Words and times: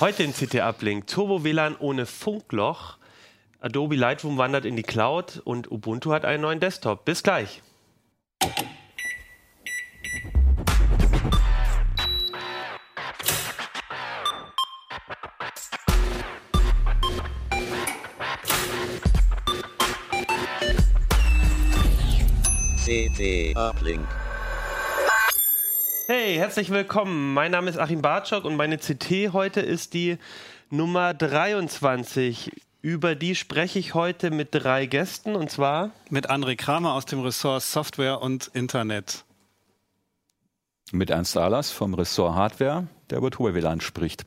Heute 0.00 0.22
in 0.22 0.32
CT 0.32 0.60
Uplink 0.60 1.08
Turbo 1.08 1.42
WLAN 1.42 1.74
ohne 1.76 2.06
Funkloch. 2.06 2.98
Adobe 3.58 3.96
Lightroom 3.96 4.38
wandert 4.38 4.64
in 4.64 4.76
die 4.76 4.84
Cloud 4.84 5.42
und 5.42 5.72
Ubuntu 5.72 6.12
hat 6.12 6.24
einen 6.24 6.42
neuen 6.42 6.60
Desktop. 6.60 7.04
Bis 7.04 7.24
gleich. 7.24 7.62
CT 22.84 23.56
Uplink. 23.56 24.06
Hey, 26.10 26.36
herzlich 26.36 26.70
willkommen. 26.70 27.34
Mein 27.34 27.50
Name 27.50 27.68
ist 27.68 27.76
Achim 27.76 28.00
Bartschok 28.00 28.46
und 28.46 28.56
meine 28.56 28.78
CT 28.78 29.34
heute 29.34 29.60
ist 29.60 29.92
die 29.92 30.16
Nummer 30.70 31.12
23. 31.12 32.50
Über 32.80 33.14
die 33.14 33.34
spreche 33.34 33.78
ich 33.78 33.92
heute 33.92 34.30
mit 34.30 34.48
drei 34.52 34.86
Gästen 34.86 35.36
und 35.36 35.50
zwar 35.50 35.90
mit 36.08 36.30
André 36.30 36.56
Kramer 36.56 36.94
aus 36.94 37.04
dem 37.04 37.20
Ressort 37.20 37.62
Software 37.62 38.22
und 38.22 38.46
Internet. 38.54 39.26
Mit 40.92 41.10
Ernst 41.10 41.36
Ahlers 41.36 41.72
vom 41.72 41.92
Ressort 41.92 42.34
Hardware, 42.34 42.86
der 43.10 43.18
über 43.18 43.30
Turbo-WLAN 43.30 43.82
spricht 43.82 44.24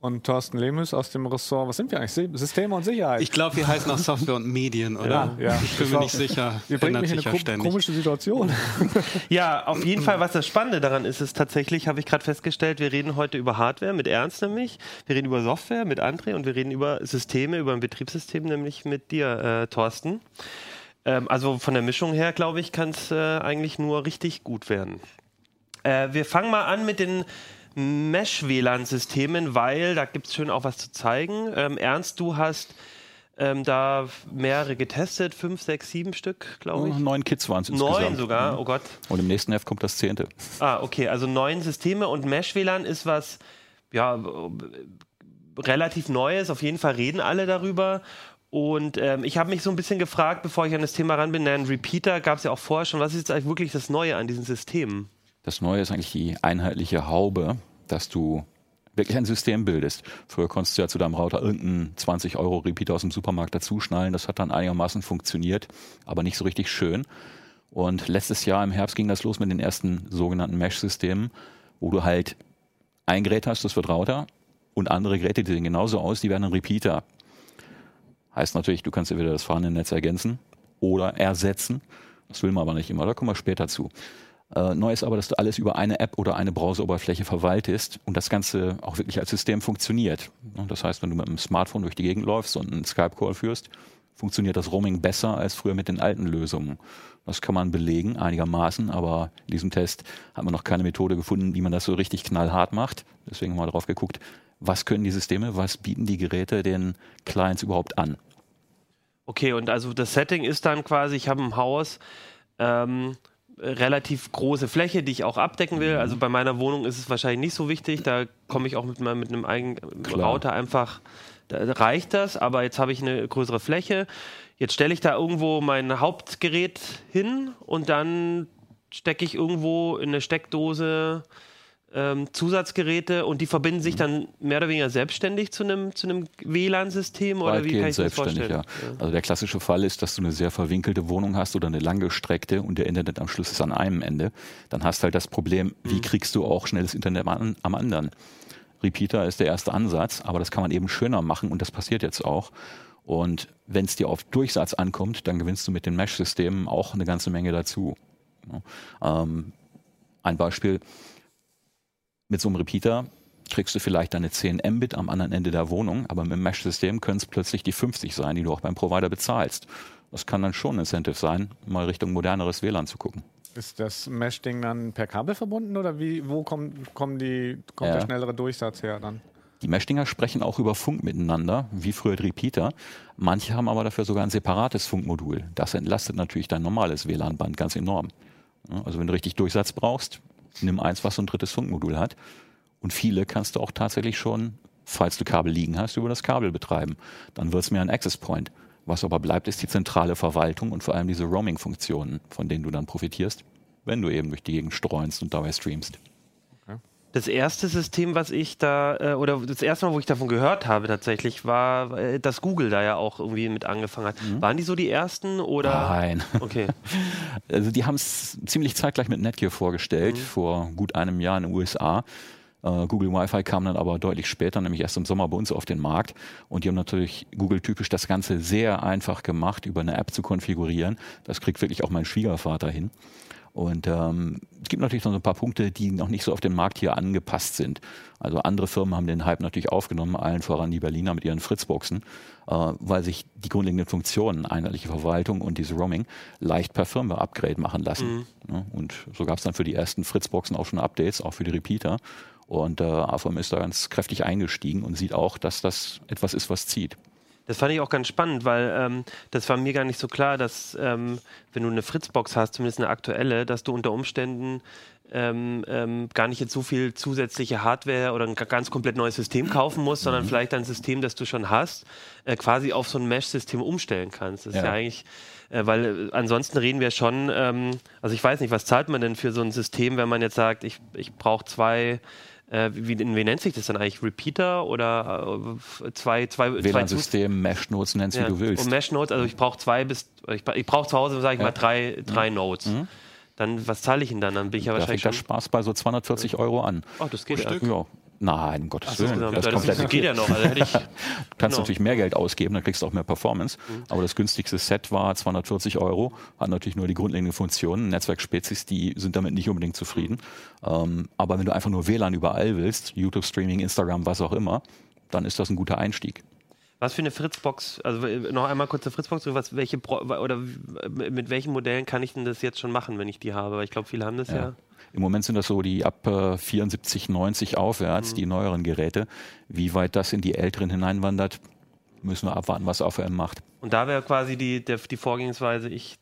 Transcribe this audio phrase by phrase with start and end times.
[0.00, 2.30] und Thorsten Lemus aus dem Ressort, was sind wir eigentlich?
[2.38, 3.20] Systeme und Sicherheit.
[3.20, 5.36] Ich glaube, wir heißen auch Software und Medien, oder?
[5.38, 5.60] Ja, ja.
[5.62, 6.60] Ich bin mir nicht sicher.
[6.68, 8.52] Wir bringen mich in eine ko komische Situation.
[9.28, 12.78] ja, auf jeden Fall, was das Spannende daran ist, ist tatsächlich, habe ich gerade festgestellt,
[12.78, 16.46] wir reden heute über Hardware mit Ernst nämlich, wir reden über Software mit André und
[16.46, 20.20] wir reden über Systeme, über ein Betriebssystem, nämlich mit dir, äh, Thorsten.
[21.04, 24.70] Ähm, also von der Mischung her, glaube ich, kann es äh, eigentlich nur richtig gut
[24.70, 25.00] werden.
[25.82, 27.24] Äh, wir fangen mal an mit den
[27.78, 31.52] Mesh-WLAN-Systemen, weil da gibt es schön auch was zu zeigen.
[31.54, 32.74] Ähm, Ernst, du hast
[33.38, 36.94] ähm, da mehrere getestet, fünf, sechs, sieben Stück, glaube ich.
[36.96, 38.00] Oh, neun Kits waren es insgesamt.
[38.00, 38.58] Neun sogar, mhm.
[38.58, 38.82] oh Gott.
[39.08, 40.28] Und im nächsten Heft kommt das zehnte.
[40.58, 43.38] Ah, okay, also neun Systeme und Mesh-WLAN ist was,
[43.92, 44.18] ja,
[45.56, 46.50] relativ Neues.
[46.50, 48.02] Auf jeden Fall reden alle darüber.
[48.50, 51.30] Und ähm, ich habe mich so ein bisschen gefragt, bevor ich an das Thema ran
[51.30, 52.98] bin, einen Repeater gab es ja auch vorher schon.
[52.98, 55.08] Was ist jetzt eigentlich wirklich das Neue an diesen Systemen?
[55.42, 57.56] Das Neue ist eigentlich die einheitliche Haube,
[57.92, 58.44] dass du
[58.94, 60.02] wirklich ein System bildest.
[60.26, 64.12] Früher konntest du ja zu deinem Router irgendeinen 20 Euro Repeater aus dem Supermarkt dazuschnallen.
[64.12, 65.68] Das hat dann einigermaßen funktioniert,
[66.04, 67.06] aber nicht so richtig schön.
[67.70, 71.30] Und letztes Jahr im Herbst ging das los mit den ersten sogenannten Mesh-Systemen,
[71.80, 72.36] wo du halt
[73.06, 74.26] ein Gerät hast, das wird Router,
[74.74, 77.02] und andere Geräte, die sehen genauso aus, die werden ein Repeater.
[78.34, 80.38] Heißt natürlich, du kannst entweder das vorhandene Netz ergänzen
[80.80, 81.80] oder ersetzen.
[82.28, 83.90] Das will man aber nicht immer, da kommen wir später zu.
[84.54, 88.16] Äh, neu ist aber, dass du alles über eine App oder eine Browseroberfläche verwaltest und
[88.16, 90.30] das Ganze auch wirklich als System funktioniert.
[90.68, 93.68] Das heißt, wenn du mit einem Smartphone durch die Gegend läufst und einen Skype-Call führst,
[94.14, 96.78] funktioniert das Roaming besser als früher mit den alten Lösungen.
[97.24, 100.02] Das kann man belegen, einigermaßen, aber in diesem Test
[100.34, 103.04] hat man noch keine Methode gefunden, wie man das so richtig knallhart macht.
[103.30, 104.18] Deswegen haben wir darauf geguckt,
[104.60, 106.94] was können die Systeme, was bieten die Geräte den
[107.26, 108.16] Clients überhaupt an.
[109.26, 111.98] Okay, und also das Setting ist dann quasi, ich habe ein Haus,
[112.58, 113.16] ähm,
[113.60, 115.96] relativ große Fläche, die ich auch abdecken will.
[115.96, 118.02] Also bei meiner Wohnung ist es wahrscheinlich nicht so wichtig.
[118.02, 119.78] Da komme ich auch mit, mit einem eigenen
[120.12, 121.00] Router einfach,
[121.48, 122.36] da reicht das.
[122.36, 124.06] Aber jetzt habe ich eine größere Fläche.
[124.56, 126.80] Jetzt stelle ich da irgendwo mein Hauptgerät
[127.12, 128.48] hin und dann
[128.90, 131.22] stecke ich irgendwo in eine Steckdose
[131.94, 133.98] ähm, Zusatzgeräte und die verbinden sich mhm.
[133.98, 138.14] dann mehr oder weniger selbstständig zu einem, zu einem WLAN-System oder wie kann ich das
[138.14, 138.50] vorstellen?
[138.50, 138.62] Ja.
[138.98, 142.62] Also der klassische Fall ist, dass du eine sehr verwinkelte Wohnung hast oder eine langgestreckte
[142.62, 144.32] und der Internetanschluss ist an einem Ende.
[144.68, 146.02] Dann hast du halt das Problem, wie mhm.
[146.02, 148.10] kriegst du auch schnelles Internet am, am anderen?
[148.82, 152.02] Repeater ist der erste Ansatz, aber das kann man eben schöner machen und das passiert
[152.02, 152.52] jetzt auch.
[153.04, 157.06] Und wenn es dir auf Durchsatz ankommt, dann gewinnst du mit den Mesh-Systemen auch eine
[157.06, 157.96] ganze Menge dazu.
[159.02, 159.52] Ähm,
[160.22, 160.80] ein Beispiel,
[162.28, 163.06] mit so einem Repeater
[163.50, 167.00] kriegst du vielleicht deine 10 Mbit am anderen Ende der Wohnung, aber mit dem Mesh-System
[167.00, 169.66] können es plötzlich die 50 sein, die du auch beim Provider bezahlst.
[170.10, 173.22] Das kann dann schon ein Incentive sein, mal Richtung moderneres WLAN zu gucken.
[173.54, 177.94] Ist das Mesh-Ding dann per Kabel verbunden oder wie, wo kommt, kommen die, kommt ja.
[177.96, 179.20] der schnellere Durchsatz her dann?
[179.62, 182.72] Die Mesh-Dinger sprechen auch über Funk miteinander, wie früher die Repeater.
[183.16, 185.44] Manche haben aber dafür sogar ein separates Funkmodul.
[185.54, 188.08] Das entlastet natürlich dein normales WLAN-Band ganz enorm.
[188.84, 190.20] Also wenn du richtig Durchsatz brauchst,
[190.62, 192.16] nimm eins, was so ein drittes Funkmodul hat.
[192.80, 194.54] Und viele kannst du auch tatsächlich schon,
[194.84, 196.96] falls du Kabel liegen hast, über das Kabel betreiben.
[197.34, 198.50] Dann wird es mehr ein Access Point.
[198.86, 202.70] Was aber bleibt, ist die zentrale Verwaltung und vor allem diese Roaming-Funktionen, von denen du
[202.70, 203.44] dann profitierst,
[203.84, 205.98] wenn du eben durch die Gegend streunst und dabei streamst
[207.12, 210.66] das erste System, was ich da, äh, oder das erste Mal, wo ich davon gehört
[210.66, 214.16] habe tatsächlich, war, äh, dass Google da ja auch irgendwie mit angefangen hat.
[214.22, 214.42] Mhm.
[214.42, 215.70] Waren die so die ersten oder?
[215.70, 216.22] Nein.
[216.40, 216.66] Okay.
[217.50, 220.20] Also die haben es ziemlich zeitgleich mit Netgear vorgestellt, mhm.
[220.20, 222.04] vor gut einem Jahr in den USA.
[222.62, 225.64] Äh, Google Wi-Fi kam dann aber deutlich später, nämlich erst im Sommer bei uns auf
[225.64, 226.14] den Markt.
[226.48, 230.98] Und die haben natürlich Google-typisch das Ganze sehr einfach gemacht, über eine App zu konfigurieren.
[231.24, 232.90] Das kriegt wirklich auch mein Schwiegervater hin.
[233.52, 236.40] Und ähm, es gibt natürlich noch so ein paar Punkte, die noch nicht so auf
[236.40, 237.80] den Markt hier angepasst sind.
[238.20, 242.02] Also andere Firmen haben den Hype natürlich aufgenommen, allen voran die Berliner mit ihren Fritzboxen,
[242.46, 246.06] äh, weil sich die grundlegenden Funktionen, einheitliche Verwaltung und diese Roaming,
[246.40, 248.26] leicht per Firmware-Upgrade machen lassen.
[248.48, 248.54] Mhm.
[248.54, 251.44] Ja, und so gab es dann für die ersten Fritzboxen auch schon Updates, auch für
[251.44, 251.98] die Repeater.
[252.46, 256.48] Und äh, AFM ist da ganz kräftig eingestiegen und sieht auch, dass das etwas ist,
[256.48, 256.96] was zieht.
[257.48, 260.38] Das fand ich auch ganz spannend, weil ähm, das war mir gar nicht so klar,
[260.38, 261.18] dass ähm,
[261.52, 264.60] wenn du eine Fritzbox hast, zumindest eine aktuelle, dass du unter Umständen
[265.10, 269.14] ähm, ähm, gar nicht jetzt so viel zusätzliche Hardware oder ein ga- ganz komplett neues
[269.16, 270.28] System kaufen musst, sondern Mhm.
[270.28, 271.86] vielleicht ein System, das du schon hast,
[272.26, 274.44] äh, quasi auf so ein Mesh-System umstellen kannst.
[274.44, 274.66] Das ist Ja.
[274.66, 275.06] ja eigentlich,
[275.48, 277.70] äh, weil äh, ansonsten reden wir schon, ähm,
[278.02, 280.34] also ich weiß nicht, was zahlt man denn für so ein System, wenn man jetzt
[280.34, 282.00] sagt, ich, ich brauche zwei
[282.50, 284.02] äh, wie, wie wie nennt sich das dann eigentlich?
[284.02, 285.48] Repeater oder
[285.84, 288.64] äh, zwei, zwei, WLAN-System, Mesh-Nodes, nenn's wie ja, du willst.
[288.64, 291.40] Und Mesh Nodes, also ich brauche zwei bis, ich, ich brauche zu Hause, sage ich
[291.40, 291.46] Ja.
[291.46, 291.54] Mhm.
[291.54, 292.68] mal, drei, drei Nodes.
[293.36, 294.34] Dann, was zahle ich denn dann?
[294.34, 295.18] Dann bin ich ja da wahrscheinlich fängt der.
[295.18, 296.82] Spaß bei so 240 Euro an.
[296.98, 297.52] Oh, das geht ja.
[297.52, 297.86] Ja.
[298.20, 299.20] Nein, um Gottes Willen.
[299.20, 300.28] Das, Das, das, geht ja noch.
[300.28, 300.78] Also hätte ich, Du
[301.38, 301.48] kannst Genau.
[301.48, 301.58] Mhm.
[301.58, 303.58] natürlich mehr Geld ausgeben, dann kriegst du auch mehr Performance.
[303.88, 307.88] Aber das günstigste Set war 240 Euro, hat natürlich nur die grundlegenden Funktionen.
[307.90, 310.18] Netzwerkspezies, die sind damit nicht unbedingt zufrieden.
[310.66, 314.62] Ähm, aber wenn du einfach nur WLAN überall willst, YouTube-Streaming, Instagram, was auch immer,
[315.10, 316.24] dann ist das ein guter Einstieg.
[316.80, 320.38] was für eine Fritzbox, also äh, noch einmal kurz zur Fritzbox, was, welche oder
[320.88, 323.56] mit welchen Modellen kann ich denn das jetzt schon machen, wenn ich die habe?
[323.56, 324.36] Weil ich glaube, viele haben das ja.
[324.36, 324.52] Ja.
[324.92, 327.58] Im Moment sind das so die ab äh, 74, 90 Mhm.
[327.58, 329.06] aufwärts, die neueren Geräte.
[329.48, 331.40] Wie weit das in die älteren hineinwandert,
[332.02, 333.40] müssen wir abwarten, was AVM macht.
[333.60, 335.98] Und da wäre quasi die, der, die Vorgehensweise, ich,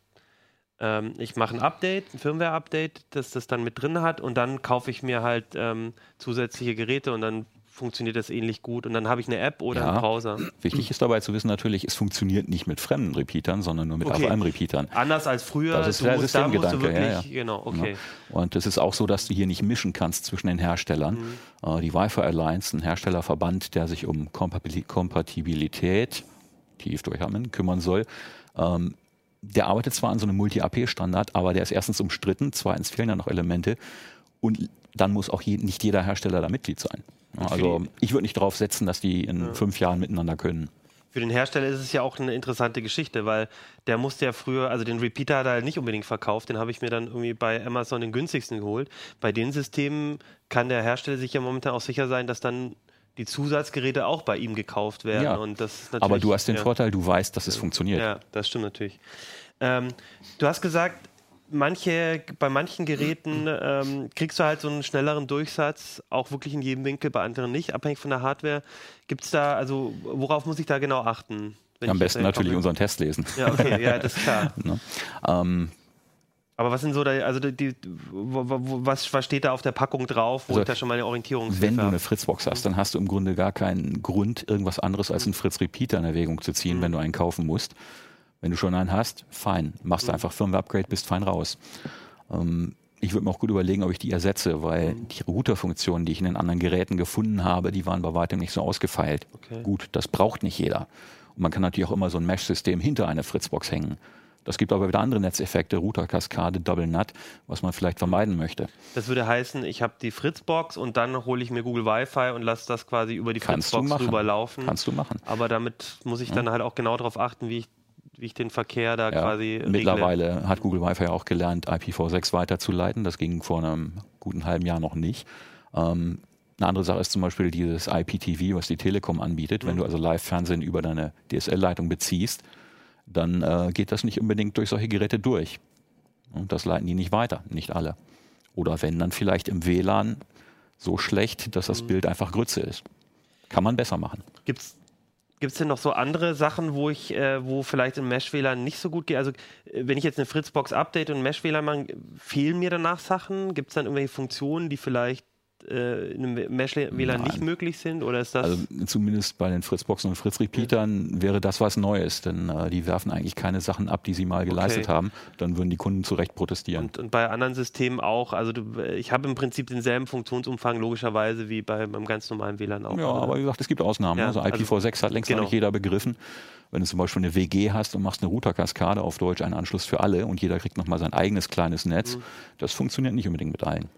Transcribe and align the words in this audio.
ähm, 0.78 1.14
ich 1.18 1.36
mache 1.36 1.54
ein 1.54 1.62
Update, 1.62 2.12
ein 2.14 2.18
Firmware-Update, 2.18 3.06
das 3.10 3.30
das 3.30 3.46
dann 3.46 3.64
mit 3.64 3.80
drin 3.80 4.02
hat 4.02 4.20
und 4.20 4.34
dann 4.34 4.60
kaufe 4.62 4.90
ich 4.90 5.02
mir 5.02 5.22
halt 5.22 5.46
ähm, 5.54 5.94
zusätzliche 6.18 6.74
Geräte 6.74 7.12
und 7.12 7.22
dann 7.22 7.46
funktioniert 7.76 8.16
das 8.16 8.30
ähnlich 8.30 8.62
gut 8.62 8.86
und 8.86 8.94
dann 8.94 9.06
habe 9.06 9.20
ich 9.20 9.26
eine 9.28 9.38
App 9.38 9.60
oder 9.60 9.82
Ja. 9.82 9.90
einen 9.92 10.00
Browser. 10.00 10.38
Wichtig 10.62 10.90
ist 10.90 11.02
dabei 11.02 11.20
zu 11.20 11.34
wissen 11.34 11.46
natürlich, 11.48 11.84
es 11.84 11.94
funktioniert 11.94 12.48
nicht 12.48 12.66
mit 12.66 12.80
fremden 12.80 13.14
Repeatern, 13.14 13.60
sondern 13.60 13.88
nur 13.88 13.98
mit 13.98 14.08
Okay. 14.08 14.26
AVM-Repeatern. 14.26 14.88
Anders 14.94 15.26
als 15.26 15.42
früher, 15.42 15.76
Das 15.76 15.88
ist 15.88 16.02
der 16.02 16.14
da 16.14 16.20
Systemgedanke, 16.20 16.90
ja, 16.92 17.12
ja. 17.12 17.22
genau, 17.30 17.60
okay. 17.66 17.96
Und 18.30 18.56
es 18.56 18.64
ist 18.64 18.78
auch 18.78 18.94
so, 18.94 19.06
dass 19.06 19.28
du 19.28 19.34
hier 19.34 19.46
nicht 19.46 19.62
mischen 19.62 19.92
kannst 19.92 20.24
zwischen 20.24 20.46
den 20.46 20.58
Herstellern. 20.58 21.16
Mhm. 21.62 21.68
Äh, 21.76 21.80
die 21.82 21.92
Wi-Fi 21.92 22.22
Alliance, 22.22 22.74
ein 22.74 22.80
Herstellerverband, 22.82 23.74
der 23.74 23.88
sich 23.88 24.06
um 24.06 24.32
Kompatibilität, 24.32 26.24
tief 26.78 27.02
durchhaben, 27.02 27.50
kümmern 27.52 27.80
soll, 27.80 28.04
ähm, 28.56 28.94
der 29.42 29.66
arbeitet 29.66 29.94
zwar 29.94 30.10
an 30.10 30.18
so 30.18 30.26
einem 30.26 30.36
Multi-AP-Standard, 30.36 31.34
aber 31.34 31.52
der 31.52 31.62
ist 31.62 31.70
erstens 31.72 32.00
umstritten, 32.00 32.52
zweitens 32.52 32.90
fehlen 32.90 33.10
ja 33.10 33.16
noch 33.16 33.26
Elemente 33.28 33.76
und 34.40 34.68
dann 34.96 35.12
muss 35.12 35.30
auch 35.30 35.42
je, 35.42 35.56
nicht 35.56 35.82
jeder 35.84 36.02
Hersteller 36.02 36.40
da 36.40 36.48
Mitglied 36.48 36.80
sein. 36.80 37.02
Ja, 37.38 37.46
also 37.48 37.86
ich 38.00 38.12
würde 38.12 38.22
nicht 38.22 38.36
darauf 38.36 38.56
setzen, 38.56 38.86
dass 38.86 39.00
die 39.00 39.24
in 39.24 39.54
fünf 39.54 39.78
Jahren 39.78 40.00
miteinander 40.00 40.36
können. 40.36 40.70
Für 41.10 41.20
den 41.20 41.30
Hersteller 41.30 41.68
ist 41.68 41.80
es 41.80 41.92
ja 41.92 42.02
auch 42.02 42.18
eine 42.18 42.34
interessante 42.34 42.82
Geschichte, 42.82 43.24
weil 43.24 43.48
der 43.86 43.96
musste 43.96 44.26
ja 44.26 44.32
früher, 44.32 44.70
also 44.70 44.84
den 44.84 44.98
Repeater 44.98 45.38
hat 45.38 45.46
er 45.46 45.52
halt 45.52 45.64
nicht 45.64 45.78
unbedingt 45.78 46.04
verkauft, 46.04 46.50
den 46.50 46.58
habe 46.58 46.70
ich 46.70 46.82
mir 46.82 46.90
dann 46.90 47.06
irgendwie 47.06 47.32
bei 47.32 47.64
Amazon 47.64 48.02
den 48.02 48.12
günstigsten 48.12 48.58
geholt. 48.58 48.90
Bei 49.20 49.32
den 49.32 49.50
Systemen 49.50 50.18
kann 50.50 50.68
der 50.68 50.82
Hersteller 50.82 51.16
sich 51.16 51.32
ja 51.32 51.40
momentan 51.40 51.72
auch 51.72 51.80
sicher 51.80 52.06
sein, 52.06 52.26
dass 52.26 52.40
dann 52.40 52.76
die 53.16 53.24
Zusatzgeräte 53.24 54.06
auch 54.06 54.22
bei 54.22 54.36
ihm 54.36 54.54
gekauft 54.54 55.06
werden. 55.06 55.24
Ja. 55.24 55.36
Und 55.36 55.58
das 55.60 55.88
Aber 55.92 56.18
du 56.18 56.34
hast 56.34 56.48
den 56.48 56.56
ja. 56.56 56.62
Vorteil, 56.62 56.90
du 56.90 57.06
weißt, 57.06 57.34
dass 57.34 57.46
es 57.46 57.56
funktioniert. 57.56 58.00
Ja, 58.00 58.20
das 58.32 58.48
stimmt 58.48 58.64
natürlich. 58.64 58.98
Ähm, 59.60 59.88
du 60.38 60.46
hast 60.46 60.60
gesagt, 60.60 61.08
manche, 61.50 62.22
bei 62.38 62.48
manchen 62.48 62.86
Geräten 62.86 63.46
ähm, 63.48 64.10
kriegst 64.14 64.38
du 64.38 64.44
halt 64.44 64.60
so 64.60 64.68
einen 64.68 64.82
schnelleren 64.82 65.26
Durchsatz, 65.26 66.02
auch 66.10 66.30
wirklich 66.30 66.54
in 66.54 66.62
jedem 66.62 66.84
Winkel, 66.84 67.10
bei 67.10 67.22
anderen 67.22 67.52
nicht, 67.52 67.74
abhängig 67.74 67.98
von 67.98 68.10
der 68.10 68.22
Hardware. 68.22 68.62
Gibt 69.06 69.24
es 69.24 69.30
da, 69.30 69.54
also 69.54 69.94
worauf 70.02 70.46
muss 70.46 70.58
ich 70.58 70.66
da 70.66 70.78
genau 70.78 71.02
achten? 71.02 71.56
Am 71.86 71.98
besten 71.98 72.22
natürlich 72.22 72.48
komme? 72.48 72.56
unseren 72.58 72.74
Test 72.76 73.00
lesen. 73.00 73.26
Ja, 73.36 73.52
okay, 73.52 73.82
ja, 73.82 73.98
das 73.98 74.16
ist 74.16 74.22
klar. 74.22 74.52
Ne? 74.64 74.80
Ähm, 75.28 75.70
Aber 76.56 76.70
was 76.70 76.80
sind 76.80 76.94
so 76.94 77.04
da, 77.04 77.10
also 77.10 77.38
die, 77.38 77.52
die, 77.52 77.74
was, 78.10 79.12
was 79.12 79.24
steht 79.24 79.44
da 79.44 79.52
auf 79.52 79.60
der 79.60 79.72
Packung 79.72 80.06
drauf, 80.06 80.44
wo 80.48 80.52
Also, 80.52 80.62
ich 80.62 80.66
da 80.66 80.74
schon 80.74 80.88
mal 80.88 80.94
eine 80.94 81.04
Orientierung 81.04 81.60
Wenn 81.60 81.76
du 81.76 81.82
eine 81.82 81.98
Fritzbox 81.98 82.46
hast, 82.46 82.64
dann 82.64 82.76
hast 82.76 82.94
du 82.94 82.98
im 82.98 83.06
Grunde 83.06 83.34
gar 83.34 83.52
keinen 83.52 84.02
Grund, 84.02 84.48
irgendwas 84.48 84.78
anderes 84.78 85.10
als 85.10 85.24
einen 85.24 85.34
Fritz 85.34 85.60
Repeater 85.60 85.98
in 85.98 86.04
Erwägung 86.04 86.40
zu 86.40 86.52
ziehen, 86.52 86.80
wenn 86.80 86.92
du 86.92 86.98
einen 86.98 87.12
kaufen 87.12 87.46
musst. 87.46 87.74
Wenn 88.46 88.52
du 88.52 88.56
schon 88.56 88.76
einen 88.76 88.92
hast, 88.92 89.24
fein. 89.28 89.72
Machst 89.82 90.06
du 90.06 90.12
einfach 90.12 90.30
Firmware-Upgrade, 90.30 90.86
bist 90.88 91.04
fein 91.04 91.24
raus. 91.24 91.58
Ähm, 92.30 92.76
ich 93.00 93.12
würde 93.12 93.24
mir 93.24 93.30
auch 93.32 93.40
gut 93.40 93.50
überlegen, 93.50 93.82
ob 93.82 93.90
ich 93.90 93.98
die 93.98 94.12
ersetze, 94.12 94.62
weil 94.62 94.94
die 94.94 95.24
Routerfunktionen, 95.24 96.06
die 96.06 96.12
ich 96.12 96.20
in 96.20 96.26
den 96.26 96.36
anderen 96.36 96.60
Geräten 96.60 96.96
gefunden 96.96 97.42
habe, 97.42 97.72
die 97.72 97.86
waren 97.86 98.02
bei 98.02 98.14
weitem 98.14 98.38
nicht 98.38 98.52
so 98.52 98.62
ausgefeilt. 98.62 99.26
Okay. 99.32 99.64
Gut, 99.64 99.88
das 99.90 100.06
braucht 100.06 100.44
nicht 100.44 100.60
jeder. 100.60 100.86
Und 101.34 101.42
man 101.42 101.50
kann 101.50 101.60
natürlich 101.60 101.88
auch 101.88 101.92
immer 101.92 102.08
so 102.08 102.18
ein 102.18 102.24
Mesh-System 102.24 102.78
hinter 102.78 103.08
eine 103.08 103.24
Fritzbox 103.24 103.72
hängen. 103.72 103.96
Das 104.44 104.58
gibt 104.58 104.72
aber 104.72 104.86
wieder 104.86 105.00
andere 105.00 105.18
Netzeffekte, 105.18 105.76
Routerkaskade, 105.78 106.60
Double 106.60 106.86
Nut, 106.86 107.08
was 107.48 107.62
man 107.62 107.72
vielleicht 107.72 107.98
vermeiden 107.98 108.36
möchte. 108.36 108.68
Das 108.94 109.08
würde 109.08 109.26
heißen, 109.26 109.64
ich 109.64 109.82
habe 109.82 109.94
die 110.00 110.12
Fritzbox 110.12 110.76
und 110.76 110.96
dann 110.96 111.24
hole 111.24 111.42
ich 111.42 111.50
mir 111.50 111.64
Google 111.64 111.84
Wi-Fi 111.84 112.30
und 112.32 112.42
lasse 112.42 112.68
das 112.68 112.86
quasi 112.86 113.16
über 113.16 113.34
die 113.34 113.40
Kannst 113.40 113.72
Fritzbox 113.72 114.02
rüberlaufen. 114.02 114.64
Kannst 114.64 114.86
du 114.86 114.92
machen. 114.92 115.20
Aber 115.26 115.48
damit 115.48 115.96
muss 116.04 116.20
ich 116.20 116.30
dann 116.30 116.48
halt 116.48 116.62
auch 116.62 116.76
genau 116.76 116.96
darauf 116.96 117.18
achten, 117.18 117.48
wie 117.48 117.58
ich, 117.58 117.68
wie 118.18 118.26
ich 118.26 118.34
den 118.34 118.50
Verkehr 118.50 118.96
da 118.96 119.10
Ja, 119.10 119.20
quasi 119.22 119.56
regle. 119.56 119.70
mittlerweile 119.70 120.48
hat 120.48 120.60
Google 120.60 120.80
Wi-Fi 120.80 121.06
auch 121.06 121.24
gelernt, 121.24 121.68
IPv6 121.68 122.32
weiterzuleiten. 122.32 123.04
Das 123.04 123.18
ging 123.18 123.42
vor 123.42 123.58
einem 123.58 123.94
guten 124.20 124.44
halben 124.44 124.64
Jahr 124.66 124.80
noch 124.80 124.94
nicht. 124.94 125.26
Ähm, 125.74 126.20
eine 126.58 126.68
andere 126.68 126.84
Sache 126.84 127.00
ist 127.00 127.12
zum 127.12 127.20
Beispiel 127.22 127.50
dieses 127.50 127.86
IPTV, 127.86 128.54
was 128.56 128.66
die 128.66 128.76
Telekom 128.78 129.20
anbietet. 129.20 129.62
Mhm. 129.64 129.68
Wenn 129.68 129.76
du 129.76 129.84
also 129.84 129.98
Live-Fernsehen 129.98 130.62
über 130.62 130.80
deine 130.82 131.12
DSL-Leitung 131.30 131.88
beziehst, 131.88 132.42
dann 133.06 133.42
äh, 133.42 133.70
geht 133.72 133.92
das 133.92 134.04
nicht 134.04 134.20
unbedingt 134.20 134.56
durch 134.56 134.70
solche 134.70 134.88
Geräte 134.88 135.18
durch. 135.18 135.60
Und 136.32 136.52
das 136.52 136.64
leiten 136.64 136.86
die 136.86 136.94
nicht 136.94 137.12
weiter, 137.12 137.44
nicht 137.50 137.70
alle. 137.76 137.96
Oder 138.54 138.80
wenn, 138.82 138.98
dann 138.98 139.12
vielleicht 139.12 139.48
im 139.48 139.66
WLAN 139.66 140.16
so 140.78 140.96
schlecht, 140.96 141.54
dass 141.56 141.68
Mhm. 141.68 141.72
das 141.72 141.82
Bild 141.82 142.06
einfach 142.06 142.32
Grütze 142.32 142.60
ist. 142.60 142.82
Kann 143.48 143.62
man 143.62 143.76
besser 143.76 143.96
machen. 143.98 144.22
Gibt's 144.44 144.76
Gibt 145.38 145.52
es 145.52 145.58
denn 145.58 145.68
noch 145.68 145.78
so 145.78 145.92
andere 145.92 146.34
Sachen, 146.34 146.74
wo 146.74 146.88
ich, 146.88 147.12
äh, 147.14 147.44
wo 147.44 147.62
vielleicht 147.62 147.98
im 147.98 148.08
Mesh-WLAN 148.08 148.64
nicht 148.64 148.78
so 148.78 148.88
gut 148.88 149.06
geht? 149.06 149.18
Also 149.18 149.30
äh, 149.30 149.82
wenn 149.84 149.98
ich 149.98 150.04
jetzt 150.04 150.18
eine 150.18 150.26
Fritzbox 150.26 150.72
update 150.72 151.10
und 151.10 151.16
ein 151.16 151.22
Mesh-WLAN 151.22 151.64
mache, 151.64 151.86
fehlen 152.16 152.58
mir 152.58 152.70
danach 152.70 152.98
Sachen? 152.98 153.52
Gibt 153.52 153.68
es 153.68 153.74
dann 153.74 153.84
irgendwelche 153.84 154.08
Funktionen, 154.08 154.70
die 154.70 154.78
vielleicht 154.78 155.26
äh, 155.70 156.12
in 156.12 156.24
einem 156.24 156.56
Mesh-WLAN 156.56 157.22
nicht 157.22 157.40
möglich 157.40 157.78
sind? 157.78 158.02
Oder 158.02 158.20
ist 158.20 158.34
das 158.34 158.44
Also 158.44 158.58
zumindest 158.86 159.38
bei 159.38 159.48
den 159.50 159.62
Fritzboxen 159.62 160.10
und 160.10 160.16
Fritz-Repeatern 160.16 161.22
wäre 161.22 161.40
das 161.40 161.60
was 161.60 161.76
Neues, 161.76 162.20
denn 162.20 162.48
äh, 162.48 162.70
die 162.70 162.86
werfen 162.86 163.10
eigentlich 163.10 163.34
keine 163.34 163.60
Sachen 163.60 163.88
ab, 163.88 164.04
die 164.04 164.14
sie 164.14 164.24
mal 164.26 164.44
geleistet 164.44 164.84
Okay. 164.84 164.92
haben. 164.92 165.12
Dann 165.38 165.56
würden 165.56 165.70
die 165.70 165.76
Kunden 165.76 166.04
zu 166.04 166.14
Recht 166.14 166.34
protestieren. 166.34 166.86
und, 166.86 166.98
und 166.98 167.10
bei 167.10 167.28
anderen 167.28 167.54
Systemen 167.54 168.00
auch? 168.00 168.32
Also 168.32 168.52
du, 168.52 168.80
ich 168.82 169.12
habe 169.12 169.28
im 169.28 169.34
Prinzip 169.34 169.66
denselben 169.68 170.06
Funktionsumfang 170.06 170.78
logischerweise 170.78 171.48
wie 171.48 171.62
bei, 171.62 171.86
beim 171.86 172.04
ganz 172.04 172.28
normalen 172.30 172.58
WLAN 172.58 172.86
auch. 172.86 172.98
ja, 172.98 173.10
oder? 173.10 173.22
aber 173.22 173.36
wie 173.36 173.40
gesagt, 173.40 173.60
es 173.60 173.68
gibt 173.68 173.80
Ausnahmen. 173.80 174.18
Ja, 174.20 174.26
also 174.28 174.40
also- 174.40 174.62
IPv6 174.76 175.02
hat 175.02 175.12
längst 175.12 175.28
genau. 175.28 175.40
noch 175.42 175.46
nicht 175.46 175.52
jeder 175.54 175.72
begriffen. 175.72 176.16
Wenn 176.72 176.80
du 176.80 176.86
zum 176.86 176.98
Beispiel 176.98 177.20
eine 177.22 177.34
WG 177.36 177.70
hast 177.70 177.94
und 177.94 178.02
machst 178.02 178.22
eine 178.22 178.28
Routerkaskade 178.30 179.00
auf 179.00 179.18
Deutsch, 179.18 179.40
einen 179.40 179.54
Anschluss 179.54 179.84
für 179.86 180.00
alle 180.00 180.26
und 180.26 180.42
jeder 180.42 180.58
kriegt 180.58 180.76
nochmal 180.76 180.98
sein 180.98 181.12
eigenes 181.12 181.48
kleines 181.48 181.84
Netz, 181.86 182.16
Mhm. 182.16 182.22
das 182.58 182.72
funktioniert 182.72 183.14
nicht 183.14 183.26
unbedingt 183.28 183.52
mit 183.52 183.62
allen. 183.64 183.88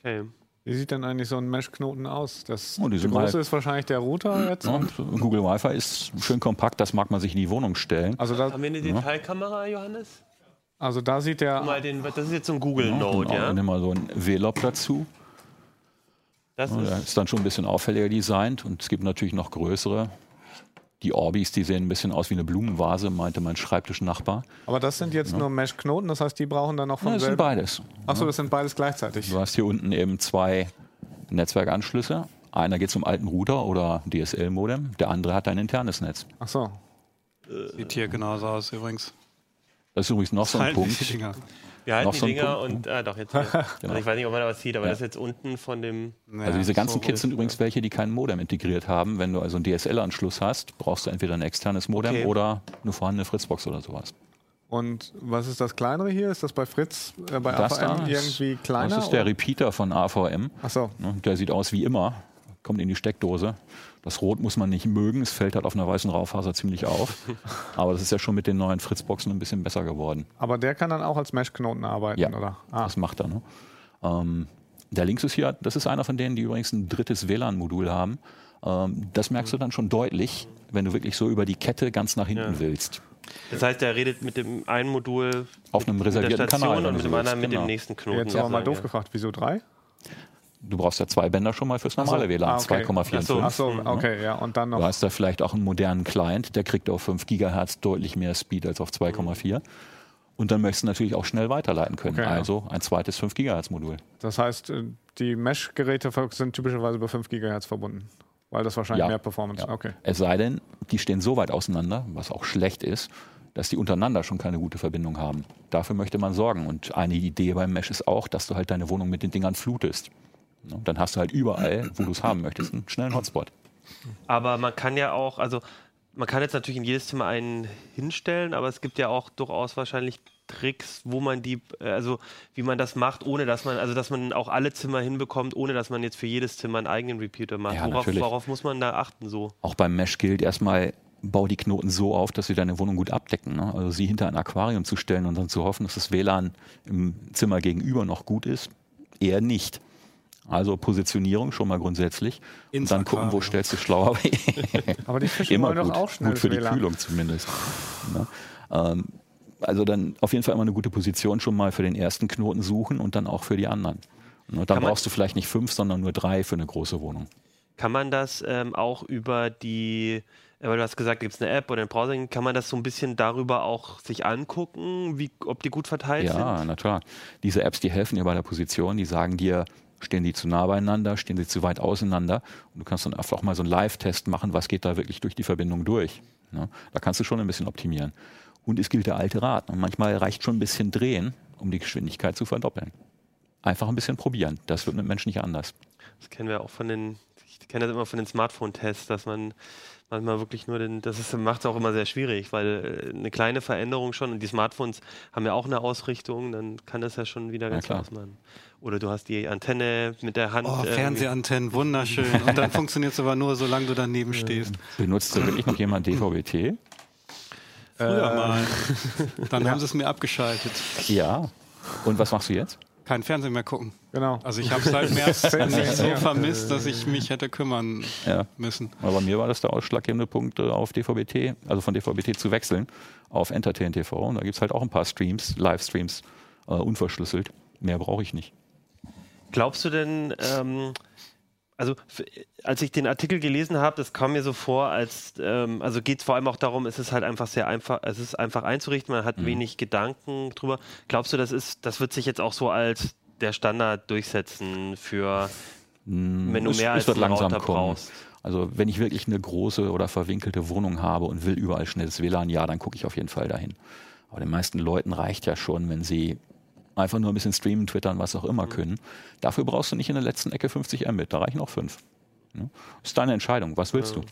okay. 0.00 0.22
Wie 0.66 0.74
sieht 0.74 0.90
denn 0.90 1.04
eigentlich 1.04 1.28
so 1.28 1.36
ein 1.38 1.48
Mesh-Knoten 1.48 2.06
aus? 2.08 2.42
Das 2.42 2.76
Oh, 2.82 2.88
große 2.88 3.38
ist 3.38 3.52
wahrscheinlich 3.52 3.86
der 3.86 4.00
Router 4.00 4.50
jetzt. 4.50 4.64
Ja, 4.66 4.72
Und, 4.74 4.92
Google 5.20 5.44
Wi-Fi 5.44 5.68
ist 5.76 6.10
schön 6.20 6.40
kompakt, 6.40 6.80
das 6.80 6.92
mag 6.92 7.08
man 7.12 7.20
sich 7.20 7.32
in 7.34 7.38
die 7.38 7.48
Wohnung 7.48 7.76
stellen. 7.76 8.18
also, 8.18 8.34
da, 8.36 8.50
Haben 8.50 8.60
wir 8.64 8.70
eine 8.70 8.82
Detailkamera, 8.82 9.66
Johannes? 9.68 10.24
also 10.80 11.00
da 11.00 11.20
sieht 11.20 11.40
der. 11.40 11.62
Mal 11.62 11.80
den, 11.80 12.02
das 12.02 12.18
ist 12.18 12.32
jetzt 12.32 12.48
so 12.48 12.52
ein 12.54 12.58
Google 12.58 12.88
Ja, 12.88 12.96
Node, 12.96 13.28
genau, 13.28 13.40
ja? 13.40 13.52
Nimm 13.52 13.64
mal 13.64 13.78
so 13.78 13.92
ein 13.92 14.10
VLOP 14.20 14.60
dazu. 14.60 15.06
Das 16.56 16.72
Ja, 16.72 16.80
ist, 16.82 17.04
ist 17.08 17.16
dann 17.16 17.28
schon 17.28 17.38
ein 17.38 17.44
bisschen 17.44 17.64
auffälliger 17.64 18.08
designt 18.08 18.64
und 18.64 18.82
es 18.82 18.88
gibt 18.88 19.04
natürlich 19.04 19.34
noch 19.34 19.52
größere. 19.52 20.10
Die 21.06 21.14
Orbis, 21.14 21.52
die 21.52 21.62
sehen 21.62 21.84
ein 21.84 21.88
bisschen 21.88 22.10
aus 22.10 22.30
wie 22.30 22.34
eine 22.34 22.42
Blumenvase, 22.42 23.10
meinte 23.10 23.40
mein 23.40 23.54
Schreibtischnachbar. 23.54 24.42
Aber 24.66 24.80
das 24.80 24.98
sind 24.98 25.14
jetzt 25.14 25.38
nur 25.38 25.48
Mesh-Knoten, 25.48 26.08
das 26.08 26.20
heißt, 26.20 26.36
die 26.36 26.46
brauchen 26.46 26.76
dann 26.76 26.90
auch 26.90 26.98
Ja, 26.98 27.04
von 27.04 27.12
das 27.12 27.22
sind 27.22 27.36
beides. 27.36 27.80
Achso, 28.08 28.26
das 28.26 28.34
sind 28.34 28.50
beides 28.50 28.74
gleichzeitig. 28.74 29.30
Du 29.30 29.38
hast 29.38 29.54
hier 29.54 29.64
unten 29.66 29.92
eben 29.92 30.18
zwei 30.18 30.66
Netzwerkanschlüsse. 31.30 32.24
Einer 32.50 32.80
geht 32.80 32.90
zum 32.90 33.04
alten 33.04 33.28
Router 33.28 33.66
oder 33.66 34.02
DSL-Modem, 34.12 34.96
der 34.98 35.10
andere 35.10 35.32
hat 35.32 35.46
ein 35.46 35.58
internes 35.58 36.00
Netz. 36.00 36.26
Ach 36.40 36.48
so. 36.48 36.72
Sieht 37.76 37.92
hier 37.92 38.08
genauso 38.08 38.48
aus 38.48 38.72
übrigens. 38.72 39.14
Das 39.94 40.06
ist 40.06 40.10
übrigens 40.10 40.32
noch 40.32 40.48
so 40.48 40.58
ein 40.58 40.64
Halten 40.64 40.74
Punkt. 40.74 41.34
Wir 41.86 41.94
halten 41.94 42.06
Noch 42.08 42.12
die 42.14 42.18
so 42.20 42.26
Dinger 42.26 42.54
Punkt, 42.56 42.86
und, 42.86 42.88
ah, 42.88 43.02
doch, 43.02 43.16
jetzt. 43.16 43.32
hier. 43.32 43.44
also 43.44 43.94
ich 43.96 44.04
weiß 44.04 44.16
nicht, 44.16 44.26
ob 44.26 44.32
man 44.32 44.40
da 44.42 44.46
was 44.48 44.60
sieht, 44.60 44.76
aber 44.76 44.86
Ja. 44.86 44.90
das 44.90 44.98
ist 44.98 45.04
jetzt 45.04 45.16
unten 45.16 45.56
von 45.56 45.80
dem. 45.80 46.12
Also 46.38 46.58
diese 46.58 46.74
ganzen 46.74 46.94
so 46.94 47.00
Kits 47.00 47.20
sind 47.22 47.32
übrigens 47.32 47.58
welche, 47.60 47.80
die 47.80 47.88
kein 47.90 48.10
Modem 48.10 48.38
integriert 48.40 48.86
haben. 48.88 49.18
Wenn 49.18 49.32
du 49.32 49.40
also 49.40 49.56
einen 49.56 49.64
DSL-Anschluss 49.64 50.40
hast, 50.42 50.76
brauchst 50.78 51.06
du 51.06 51.10
entweder 51.10 51.34
ein 51.34 51.42
externes 51.42 51.88
Modem 51.88 52.10
Okay. 52.16 52.24
oder 52.26 52.60
eine 52.82 52.92
vorhandene 52.92 53.24
Fritzbox 53.24 53.66
oder 53.66 53.80
sowas. 53.80 54.12
Und 54.68 55.12
was 55.20 55.46
ist 55.46 55.60
das 55.60 55.76
kleinere 55.76 56.10
hier? 56.10 56.28
Ist 56.28 56.42
das 56.42 56.52
bei 56.52 56.66
Fritz, 56.66 57.14
äh, 57.32 57.38
bei 57.38 57.52
Das 57.52 57.78
AVM 57.80 57.98
da 57.98 58.06
ist- 58.08 58.40
irgendwie 58.40 58.56
kleiner? 58.64 58.96
Das 58.96 59.04
ist 59.04 59.10
der? 59.12 59.24
Repeater 59.24 59.70
von 59.70 59.92
AVM. 59.92 60.50
Ach 60.62 60.70
so. 60.70 60.90
Ne, 60.98 61.14
Der 61.24 61.36
sieht 61.36 61.52
aus 61.52 61.70
wie 61.72 61.84
immer, 61.84 62.14
kommt 62.66 62.80
in 62.80 62.88
die 62.88 62.96
Steckdose. 62.96 63.54
Das 64.02 64.20
Rot 64.20 64.40
muss 64.40 64.56
man 64.56 64.68
nicht 64.68 64.84
mögen, 64.86 65.22
es 65.22 65.30
fällt 65.32 65.54
halt 65.54 65.64
auf 65.64 65.74
einer 65.74 65.86
weißen 65.88 66.10
Raufaser 66.10 66.52
ziemlich 66.52 66.84
auf. 66.84 67.16
Aber 67.76 67.92
das 67.92 68.02
ist 68.02 68.12
ja 68.12 68.18
schon 68.18 68.34
mit 68.34 68.46
den 68.46 68.56
neuen 68.58 68.80
Fritzboxen 68.80 69.32
ein 69.32 69.38
bisschen 69.38 69.62
besser 69.62 69.84
geworden. 69.84 70.26
Aber 70.38 70.58
der 70.58 70.74
kann 70.74 70.90
dann 70.90 71.02
auch 71.02 71.16
als 71.16 71.32
Mesh-Knoten 71.32 71.84
arbeiten, 71.84 72.20
Ja, 72.20 72.28
oder? 72.28 72.56
Ah, 72.70 72.82
das 72.84 72.96
macht 72.96 73.20
er. 73.20 73.28
Ne? 73.28 73.40
Ähm, 74.02 74.46
der 74.90 75.04
Linksys 75.04 75.32
hier, 75.32 75.56
das 75.62 75.76
ist 75.76 75.86
einer 75.86 76.04
von 76.04 76.16
denen, 76.16 76.36
die 76.36 76.42
übrigens 76.42 76.72
ein 76.72 76.88
drittes 76.88 77.28
WLAN-Modul 77.28 77.88
haben. 77.90 78.18
Ähm, 78.64 79.08
das 79.12 79.30
merkst 79.30 79.52
du 79.52 79.58
dann 79.58 79.72
schon 79.72 79.88
deutlich, 79.88 80.46
wenn 80.72 80.84
du 80.84 80.92
wirklich 80.92 81.16
so 81.16 81.28
über 81.30 81.44
die 81.46 81.54
Kette 81.56 81.90
ganz 81.92 82.16
nach 82.16 82.26
hinten 82.28 82.54
Ja. 82.54 82.58
willst. 82.60 83.02
Das 83.50 83.62
heißt, 83.62 83.82
er 83.82 83.94
redet 83.96 84.22
mit 84.22 84.36
dem 84.36 84.68
einen 84.68 84.88
Modul 84.88 85.46
Auf 85.72 85.88
einem 85.88 86.00
reservierten 86.00 86.46
Station 86.48 86.60
Kanal. 86.60 86.86
und 86.86 86.94
mit 86.96 87.04
dem 87.04 87.12
anderen 87.14 87.38
willst. 87.38 87.42
mit 87.42 87.52
dem 87.52 87.56
Genau. 87.58 87.66
nächsten 87.66 87.96
Knoten. 87.96 88.18
Jetzt 88.20 88.36
aber 88.36 88.48
mal 88.48 88.62
doof 88.64 88.76
ja. 88.76 88.82
gefragt, 88.82 89.08
wieso 89.12 89.30
drei? 89.32 89.60
Du 90.68 90.76
brauchst 90.76 90.98
ja 91.00 91.06
zwei 91.06 91.28
Bänder 91.28 91.52
schon 91.52 91.68
mal 91.68 91.78
fürs 91.78 91.96
normale 91.96 92.24
so. 92.24 92.28
WLAN, 92.28 92.48
Ah, 92.50 92.56
okay. 92.56 92.82
2,45. 92.84 93.40
Ach 93.42 93.50
so, 93.50 93.72
okay, 93.84 94.22
ja. 94.22 94.34
Und 94.34 94.56
dann 94.56 94.70
Du 94.70 94.78
noch. 94.78 94.84
hast 94.84 95.02
da 95.02 95.10
vielleicht 95.10 95.42
auch 95.42 95.54
einen 95.54 95.64
modernen 95.64 96.04
Client, 96.04 96.56
der 96.56 96.64
kriegt 96.64 96.90
auf 96.90 97.02
5 97.02 97.26
Gigahertz 97.26 97.78
deutlich 97.80 98.16
mehr 98.16 98.34
Speed 98.34 98.66
als 98.66 98.80
auf 98.80 98.90
2,4. 98.90 99.60
Und 100.36 100.50
dann 100.50 100.60
möchtest 100.60 100.82
du 100.82 100.86
natürlich 100.88 101.14
auch 101.14 101.24
schnell 101.24 101.48
weiterleiten 101.48 101.96
können. 101.96 102.14
Okay, 102.18 102.24
ja. 102.28 102.30
also 102.30 102.64
ein 102.68 102.80
zweites 102.80 103.16
5 103.18 103.34
Gigahertz 103.34 103.70
Modul. 103.70 103.96
Das 104.20 104.38
heißt, 104.38 104.70
äh, 104.70 104.84
die 105.18 105.34
Mesh-Geräte 105.36 106.10
sind 106.30 106.54
typischerweise 106.54 106.96
über 106.96 107.08
5 107.08 107.28
GHz 107.28 107.64
verbunden. 107.66 108.08
Weil 108.50 108.62
das 108.62 108.76
wahrscheinlich 108.76 109.02
Ja. 109.02 109.08
mehr 109.08 109.18
Performance. 109.18 109.64
Ja. 109.66 109.72
Okay. 109.72 109.92
Es 110.02 110.18
sei 110.18 110.36
denn, 110.36 110.60
die 110.90 110.98
stehen 110.98 111.20
so 111.20 111.36
weit 111.36 111.50
auseinander, 111.50 112.04
was 112.12 112.30
auch 112.30 112.44
schlecht 112.44 112.82
ist, 112.84 113.10
dass 113.54 113.70
die 113.70 113.76
untereinander 113.76 114.22
schon 114.22 114.38
keine 114.38 114.58
gute 114.58 114.78
Verbindung 114.78 115.18
haben. 115.18 115.44
Dafür 115.70 115.96
möchte 115.96 116.18
man 116.18 116.34
sorgen. 116.34 116.66
Und 116.66 116.94
eine 116.96 117.14
Idee 117.14 117.54
beim 117.54 117.72
Mesh 117.72 117.90
ist 117.90 118.06
auch, 118.06 118.28
dass 118.28 118.46
du 118.46 118.54
halt 118.54 118.70
deine 118.70 118.88
Wohnung 118.90 119.08
mit 119.08 119.22
den 119.22 119.30
Dingern 119.30 119.54
flutest. 119.54 120.10
Ne? 120.68 120.80
Dann 120.84 120.98
hast 120.98 121.16
du 121.16 121.20
halt 121.20 121.32
überall, 121.32 121.90
wo 121.94 122.04
du 122.04 122.10
es 122.10 122.22
haben 122.22 122.42
möchtest, 122.42 122.72
einen 122.72 122.84
schnellen 122.88 123.14
Hotspot. 123.14 123.52
Aber 124.26 124.58
man 124.58 124.74
kann 124.74 124.96
ja 124.96 125.12
auch, 125.12 125.38
also 125.38 125.60
man 126.14 126.26
kann 126.26 126.42
jetzt 126.42 126.54
natürlich 126.54 126.78
in 126.78 126.84
jedes 126.84 127.08
Zimmer 127.08 127.26
einen 127.26 127.68
hinstellen, 127.94 128.54
aber 128.54 128.68
es 128.68 128.80
gibt 128.80 128.98
ja 128.98 129.08
auch 129.08 129.28
durchaus 129.28 129.76
wahrscheinlich 129.76 130.18
Tricks, 130.46 131.02
wo 131.04 131.20
man 131.20 131.42
die, 131.42 131.60
äh, 131.80 131.90
also 131.90 132.18
wie 132.54 132.62
man 132.62 132.78
das 132.78 132.96
macht, 132.96 133.26
ohne 133.26 133.46
dass 133.46 133.64
man, 133.64 133.78
also 133.78 133.94
dass 133.94 134.10
man 134.10 134.32
auch 134.32 134.48
alle 134.48 134.72
Zimmer 134.72 135.00
hinbekommt, 135.00 135.56
ohne 135.56 135.72
dass 135.72 135.90
man 135.90 136.02
jetzt 136.02 136.16
für 136.16 136.26
jedes 136.26 136.56
Zimmer 136.56 136.78
einen 136.78 136.86
eigenen 136.86 137.18
Repeater 137.18 137.58
macht. 137.58 137.74
Ja, 137.74 137.86
worauf, 137.86 138.06
worauf 138.06 138.46
muss 138.46 138.64
man 138.64 138.80
da 138.80 138.94
achten 138.94 139.28
so? 139.28 139.52
Auch 139.60 139.74
beim 139.74 139.96
Mesh 139.96 140.18
gilt 140.18 140.42
erstmal, 140.42 140.92
bau 141.22 141.46
die 141.46 141.56
Knoten 141.56 141.90
so 141.90 142.14
auf, 142.14 142.32
dass 142.32 142.46
sie 142.46 142.54
deine 142.54 142.78
Wohnung 142.78 142.96
gut 142.96 143.10
abdecken. 143.10 143.56
Ne? 143.56 143.74
Also 143.74 143.90
sie 143.90 144.06
hinter 144.06 144.28
ein 144.28 144.36
Aquarium 144.36 144.84
zu 144.84 144.96
stellen 144.96 145.26
und 145.26 145.36
dann 145.36 145.48
zu 145.48 145.64
hoffen, 145.64 145.84
dass 145.84 145.94
das 145.94 146.12
WLAN 146.12 146.52
im 146.84 147.14
Zimmer 147.32 147.60
gegenüber 147.60 148.04
noch 148.04 148.24
gut 148.26 148.46
ist, 148.46 148.70
eher 149.20 149.40
nicht. 149.40 149.80
Also 150.48 150.76
Positionierung 150.76 151.50
schon 151.52 151.68
mal 151.68 151.78
grundsätzlich. 151.78 152.40
Ins 152.70 152.90
und 152.92 152.98
dann 152.98 153.04
gucken, 153.04 153.32
wo 153.32 153.40
stellst 153.40 153.72
du 153.72 153.76
schlauer. 153.76 154.16
Aber 155.06 155.18
die 155.20 155.28
Fische 155.28 155.54
immer 155.54 155.68
gut, 155.74 155.78
doch 155.78 155.90
auch 155.90 156.08
schnell 156.10 156.30
gut 156.30 156.38
für 156.38 156.48
die 156.48 156.56
WLAN. 156.58 156.74
Kühlung 156.74 156.96
zumindest. 156.98 157.48
Ne? 158.14 158.26
Ähm, 158.70 159.04
also 159.60 159.84
dann 159.84 160.14
auf 160.20 160.32
jeden 160.32 160.42
Fall 160.42 160.54
immer 160.54 160.62
eine 160.62 160.72
gute 160.72 160.90
Position 160.90 161.40
schon 161.40 161.56
mal 161.56 161.72
für 161.72 161.82
den 161.82 161.94
ersten 161.96 162.28
Knoten 162.28 162.62
suchen 162.62 163.00
und 163.00 163.16
dann 163.16 163.26
auch 163.26 163.42
für 163.44 163.56
die 163.56 163.66
anderen. 163.66 163.98
Und 164.48 164.58
dann 164.58 164.66
Kann 164.66 164.82
man- 164.82 164.90
brauchst 164.90 165.04
du 165.06 165.10
vielleicht 165.10 165.34
nicht 165.34 165.48
fünf, 165.48 165.72
sondern 165.72 166.00
nur 166.00 166.12
drei 166.12 166.44
für 166.44 166.54
eine 166.54 166.66
große 166.66 167.00
Wohnung. 167.00 167.26
Kann 167.76 167.90
man 167.92 168.10
das 168.10 168.42
ähm, 168.46 168.74
auch 168.74 169.02
über 169.02 169.50
die, 169.50 170.22
äh, 170.60 170.68
weil 170.68 170.76
du 170.76 170.82
hast 170.82 170.96
gesagt, 170.96 171.20
gibt 171.20 171.34
es 171.34 171.42
eine 171.42 171.50
App 171.50 171.70
oder 171.70 171.82
ein 171.82 171.88
Browser, 171.88 172.26
kann 172.28 172.44
man 172.44 172.54
das 172.54 172.68
so 172.68 172.76
ein 172.76 172.82
bisschen 172.82 173.16
darüber 173.16 173.64
auch 173.64 173.98
sich 174.00 174.24
angucken, 174.24 175.18
wie, 175.18 175.30
ob 175.44 175.62
die 175.62 175.68
gut 175.70 175.88
verteilt 175.88 176.26
Ja, 176.26 176.58
sind? 176.58 176.68
na 176.68 176.76
klar. 176.76 177.00
Diese 177.42 177.62
Apps, 177.64 177.80
die 177.80 177.90
helfen 177.90 178.14
dir 178.16 178.24
bei 178.24 178.32
der 178.34 178.42
Position, 178.42 178.96
die 178.96 179.04
sagen 179.04 179.36
dir, 179.36 179.64
stehen 180.00 180.24
die 180.24 180.32
zu 180.32 180.48
nah 180.48 180.66
beieinander, 180.66 181.16
stehen 181.16 181.36
sie 181.36 181.46
zu 181.46 181.62
weit 181.62 181.80
auseinander. 181.80 182.42
Und 182.74 182.80
du 182.80 182.84
kannst 182.84 183.06
dann 183.06 183.14
einfach 183.14 183.38
auch 183.38 183.42
mal 183.42 183.54
so 183.54 183.62
einen 183.62 183.70
Live-Test 183.70 184.28
machen, 184.28 184.52
was 184.52 184.68
geht 184.68 184.84
da 184.84 184.96
wirklich 184.96 185.20
durch 185.20 185.34
die 185.34 185.42
Verbindung 185.42 185.84
durch. 185.84 186.22
Ne? 186.52 186.68
Da 186.92 187.00
kannst 187.00 187.20
du 187.20 187.24
schon 187.24 187.40
ein 187.40 187.46
bisschen 187.46 187.66
optimieren. 187.66 188.12
Und 188.64 188.78
es 188.78 188.88
gilt 188.88 189.06
der 189.06 189.16
alte 189.16 189.42
Rat. 189.42 189.70
Und 189.70 189.78
manchmal 189.78 190.16
reicht 190.16 190.42
schon 190.42 190.56
ein 190.56 190.60
bisschen 190.60 190.90
drehen, 190.90 191.34
um 191.58 191.70
die 191.70 191.78
Geschwindigkeit 191.78 192.36
zu 192.36 192.44
verdoppeln. 192.44 192.92
Einfach 193.62 193.88
ein 193.88 193.94
bisschen 193.94 194.16
probieren. 194.16 194.60
Das 194.66 194.86
wird 194.86 194.96
mit 194.96 195.06
Menschen 195.06 195.28
nicht 195.28 195.42
anders. 195.42 195.74
Das 196.20 196.30
kennen 196.30 196.48
wir 196.48 196.60
auch 196.60 196.70
von 196.70 196.88
den, 196.88 197.16
ich 197.46 197.68
kenne 197.68 197.86
das 197.86 197.94
immer 197.94 198.06
von 198.06 198.18
den 198.18 198.26
Smartphone-Tests, 198.26 199.06
dass 199.06 199.26
man 199.26 199.54
manchmal 200.10 200.38
wirklich 200.38 200.66
nur 200.66 200.78
den, 200.78 201.02
das 201.02 201.32
macht 201.32 201.60
es 201.60 201.66
auch 201.66 201.76
immer 201.76 201.92
sehr 201.92 202.06
schwierig, 202.06 202.52
weil 202.52 203.10
äh, 203.12 203.16
eine 203.16 203.30
kleine 203.30 203.60
Veränderung 203.60 204.12
schon, 204.12 204.32
und 204.32 204.40
die 204.40 204.46
Smartphones 204.46 205.00
haben 205.32 205.46
ja 205.46 205.52
auch 205.52 205.66
eine 205.66 205.80
Ausrichtung, 205.80 206.52
dann 206.52 206.84
kann 206.86 207.00
das 207.00 207.16
ja 207.16 207.24
schon 207.24 207.52
wieder 207.52 207.70
ganz 207.70 207.86
klar. 207.86 208.00
ausmachen. 208.00 208.36
Oder 208.86 209.00
du 209.00 209.10
hast 209.10 209.26
die 209.28 209.48
Antenne 209.48 210.14
mit 210.22 210.36
der 210.36 210.52
Hand. 210.52 210.68
Oh, 210.70 210.84
äh, 210.84 210.92
Fernsehantennen, 210.92 211.72
wunderschön. 211.72 212.24
Und 212.46 212.56
dann 212.56 212.70
funktioniert 212.70 213.12
es 213.14 213.18
aber 213.18 213.34
nur, 213.34 213.56
solange 213.56 213.86
du 213.86 213.94
daneben 213.94 214.32
stehst. 214.32 214.74
Benutzt 214.96 215.34
da 215.34 215.44
wirklich 215.44 215.66
noch 215.66 215.76
jemand 215.76 216.06
DVB-T? 216.06 216.76
Früher 217.96 218.08
Äh, 218.30 218.36
mal. 218.36 218.64
Dann 219.50 219.68
haben 219.68 219.80
sie 219.80 219.86
es 219.86 219.94
mir 219.94 220.06
abgeschaltet. 220.06 220.70
Ja. 221.08 221.50
Und 222.04 222.20
was 222.20 222.30
machst 222.30 222.48
du 222.48 222.52
jetzt? 222.52 222.78
Kein 223.06 223.24
Fernsehen 223.24 223.52
mehr 223.54 223.64
gucken. 223.64 223.90
Genau. 224.12 224.38
Also 224.44 224.60
ich 224.60 224.70
habe 224.70 224.82
seit 224.82 225.10
März 225.12 225.42
nicht 225.52 225.96
so 225.96 226.04
Ja. 226.06 226.14
vermisst, 226.16 226.70
dass 226.70 226.86
ich 226.86 227.08
mich 227.08 227.30
hätte 227.30 227.48
kümmern 227.48 228.04
Ja. 228.24 228.46
müssen. 228.56 228.90
Aber 229.02 229.12
bei 229.14 229.20
mir 229.22 229.36
war 229.38 229.48
das 229.48 229.62
der 229.62 229.72
ausschlaggebende 229.72 230.28
Punkt, 230.28 230.60
äh, 230.60 230.62
auf 230.62 230.92
DVB-T, 230.92 231.54
also 231.66 231.80
von 231.80 231.92
DVB-T 231.92 232.34
zu 232.34 232.52
wechseln 232.52 232.86
auf 233.30 233.50
Entertain 233.50 233.92
TV. 233.92 234.16
Und 234.16 234.36
da 234.36 234.42
gibt 234.42 234.54
es 234.54 234.60
halt 234.60 234.70
auch 234.70 234.82
ein 234.82 234.90
paar 234.90 235.04
Streams, 235.04 235.56
Livestreams, 235.58 236.22
äh, 236.68 236.72
unverschlüsselt. 236.74 237.48
Mehr 237.80 237.98
brauche 237.98 238.22
ich 238.22 238.32
nicht. 238.32 238.52
Glaubst 239.52 239.84
du 239.84 239.90
denn, 239.90 240.34
ähm, 240.38 240.92
also 241.76 241.94
als 242.64 242.80
ich 242.82 242.90
den 242.90 243.06
Artikel 243.06 243.38
gelesen 243.38 243.76
habe, 243.76 243.96
das 243.96 244.12
kam 244.12 244.32
mir 244.32 244.42
so 244.42 244.52
vor, 244.52 244.86
als 244.86 245.34
ähm, 245.38 245.82
also 245.82 246.00
geht 246.02 246.20
es 246.20 246.24
vor 246.24 246.34
allem 246.34 246.48
auch 246.48 246.56
darum, 246.56 246.86
es 246.86 246.98
ist 246.98 247.12
halt 247.12 247.22
einfach 247.24 247.46
sehr 247.46 247.66
einfach, 247.68 248.00
es 248.02 248.18
ist 248.18 248.34
einfach 248.38 248.62
einzurichten, 248.62 249.14
man 249.14 249.22
Mhm. 249.24 249.28
hat 249.28 249.44
wenig 249.44 249.76
Gedanken 249.76 250.50
drüber. 250.54 250.78
Glaubst 251.08 251.32
du, 251.32 251.36
das 251.36 251.52
ist, 251.52 251.84
das 251.86 252.00
wird 252.00 252.12
sich 252.12 252.24
jetzt 252.26 252.40
auch 252.40 252.52
so 252.52 252.70
als 252.70 253.14
der 253.40 253.52
Standard 253.52 254.10
durchsetzen 254.10 254.96
für 254.96 255.50
wenn 256.06 256.64
du 256.64 256.70
Es- 256.70 256.76
mehr 256.78 256.90
es 256.92 256.94
als 256.94 257.06
wird 257.08 257.16
einen 257.18 257.28
langsam 257.30 257.52
Router 257.52 257.64
kommen. 257.64 257.76
brauchst? 257.88 258.12
Also 258.42 258.70
wenn 258.76 258.88
ich 258.88 258.98
wirklich 259.00 259.26
eine 259.26 259.40
große 259.40 259.90
oder 259.90 260.06
verwinkelte 260.06 260.68
Wohnung 260.68 261.02
habe 261.02 261.24
und 261.24 261.44
will 261.44 261.54
überall 261.58 261.84
schnelles 261.84 262.22
WLAN, 262.22 262.48
ja, 262.48 262.64
dann 262.66 262.78
gucke 262.78 262.94
ich 262.96 263.04
auf 263.04 263.16
jeden 263.16 263.28
Fall 263.28 263.48
dahin. 263.48 263.74
Aber 264.30 264.38
den 264.40 264.48
meisten 264.50 264.78
Leuten 264.78 265.12
reicht 265.12 265.46
ja 265.46 265.56
schon, 265.56 265.88
wenn 265.88 266.04
sie 266.04 266.38
einfach 266.96 267.18
nur 267.18 267.30
ein 267.30 267.34
bisschen 267.34 267.52
streamen, 267.52 267.86
twittern, 267.86 268.18
was 268.18 268.34
auch 268.34 268.42
Mhm. 268.44 268.50
immer 268.50 268.66
können. 268.66 268.98
Dafür 269.40 269.64
brauchst 269.64 269.92
du 269.92 269.96
nicht 269.96 270.08
in 270.08 270.14
der 270.14 270.24
letzten 270.24 270.50
Ecke 270.52 270.68
50 270.68 271.06
Mbit, 271.06 271.32
da 271.32 271.38
reichen 271.38 271.60
auch 271.60 271.68
5. 271.68 271.98
Ne? 272.54 272.70
Ist 273.04 273.16
deine 273.16 273.32
Entscheidung, 273.34 273.76
was 273.76 273.92
willst 273.94 274.16
du? 274.16 274.22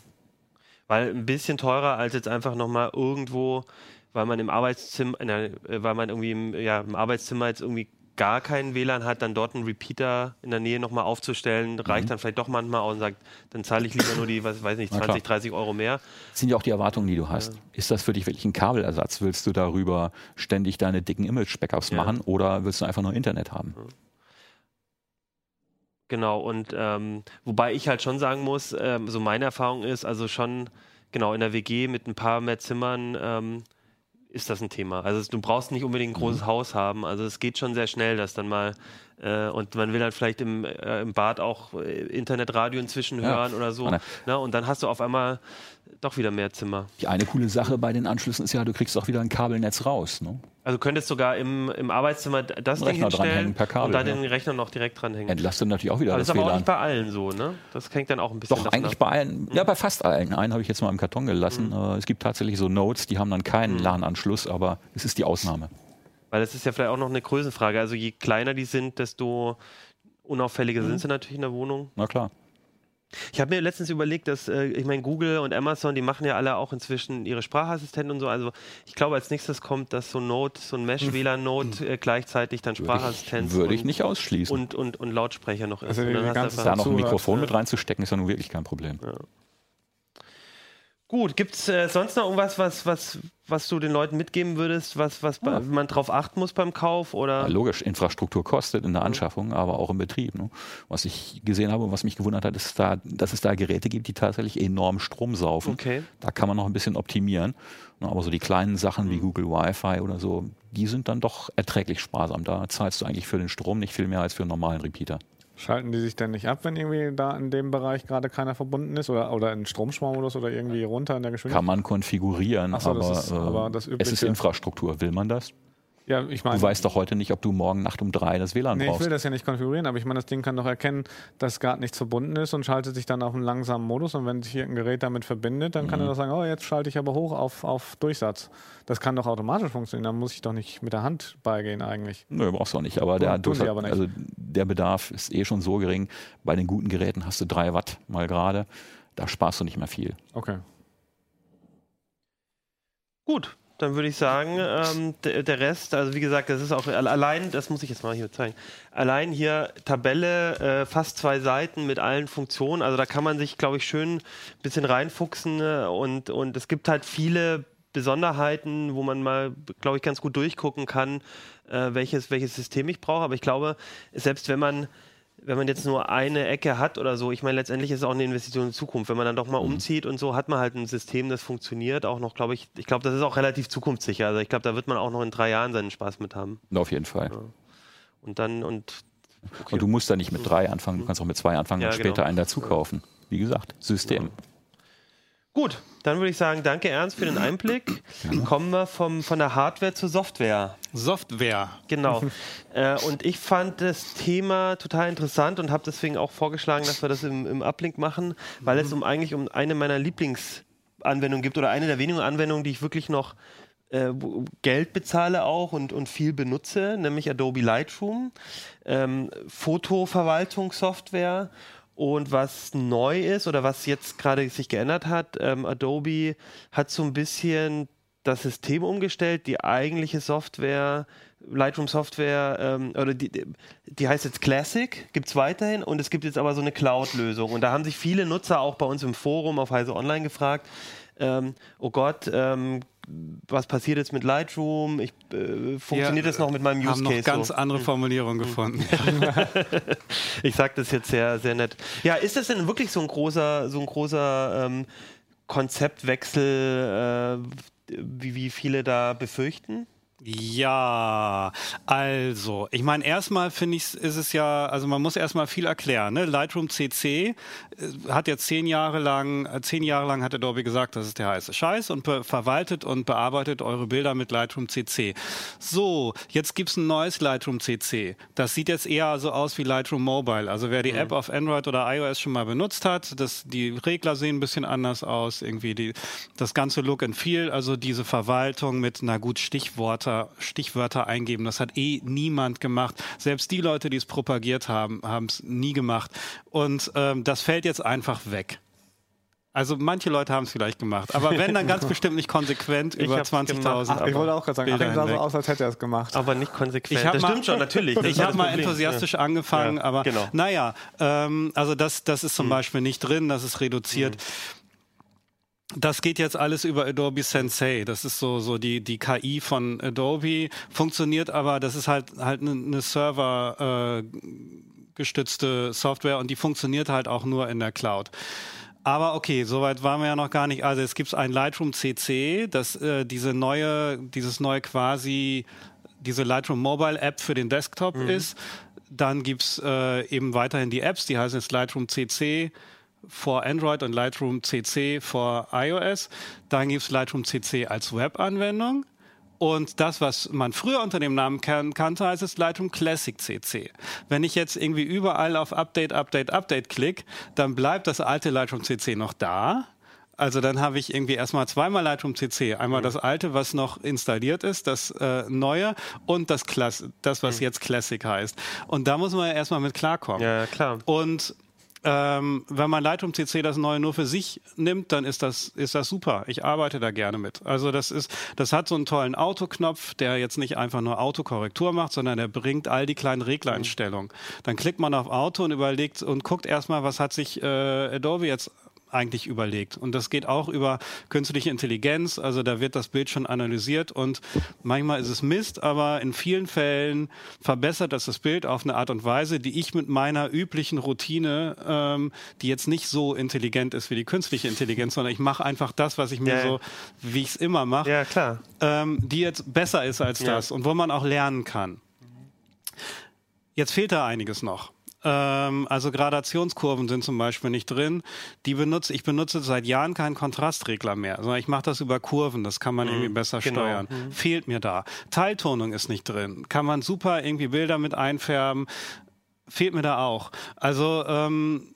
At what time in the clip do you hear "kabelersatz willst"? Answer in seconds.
18.52-19.47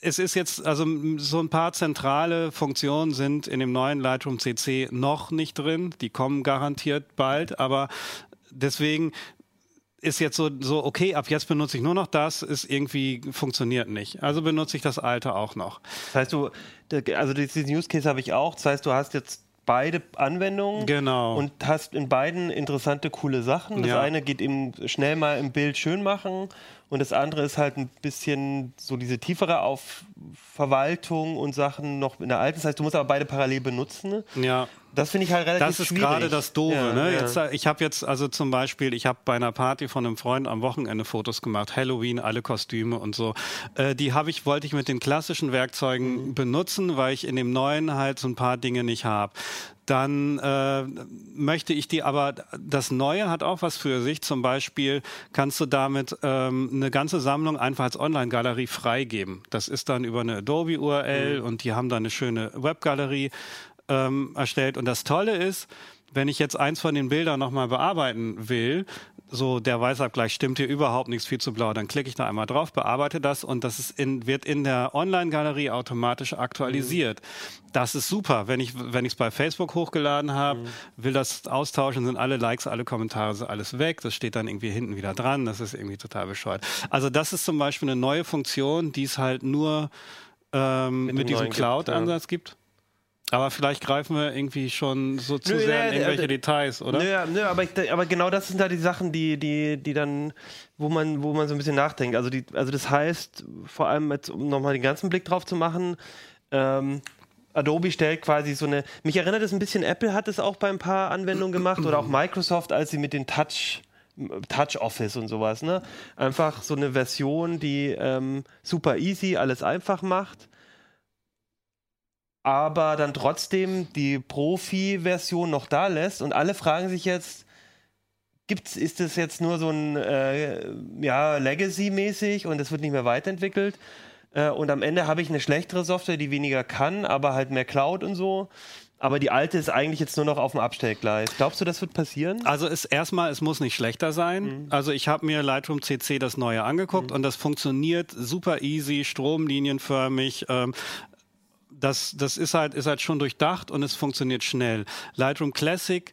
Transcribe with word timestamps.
es 0.00 0.18
ist 0.18 0.34
jetzt, 0.34 0.66
also 0.66 0.86
so 1.18 1.40
ein 1.40 1.50
paar 1.50 1.72
zentrale 1.72 2.52
Funktionen 2.52 3.12
sind 3.12 3.46
in 3.46 3.60
dem 3.60 3.72
neuen 3.72 4.00
Lightroom 4.00 4.38
CC 4.38 4.88
noch 4.90 5.30
nicht 5.30 5.58
drin. 5.58 5.94
Die 6.00 6.10
kommen 6.10 6.42
garantiert 6.42 7.16
bald, 7.16 7.58
aber 7.60 7.88
deswegen 8.50 9.12
ist 10.02 10.18
jetzt 10.18 10.36
so, 10.36 10.50
so, 10.60 10.84
okay, 10.84 11.14
ab 11.14 11.28
jetzt 11.28 11.46
benutze 11.48 11.76
ich 11.76 11.82
nur 11.82 11.94
noch 11.94 12.06
das, 12.06 12.42
ist 12.42 12.64
irgendwie, 12.64 13.20
funktioniert 13.32 13.88
nicht. 13.88 14.22
Also 14.22 14.42
benutze 14.42 14.76
ich 14.76 14.82
das 14.82 14.98
alte 14.98 15.34
auch 15.34 15.56
noch. 15.56 15.80
Das 16.06 16.14
heißt, 16.14 16.32
du, 16.32 16.50
also 17.16 17.34
diesen 17.34 17.66
Use 17.74 17.88
Case 17.88 18.08
habe 18.08 18.20
ich 18.20 18.32
auch. 18.32 18.54
Das 18.54 18.66
heißt, 18.66 18.86
du 18.86 18.92
hast 18.92 19.14
jetzt 19.14 19.42
beide 19.66 20.02
Anwendungen 20.16 20.86
Genau. 20.86 21.36
und 21.36 21.52
hast 21.64 21.94
in 21.94 22.08
beiden 22.08 22.50
interessante, 22.50 23.10
coole 23.10 23.42
Sachen. 23.42 23.82
Das 23.82 23.90
Ja. 23.90 24.00
eine 24.00 24.22
geht 24.22 24.40
eben 24.40 24.72
schnell 24.88 25.16
mal 25.16 25.38
im 25.38 25.52
Bild 25.52 25.76
schön 25.78 26.02
machen 26.02 26.48
und 26.90 26.98
das 26.98 27.12
andere 27.14 27.42
ist 27.42 27.56
halt 27.56 27.78
ein 27.78 27.88
bisschen 28.02 28.74
so 28.76 28.96
diese 28.98 29.18
tiefere 29.18 29.60
auf 29.60 30.04
Verwaltung 30.54 31.36
und 31.38 31.54
Sachen 31.54 31.98
noch 31.98 32.20
in 32.20 32.28
der 32.28 32.38
alten. 32.40 32.58
Das 32.58 32.64
heißt, 32.66 32.78
du 32.78 32.82
musst 32.82 32.94
aber 32.96 33.06
beide 33.06 33.24
parallel 33.24 33.60
benutzen. 33.60 34.22
Ja. 34.34 34.68
Das 34.92 35.10
finde 35.10 35.24
ich 35.24 35.32
halt 35.32 35.46
relativ 35.46 35.66
Das 35.68 35.78
ist 35.80 35.86
schwierig. 35.86 36.02
gerade 36.02 36.28
das 36.28 36.52
Doofe. 36.52 36.74
Ja, 36.74 36.92
ne? 36.92 37.12
ja. 37.14 37.20
Jetzt, 37.20 37.36
äh, 37.36 37.50
ich 37.54 37.66
habe 37.68 37.82
jetzt 37.84 38.02
also 38.04 38.26
zum 38.26 38.50
Beispiel, 38.50 38.92
ich 38.92 39.06
habe 39.06 39.20
bei 39.24 39.36
einer 39.36 39.52
Party 39.52 39.86
von 39.86 40.04
einem 40.04 40.16
Freund 40.16 40.48
am 40.48 40.62
Wochenende 40.62 41.04
Fotos 41.04 41.42
gemacht, 41.42 41.76
Halloween, 41.76 42.18
alle 42.18 42.42
Kostüme 42.42 42.98
und 42.98 43.14
so. 43.14 43.34
Äh, 43.76 43.94
die 43.94 44.12
habe 44.12 44.30
ich, 44.30 44.44
wollte 44.46 44.66
ich 44.66 44.72
mit 44.72 44.88
den 44.88 44.98
klassischen 44.98 45.52
Werkzeugen 45.52 46.28
Mhm. 46.30 46.34
benutzen, 46.34 46.96
weil 46.96 47.14
ich 47.14 47.26
in 47.26 47.36
dem 47.36 47.52
neuen 47.52 47.94
halt 47.94 48.18
so 48.18 48.26
ein 48.28 48.34
paar 48.34 48.56
Dinge 48.56 48.82
nicht 48.82 49.04
habe. 49.04 49.32
Dann 49.90 50.38
äh, 50.38 50.84
möchte 51.34 51.72
ich 51.72 51.88
die, 51.88 52.04
aber 52.04 52.32
das 52.56 52.92
Neue 52.92 53.28
hat 53.28 53.42
auch 53.42 53.60
was 53.60 53.76
für 53.76 54.00
sich. 54.02 54.22
Zum 54.22 54.40
Beispiel 54.40 55.02
kannst 55.32 55.58
du 55.58 55.66
damit 55.66 56.16
ähm, 56.22 56.70
eine 56.72 56.92
ganze 56.92 57.18
Sammlung 57.18 57.56
einfach 57.56 57.82
als 57.84 57.98
Online-Galerie 57.98 58.68
freigeben. 58.68 59.42
Das 59.50 59.66
ist 59.66 59.88
dann 59.88 60.04
über 60.04 60.20
eine 60.20 60.36
Adobe-URL 60.36 61.40
und 61.40 61.64
die 61.64 61.72
haben 61.72 61.88
da 61.88 61.96
eine 61.96 62.10
schöne 62.10 62.52
Webgalerie 62.54 63.32
ähm, 63.88 64.30
erstellt. 64.36 64.76
Und 64.76 64.84
das 64.84 65.02
Tolle 65.02 65.36
ist, 65.36 65.66
wenn 66.12 66.28
ich 66.28 66.38
jetzt 66.38 66.58
eins 66.58 66.80
von 66.80 66.94
den 66.94 67.08
Bildern 67.08 67.38
nochmal 67.38 67.68
bearbeiten 67.68 68.48
will, 68.48 68.86
so 69.30 69.60
der 69.60 69.80
Weißabgleich 69.80 70.34
stimmt 70.34 70.58
hier 70.58 70.66
überhaupt 70.66 71.08
nichts, 71.08 71.26
viel 71.26 71.38
zu 71.38 71.52
blau, 71.52 71.72
dann 71.72 71.86
klicke 71.88 72.08
ich 72.08 72.14
da 72.14 72.26
einmal 72.26 72.46
drauf, 72.46 72.72
bearbeite 72.72 73.20
das 73.20 73.44
und 73.44 73.64
das 73.64 73.78
ist 73.78 73.98
in, 73.98 74.26
wird 74.26 74.44
in 74.44 74.64
der 74.64 74.94
Online-Galerie 74.94 75.70
automatisch 75.70 76.32
aktualisiert. 76.32 77.20
Das 77.72 77.94
ist 77.94 78.08
super. 78.08 78.48
Wenn 78.48 78.58
ich 78.58 78.72
wenn 78.76 79.04
ich 79.04 79.12
es 79.12 79.16
bei 79.16 79.30
Facebook 79.30 79.74
hochgeladen 79.76 80.32
habe, 80.32 80.64
will 80.96 81.12
das 81.12 81.46
austauschen, 81.46 82.04
sind 82.04 82.16
alle 82.16 82.36
Likes, 82.36 82.66
alle 82.66 82.84
Kommentare, 82.84 83.34
sind 83.34 83.48
alles 83.48 83.78
weg. 83.78 84.00
Das 84.00 84.14
steht 84.14 84.34
dann 84.34 84.48
irgendwie 84.48 84.70
hinten 84.70 84.96
wieder 84.96 85.14
dran. 85.14 85.44
Das 85.44 85.60
ist 85.60 85.74
irgendwie 85.74 85.96
total 85.96 86.26
bescheuert. 86.26 86.66
Also 86.90 87.10
das 87.10 87.32
ist 87.32 87.44
zum 87.44 87.58
Beispiel 87.58 87.88
eine 87.88 88.00
neue 88.00 88.24
Funktion, 88.24 88.90
die 88.90 89.04
es 89.04 89.18
halt 89.18 89.44
nur 89.44 89.90
ähm, 90.52 91.06
mit, 91.06 91.18
dem 91.18 91.26
diesem 91.28 91.38
neuen 91.38 91.50
gibt, 91.50 91.56
Cloud-Ansatz 91.56 92.26
gibt. 92.26 92.56
Aber 93.32 93.50
vielleicht 93.50 93.84
greifen 93.84 94.16
wir 94.16 94.34
irgendwie 94.34 94.70
schon 94.70 95.18
so 95.18 95.38
zu 95.38 95.54
Nö, 95.54 95.60
sehr 95.60 95.88
in 95.88 95.94
ja, 95.94 96.00
irgendwelche 96.00 96.24
äh, 96.24 96.28
Details, 96.28 96.82
oder? 96.82 96.98
Nö, 96.98 97.32
nö 97.32 97.44
aber, 97.44 97.62
ich, 97.62 97.92
aber 97.92 98.06
genau 98.06 98.28
das 98.28 98.48
sind 98.48 98.60
da 98.60 98.68
die 98.68 98.76
Sachen, 98.76 99.12
die, 99.12 99.38
die, 99.38 99.76
die 99.76 99.94
dann, 99.94 100.32
wo 100.78 100.88
man, 100.88 101.22
wo 101.22 101.32
man 101.32 101.46
so 101.46 101.54
ein 101.54 101.58
bisschen 101.58 101.76
nachdenkt. 101.76 102.16
Also, 102.16 102.28
die, 102.28 102.44
also 102.54 102.72
das 102.72 102.90
heißt, 102.90 103.44
vor 103.66 103.86
allem 103.86 104.10
jetzt, 104.10 104.30
um 104.30 104.48
nochmal 104.48 104.72
den 104.72 104.82
ganzen 104.82 105.10
Blick 105.10 105.24
drauf 105.24 105.46
zu 105.46 105.54
machen, 105.54 105.96
ähm, 106.50 107.02
Adobe 107.52 107.92
stellt 107.92 108.22
quasi 108.22 108.54
so 108.54 108.66
eine. 108.66 108.84
Mich 109.04 109.16
erinnert 109.16 109.42
es 109.42 109.52
ein 109.52 109.58
bisschen, 109.60 109.84
Apple 109.84 110.12
hat 110.12 110.26
es 110.26 110.40
auch 110.40 110.56
bei 110.56 110.68
ein 110.68 110.78
paar 110.78 111.10
Anwendungen 111.12 111.52
gemacht 111.52 111.84
oder 111.84 111.98
auch 111.98 112.06
Microsoft, 112.08 112.72
als 112.72 112.90
sie 112.90 112.98
mit 112.98 113.12
den 113.12 113.26
Touch. 113.26 113.82
Touch 114.50 114.78
Office 114.78 115.16
und 115.16 115.28
sowas, 115.28 115.62
ne? 115.62 115.80
Einfach 116.14 116.62
so 116.62 116.74
eine 116.74 116.92
Version, 116.92 117.58
die 117.58 117.96
ähm, 117.98 118.44
super 118.62 118.98
easy 118.98 119.36
alles 119.36 119.62
einfach 119.62 120.02
macht, 120.02 120.49
aber 122.42 122.96
dann 122.96 123.14
trotzdem 123.14 123.92
die 123.92 124.18
Profi-Version 124.18 125.50
noch 125.50 125.66
da 125.66 125.88
lässt 125.88 126.22
und 126.22 126.32
alle 126.32 126.54
fragen 126.54 126.88
sich 126.88 127.04
jetzt, 127.04 127.44
gibt's, 128.46 128.76
ist 128.76 129.00
das 129.00 129.16
jetzt 129.16 129.40
nur 129.40 129.58
so 129.58 129.70
ein 129.70 129.96
äh, 129.96 130.70
ja, 131.00 131.36
Legacy-mäßig 131.36 132.46
und 132.46 132.60
es 132.60 132.70
wird 132.70 132.80
nicht 132.80 132.92
mehr 132.92 133.04
weiterentwickelt? 133.04 133.78
Äh, 134.32 134.50
und 134.50 134.70
am 134.70 134.82
Ende 134.82 135.06
habe 135.06 135.22
ich 135.22 135.28
eine 135.28 135.40
schlechtere 135.40 135.84
Software, 135.84 136.16
die 136.16 136.30
weniger 136.30 136.64
kann, 136.64 137.04
aber 137.04 137.34
halt 137.34 137.50
mehr 137.50 137.64
Cloud 137.64 138.02
und 138.02 138.14
so. 138.14 138.48
Aber 139.02 139.18
die 139.18 139.30
alte 139.30 139.56
ist 139.56 139.70
eigentlich 139.70 139.98
jetzt 139.98 140.18
nur 140.18 140.26
noch 140.26 140.36
auf 140.36 140.52
dem 140.52 140.60
Abstellgleis. 140.60 141.34
Glaubst 141.38 141.58
du, 141.58 141.64
das 141.64 141.80
wird 141.80 141.94
passieren? 141.94 142.44
Also 142.44 142.66
ist 142.66 142.84
erstmal, 142.84 143.30
es 143.30 143.40
muss 143.40 143.58
nicht 143.60 143.74
schlechter 143.74 144.12
sein. 144.12 144.66
Also 144.68 144.92
ich 144.92 145.08
habe 145.08 145.24
mir 145.24 145.42
Lightroom 145.42 145.80
CC 145.80 146.18
das 146.18 146.36
neue 146.36 146.62
angeguckt 146.64 147.10
und 147.10 147.22
das 147.22 147.34
funktioniert 147.34 148.10
super 148.10 148.60
easy, 148.60 149.04
stromlinienförmig. 149.06 150.44
Ähm, 150.50 150.74
das, 151.80 152.14
das 152.16 152.36
ist 152.36 152.54
halt, 152.54 152.74
ist 152.74 152.86
halt 152.86 153.00
schon 153.00 153.18
durchdacht 153.18 153.70
und 153.70 153.82
es 153.82 153.94
funktioniert 153.94 154.44
schnell. 154.44 154.84
Lightroom 155.16 155.52
Classic 155.52 156.12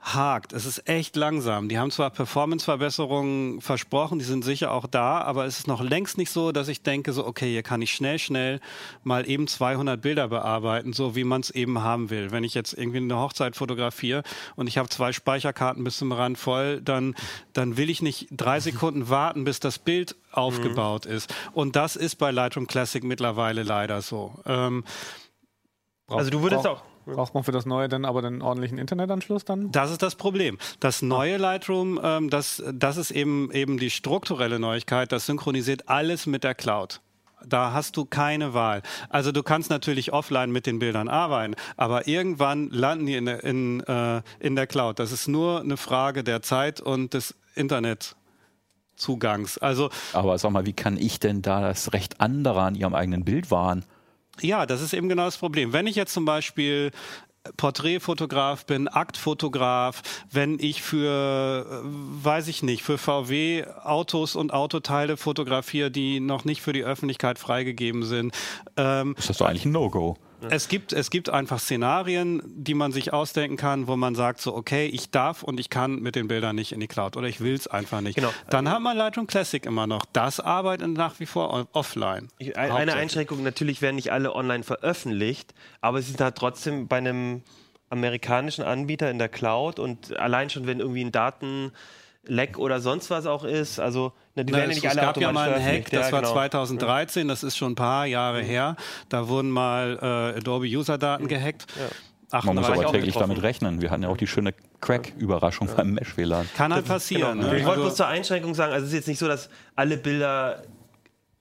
hakt. 0.00 0.54
Es 0.54 0.64
ist 0.64 0.88
echt 0.88 1.14
langsam. 1.14 1.68
Die 1.68 1.78
haben 1.78 1.90
zwar 1.90 2.10
Performance-Verbesserungen 2.10 3.60
versprochen, 3.60 4.18
die 4.18 4.24
sind 4.24 4.44
sicher 4.44 4.72
auch 4.72 4.86
da, 4.86 5.20
aber 5.20 5.44
es 5.44 5.58
ist 5.58 5.66
noch 5.66 5.82
längst 5.82 6.16
nicht 6.16 6.30
so, 6.30 6.52
dass 6.52 6.68
ich 6.68 6.82
denke, 6.82 7.12
so, 7.12 7.26
okay, 7.26 7.50
hier 7.50 7.62
kann 7.62 7.82
ich 7.82 7.92
schnell, 7.92 8.18
schnell 8.18 8.60
mal 9.02 9.28
eben 9.28 9.46
200 9.46 10.00
Bilder 10.00 10.28
bearbeiten, 10.28 10.94
so 10.94 11.16
wie 11.16 11.24
man 11.24 11.42
es 11.42 11.50
eben 11.50 11.82
haben 11.82 12.08
will. 12.08 12.30
Wenn 12.30 12.44
ich 12.44 12.54
jetzt 12.54 12.72
irgendwie 12.72 12.98
eine 12.98 13.18
Hochzeit 13.18 13.56
fotografiere 13.56 14.22
und 14.56 14.68
ich 14.68 14.78
habe 14.78 14.88
zwei 14.88 15.12
Speicherkarten 15.12 15.84
bis 15.84 15.98
zum 15.98 16.12
Rand 16.12 16.38
voll, 16.38 16.80
dann, 16.80 17.14
dann 17.52 17.76
will 17.76 17.90
ich 17.90 18.00
nicht 18.00 18.28
drei 18.30 18.58
Sekunden 18.60 19.10
warten, 19.10 19.44
bis 19.44 19.60
das 19.60 19.78
Bild 19.78 20.16
aufgebaut 20.32 21.04
ist. 21.06 21.34
Und 21.52 21.76
das 21.76 21.96
ist 21.96 22.16
bei 22.16 22.30
Lightroom 22.30 22.66
Classic 22.66 23.04
mittlerweile 23.04 23.62
leider 23.64 24.00
so. 24.00 24.34
Ähm, 24.46 24.84
Also 26.08 26.30
du 26.30 26.42
würdest 26.42 26.66
auch. 26.66 26.82
Braucht 27.06 27.34
man 27.34 27.44
für 27.44 27.52
das 27.52 27.66
Neue 27.66 27.88
dann 27.88 28.04
aber 28.04 28.22
den 28.22 28.42
ordentlichen 28.42 28.78
Internetanschluss 28.78 29.44
dann? 29.44 29.72
Das 29.72 29.90
ist 29.90 30.02
das 30.02 30.14
Problem. 30.14 30.58
Das 30.80 31.02
neue 31.02 31.38
Lightroom, 31.38 32.00
ähm, 32.02 32.30
das, 32.30 32.62
das 32.72 32.96
ist 32.96 33.10
eben, 33.10 33.50
eben 33.52 33.78
die 33.78 33.90
strukturelle 33.90 34.58
Neuigkeit, 34.58 35.10
das 35.12 35.26
synchronisiert 35.26 35.88
alles 35.88 36.26
mit 36.26 36.44
der 36.44 36.54
Cloud. 36.54 37.00
Da 37.46 37.72
hast 37.72 37.96
du 37.96 38.04
keine 38.04 38.52
Wahl. 38.52 38.82
Also 39.08 39.32
du 39.32 39.42
kannst 39.42 39.70
natürlich 39.70 40.12
offline 40.12 40.52
mit 40.52 40.66
den 40.66 40.78
Bildern 40.78 41.08
arbeiten, 41.08 41.54
aber 41.76 42.06
irgendwann 42.06 42.68
landen 42.68 43.06
die 43.06 43.16
in 43.16 43.24
der, 43.24 43.42
in, 43.44 43.80
äh, 43.80 44.20
in 44.38 44.56
der 44.56 44.66
Cloud. 44.66 44.98
Das 44.98 45.10
ist 45.10 45.26
nur 45.26 45.60
eine 45.60 45.78
Frage 45.78 46.22
der 46.22 46.42
Zeit 46.42 46.80
und 46.80 47.14
des 47.14 47.34
Internet. 47.54 48.16
Zugangs. 48.96 49.56
Also 49.56 49.88
Aber 50.12 50.36
sag 50.36 50.50
mal, 50.50 50.66
wie 50.66 50.74
kann 50.74 50.98
ich 50.98 51.18
denn 51.18 51.40
da 51.40 51.62
das 51.62 51.94
Recht 51.94 52.20
anderer 52.20 52.64
an 52.64 52.74
ihrem 52.74 52.94
eigenen 52.94 53.24
Bild 53.24 53.50
wahren? 53.50 53.86
Ja, 54.42 54.66
das 54.66 54.80
ist 54.80 54.92
eben 54.92 55.08
genau 55.08 55.24
das 55.24 55.38
Problem. 55.38 55.72
Wenn 55.72 55.86
ich 55.86 55.96
jetzt 55.96 56.12
zum 56.12 56.24
Beispiel 56.24 56.90
Porträtfotograf 57.56 58.66
bin, 58.66 58.88
Aktfotograf, 58.88 60.02
wenn 60.30 60.58
ich 60.60 60.82
für, 60.82 61.66
äh, 61.66 62.24
weiß 62.24 62.48
ich 62.48 62.62
nicht, 62.62 62.82
für 62.82 62.98
VW 62.98 63.64
Autos 63.82 64.36
und 64.36 64.52
Autoteile 64.52 65.16
fotografiere, 65.16 65.90
die 65.90 66.20
noch 66.20 66.44
nicht 66.44 66.60
für 66.60 66.72
die 66.72 66.84
Öffentlichkeit 66.84 67.38
freigegeben 67.38 68.02
sind. 68.02 68.34
Ähm, 68.76 69.14
Ist 69.18 69.30
das 69.30 69.38
doch 69.38 69.46
eigentlich 69.46 69.64
ein 69.64 69.72
No-Go? 69.72 70.16
Es 70.48 70.68
gibt, 70.68 70.92
es 70.92 71.10
gibt 71.10 71.28
einfach 71.30 71.58
Szenarien, 71.58 72.42
die 72.46 72.74
man 72.74 72.92
sich 72.92 73.12
ausdenken 73.12 73.56
kann, 73.56 73.86
wo 73.86 73.96
man 73.96 74.14
sagt 74.14 74.40
so, 74.40 74.54
okay, 74.54 74.86
ich 74.86 75.10
darf 75.10 75.42
und 75.42 75.60
ich 75.60 75.68
kann 75.70 76.00
mit 76.00 76.14
den 76.16 76.28
Bildern 76.28 76.56
nicht 76.56 76.72
in 76.72 76.80
die 76.80 76.88
Cloud 76.88 77.16
oder 77.16 77.28
ich 77.28 77.40
will 77.40 77.54
es 77.54 77.66
einfach 77.66 78.00
nicht. 78.00 78.16
Genau. 78.16 78.32
Dann 78.48 78.68
hat 78.70 78.80
man 78.80 78.96
Lightroom 78.96 79.26
Classic 79.26 79.64
immer 79.66 79.86
noch. 79.86 80.04
Das 80.12 80.40
arbeitet 80.40 80.88
nach 80.88 81.20
wie 81.20 81.26
vor 81.26 81.68
offline. 81.72 82.28
Ich, 82.38 82.56
ein- 82.56 82.70
eine. 82.72 82.94
Einschränkung, 82.94 83.42
natürlich 83.42 83.82
werden 83.82 83.96
nicht 83.96 84.12
alle 84.12 84.34
online 84.34 84.62
veröffentlicht, 84.64 85.54
aber 85.80 86.00
sie 86.00 86.12
sind 86.12 86.20
halt 86.20 86.36
trotzdem 86.36 86.88
bei 86.88 86.98
einem 86.98 87.42
amerikanischen 87.90 88.62
Anbieter 88.64 89.10
in 89.10 89.18
der 89.18 89.28
Cloud 89.28 89.78
und 89.78 90.16
allein 90.16 90.48
schon, 90.48 90.66
wenn 90.66 90.80
irgendwie 90.80 91.04
ein 91.04 91.12
Datenleck 92.24 92.58
oder 92.58 92.80
sonst 92.80 93.10
was 93.10 93.26
auch 93.26 93.44
ist, 93.44 93.78
also 93.80 94.12
ne, 94.34 94.44
die 94.44 94.52
Na, 94.52 94.58
werden 94.58 94.70
ja 94.70 94.76
es, 94.76 94.82
nicht 94.82 94.92
es 94.92 94.98
alle 94.98 95.06
gab 95.06 95.16
ja 95.16 95.28
automatisch 95.28 95.52
mal 95.52 95.60
einen 95.60 95.78
Hack, 95.78 95.90
das 95.90 96.06
ja, 96.06 96.12
war 96.12 96.20
genau. 96.22 96.32
2013, 96.32 97.28
das 97.28 97.42
ist 97.42 97.56
schon 97.56 97.72
ein 97.72 97.76
paar 97.76 98.06
Jahre 98.06 98.42
her. 98.42 98.76
Da 99.08 99.28
wurden 99.28 99.50
mal 99.50 99.98
äh, 100.00 100.38
Adobe 100.38 100.66
User-Daten 100.66 101.28
gehackt. 101.28 101.66
Man 102.32 102.54
muss 102.54 102.64
38 102.64 102.72
aber 102.78 102.86
auch 102.88 102.92
täglich 102.92 103.14
getroffen. 103.14 103.30
damit 103.30 103.42
rechnen. 103.42 103.80
Wir 103.80 103.90
hatten 103.90 104.02
ja 104.04 104.08
auch 104.08 104.16
die 104.16 104.26
schöne 104.28 104.54
Crack-Überraschung 104.80 105.68
beim 105.76 105.94
Mesh-WLAN. 105.94 106.48
Kann 106.56 106.72
halt 106.72 106.86
passieren. 106.86 107.38
Genau. 107.40 107.52
ne? 107.52 107.58
Ich 107.58 107.64
wollte 107.64 107.70
Also- 107.80 107.82
bloß 107.82 107.96
zur 107.96 108.06
Einschränkung 108.06 108.54
sagen, 108.54 108.72
also 108.72 108.84
es 108.86 108.92
ist 108.92 108.98
jetzt 108.98 109.08
nicht 109.08 109.18
so, 109.18 109.26
dass 109.26 109.50
alle 109.74 109.96
Bilder 109.96 110.62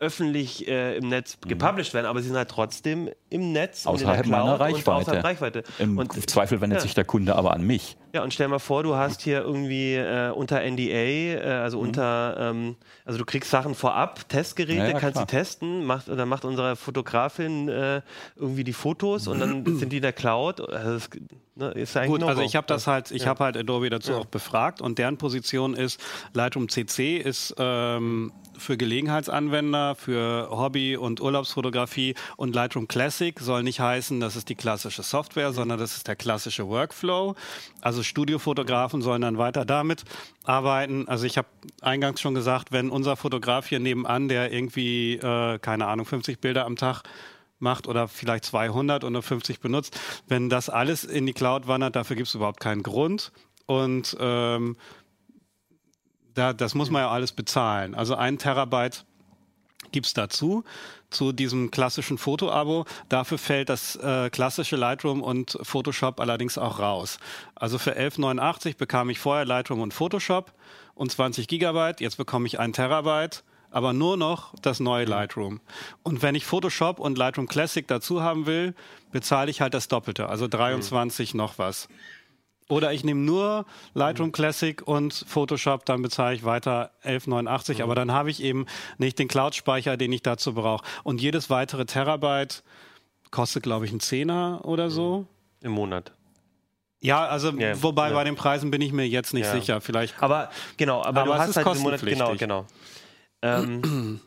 öffentlich 0.01 0.65
äh, 0.67 0.95
im 0.95 1.09
Netz 1.09 1.37
gepublished 1.45 1.93
werden, 1.93 2.05
aber 2.05 2.21
sie 2.21 2.29
sind 2.29 2.37
halt 2.37 2.47
trotzdem 2.49 3.09
im 3.29 3.51
Netz 3.51 3.85
und 3.85 3.95
in 3.95 3.99
der 3.99 4.07
Außerhalb 4.11 4.27
meiner 4.27 4.59
Reichweite. 4.59 4.91
außerhalb 4.93 5.23
Reichweite. 5.25 5.63
Im 5.77 5.97
Und 5.97 6.29
Zweifel 6.29 6.61
wendet 6.61 6.77
ja. 6.79 6.83
sich 6.83 6.93
der 6.95 7.03
Kunde 7.03 7.35
aber 7.35 7.51
an 7.53 7.63
mich. 7.63 7.97
Ja, 8.11 8.23
und 8.23 8.33
stell 8.33 8.47
mal 8.47 8.57
vor, 8.59 8.81
du 8.81 8.95
hast 8.95 9.21
hier 9.21 9.41
irgendwie 9.41 9.93
äh, 9.93 10.31
unter 10.31 10.61
NDA, 10.61 10.81
äh, 10.81 11.35
Mhm. 11.35 11.61
also 11.61 11.79
unter, 11.79 12.37
ähm, 12.39 12.75
also 13.05 13.19
du 13.19 13.25
kriegst 13.25 13.51
Sachen 13.51 13.75
vorab, 13.75 14.27
Testgeräte, 14.29 14.79
Ja, 14.79 14.87
ja, 14.89 14.99
kannst 14.99 15.19
sie 15.19 15.25
testen, 15.27 15.85
macht, 15.85 16.07
dann 16.07 16.27
macht 16.27 16.43
unsere 16.43 16.75
Fotografin 16.75 17.69
äh, 17.69 18.01
irgendwie 18.35 18.63
die 18.63 18.73
Fotos 18.73 19.27
und 19.27 19.39
dann 19.39 19.63
sind 19.77 19.91
die 19.91 19.97
in 19.97 20.01
der 20.01 20.13
Cloud. 20.13 20.59
Also 20.59 20.93
das, 20.93 21.09
ne, 21.55 21.69
ist 21.71 21.95
eigentlich 21.97 22.09
Gut, 22.19 22.23
also 22.23 22.41
ich 22.41 22.55
habe 22.55 22.65
das 22.65 22.87
halt, 22.87 23.11
ich 23.11 23.23
Ja. 23.23 23.27
habe 23.29 23.43
halt 23.43 23.55
Adobe 23.57 23.91
dazu 23.91 24.15
auch 24.15 24.25
befragt 24.25 24.81
und 24.81 24.97
deren 24.97 25.17
Position 25.17 25.75
ist, 25.75 26.01
Lightroom 26.33 26.67
CC 26.67 27.17
ist 27.17 27.53
ähm, 27.59 28.31
für 28.57 28.75
Gelegenheitsanwender, 28.75 29.95
für 29.95 30.49
Hobby- 30.51 30.97
und 30.97 31.21
Urlaubsfotografie 31.21 32.15
und 32.35 32.55
Lightroom 32.55 32.87
Classic 32.89 33.39
soll 33.39 33.63
nicht 33.63 33.79
heißen, 33.79 34.19
das 34.19 34.35
ist 34.35 34.49
die 34.49 34.55
klassische 34.55 35.01
Software, 35.03 35.53
sondern 35.53 35.79
das 35.79 35.95
ist 35.95 36.07
der 36.07 36.15
klassische 36.17 36.67
Workflow. 36.67 37.35
Also 37.81 37.98
Studiofotografen 38.05 39.01
sollen 39.01 39.21
dann 39.21 39.37
weiter 39.37 39.65
damit 39.65 40.03
arbeiten. 40.43 41.07
Also 41.07 41.25
ich 41.25 41.37
habe 41.37 41.47
eingangs 41.81 42.21
schon 42.21 42.33
gesagt, 42.33 42.71
wenn 42.71 42.89
unser 42.89 43.15
Fotograf 43.15 43.67
hier 43.67 43.79
nebenan, 43.79 44.27
der 44.27 44.51
irgendwie, 44.51 45.15
äh, 45.15 45.59
keine 45.59 45.87
Ahnung, 45.87 46.05
50 46.05 46.39
Bilder 46.39 46.65
am 46.65 46.75
Tag 46.75 47.03
macht 47.59 47.87
oder 47.87 48.07
vielleicht 48.07 48.45
200 48.45 49.03
und 49.03 49.13
nur 49.13 49.23
50 49.23 49.59
benutzt, 49.59 49.99
wenn 50.27 50.49
das 50.49 50.69
alles 50.69 51.03
in 51.03 51.25
die 51.25 51.33
Cloud 51.33 51.67
wandert, 51.67 51.95
dafür 51.95 52.15
gibt 52.15 52.29
es 52.29 52.35
überhaupt 52.35 52.59
keinen 52.59 52.83
Grund. 52.83 53.31
Und 53.65 54.17
ähm, 54.19 54.77
da, 56.33 56.53
das 56.53 56.73
muss 56.73 56.89
man 56.89 57.03
ja 57.03 57.09
alles 57.09 57.31
bezahlen. 57.31 57.95
Also 57.95 58.15
ein 58.15 58.37
Terabyte 58.37 59.05
gibt's 59.91 60.13
dazu, 60.13 60.63
zu 61.09 61.31
diesem 61.31 61.71
klassischen 61.71 62.17
Foto-Abo. 62.17 62.85
Dafür 63.09 63.37
fällt 63.37 63.69
das 63.69 63.95
äh, 63.95 64.29
klassische 64.29 64.75
Lightroom 64.75 65.21
und 65.21 65.57
Photoshop 65.61 66.19
allerdings 66.19 66.57
auch 66.57 66.79
raus. 66.79 67.19
Also 67.55 67.77
für 67.77 67.97
11,89 67.97 68.77
bekam 68.77 69.09
ich 69.09 69.19
vorher 69.19 69.45
Lightroom 69.45 69.81
und 69.81 69.93
Photoshop 69.93 70.53
und 70.95 71.11
20 71.11 71.47
Gigabyte. 71.47 72.01
Jetzt 72.01 72.17
bekomme 72.17 72.47
ich 72.47 72.59
ein 72.59 72.73
Terabyte, 72.73 73.43
aber 73.71 73.93
nur 73.93 74.17
noch 74.17 74.53
das 74.61 74.79
neue 74.79 75.05
Lightroom. 75.05 75.61
Und 76.03 76.21
wenn 76.21 76.35
ich 76.35 76.45
Photoshop 76.45 76.99
und 76.99 77.17
Lightroom 77.17 77.47
Classic 77.47 77.87
dazu 77.87 78.21
haben 78.21 78.45
will, 78.45 78.73
bezahle 79.11 79.49
ich 79.49 79.61
halt 79.61 79.73
das 79.73 79.87
Doppelte, 79.87 80.29
also 80.29 80.47
23 80.47 81.33
noch 81.33 81.57
was. 81.57 81.87
Oder 82.69 82.93
ich 82.93 83.03
nehme 83.03 83.19
nur 83.21 83.65
Lightroom 83.95 84.31
Classic 84.31 84.81
und 84.87 85.13
Photoshop, 85.27 85.85
dann 85.85 86.01
bezahle 86.03 86.35
ich 86.35 86.45
weiter 86.45 86.91
11,89. 87.03 87.81
Aber 87.83 87.95
dann 87.95 88.11
habe 88.11 88.29
ich 88.29 88.41
eben 88.43 88.65
nicht 88.99 89.17
den 89.19 89.27
Cloud-Speicher, 89.27 89.97
den 89.97 90.11
ich 90.13 90.21
dazu 90.21 90.53
brauche. 90.53 90.85
Und 91.03 91.19
jedes 91.19 91.49
weitere 91.49 91.85
Terabyte 91.85 92.63
kostet, 93.31 93.63
glaube 93.63 93.85
ich, 93.85 93.91
einen 93.91 93.99
Zehner 93.99 94.61
oder 94.63 94.89
so. 94.91 95.25
Im 95.61 95.71
Monat. 95.71 96.13
Ja, 97.01 97.25
also 97.27 97.49
Ja, 97.51 97.81
wobei 97.81 98.09
ja. 98.09 98.13
bei 98.13 98.23
den 98.23 98.35
Preisen 98.35 98.71
bin 98.71 98.81
ich 98.81 98.91
mir 98.93 99.07
jetzt 99.07 99.33
nicht 99.33 99.45
Ja. 99.45 99.51
sicher. 99.53 99.81
Vielleicht. 99.81 100.21
Aber 100.21 100.49
genau, 100.77 101.01
aber, 101.03 101.21
Aber 101.21 101.23
du 101.25 101.31
es 101.33 101.39
hast 101.39 101.49
ist 101.49 101.55
halt 101.57 101.67
diesen 101.67 101.83
Monat, 101.83 102.01
genau, 102.01 102.29
kostenpflichtig. 102.29 102.39
genau. 102.39 102.65
Ähm, 103.41 104.19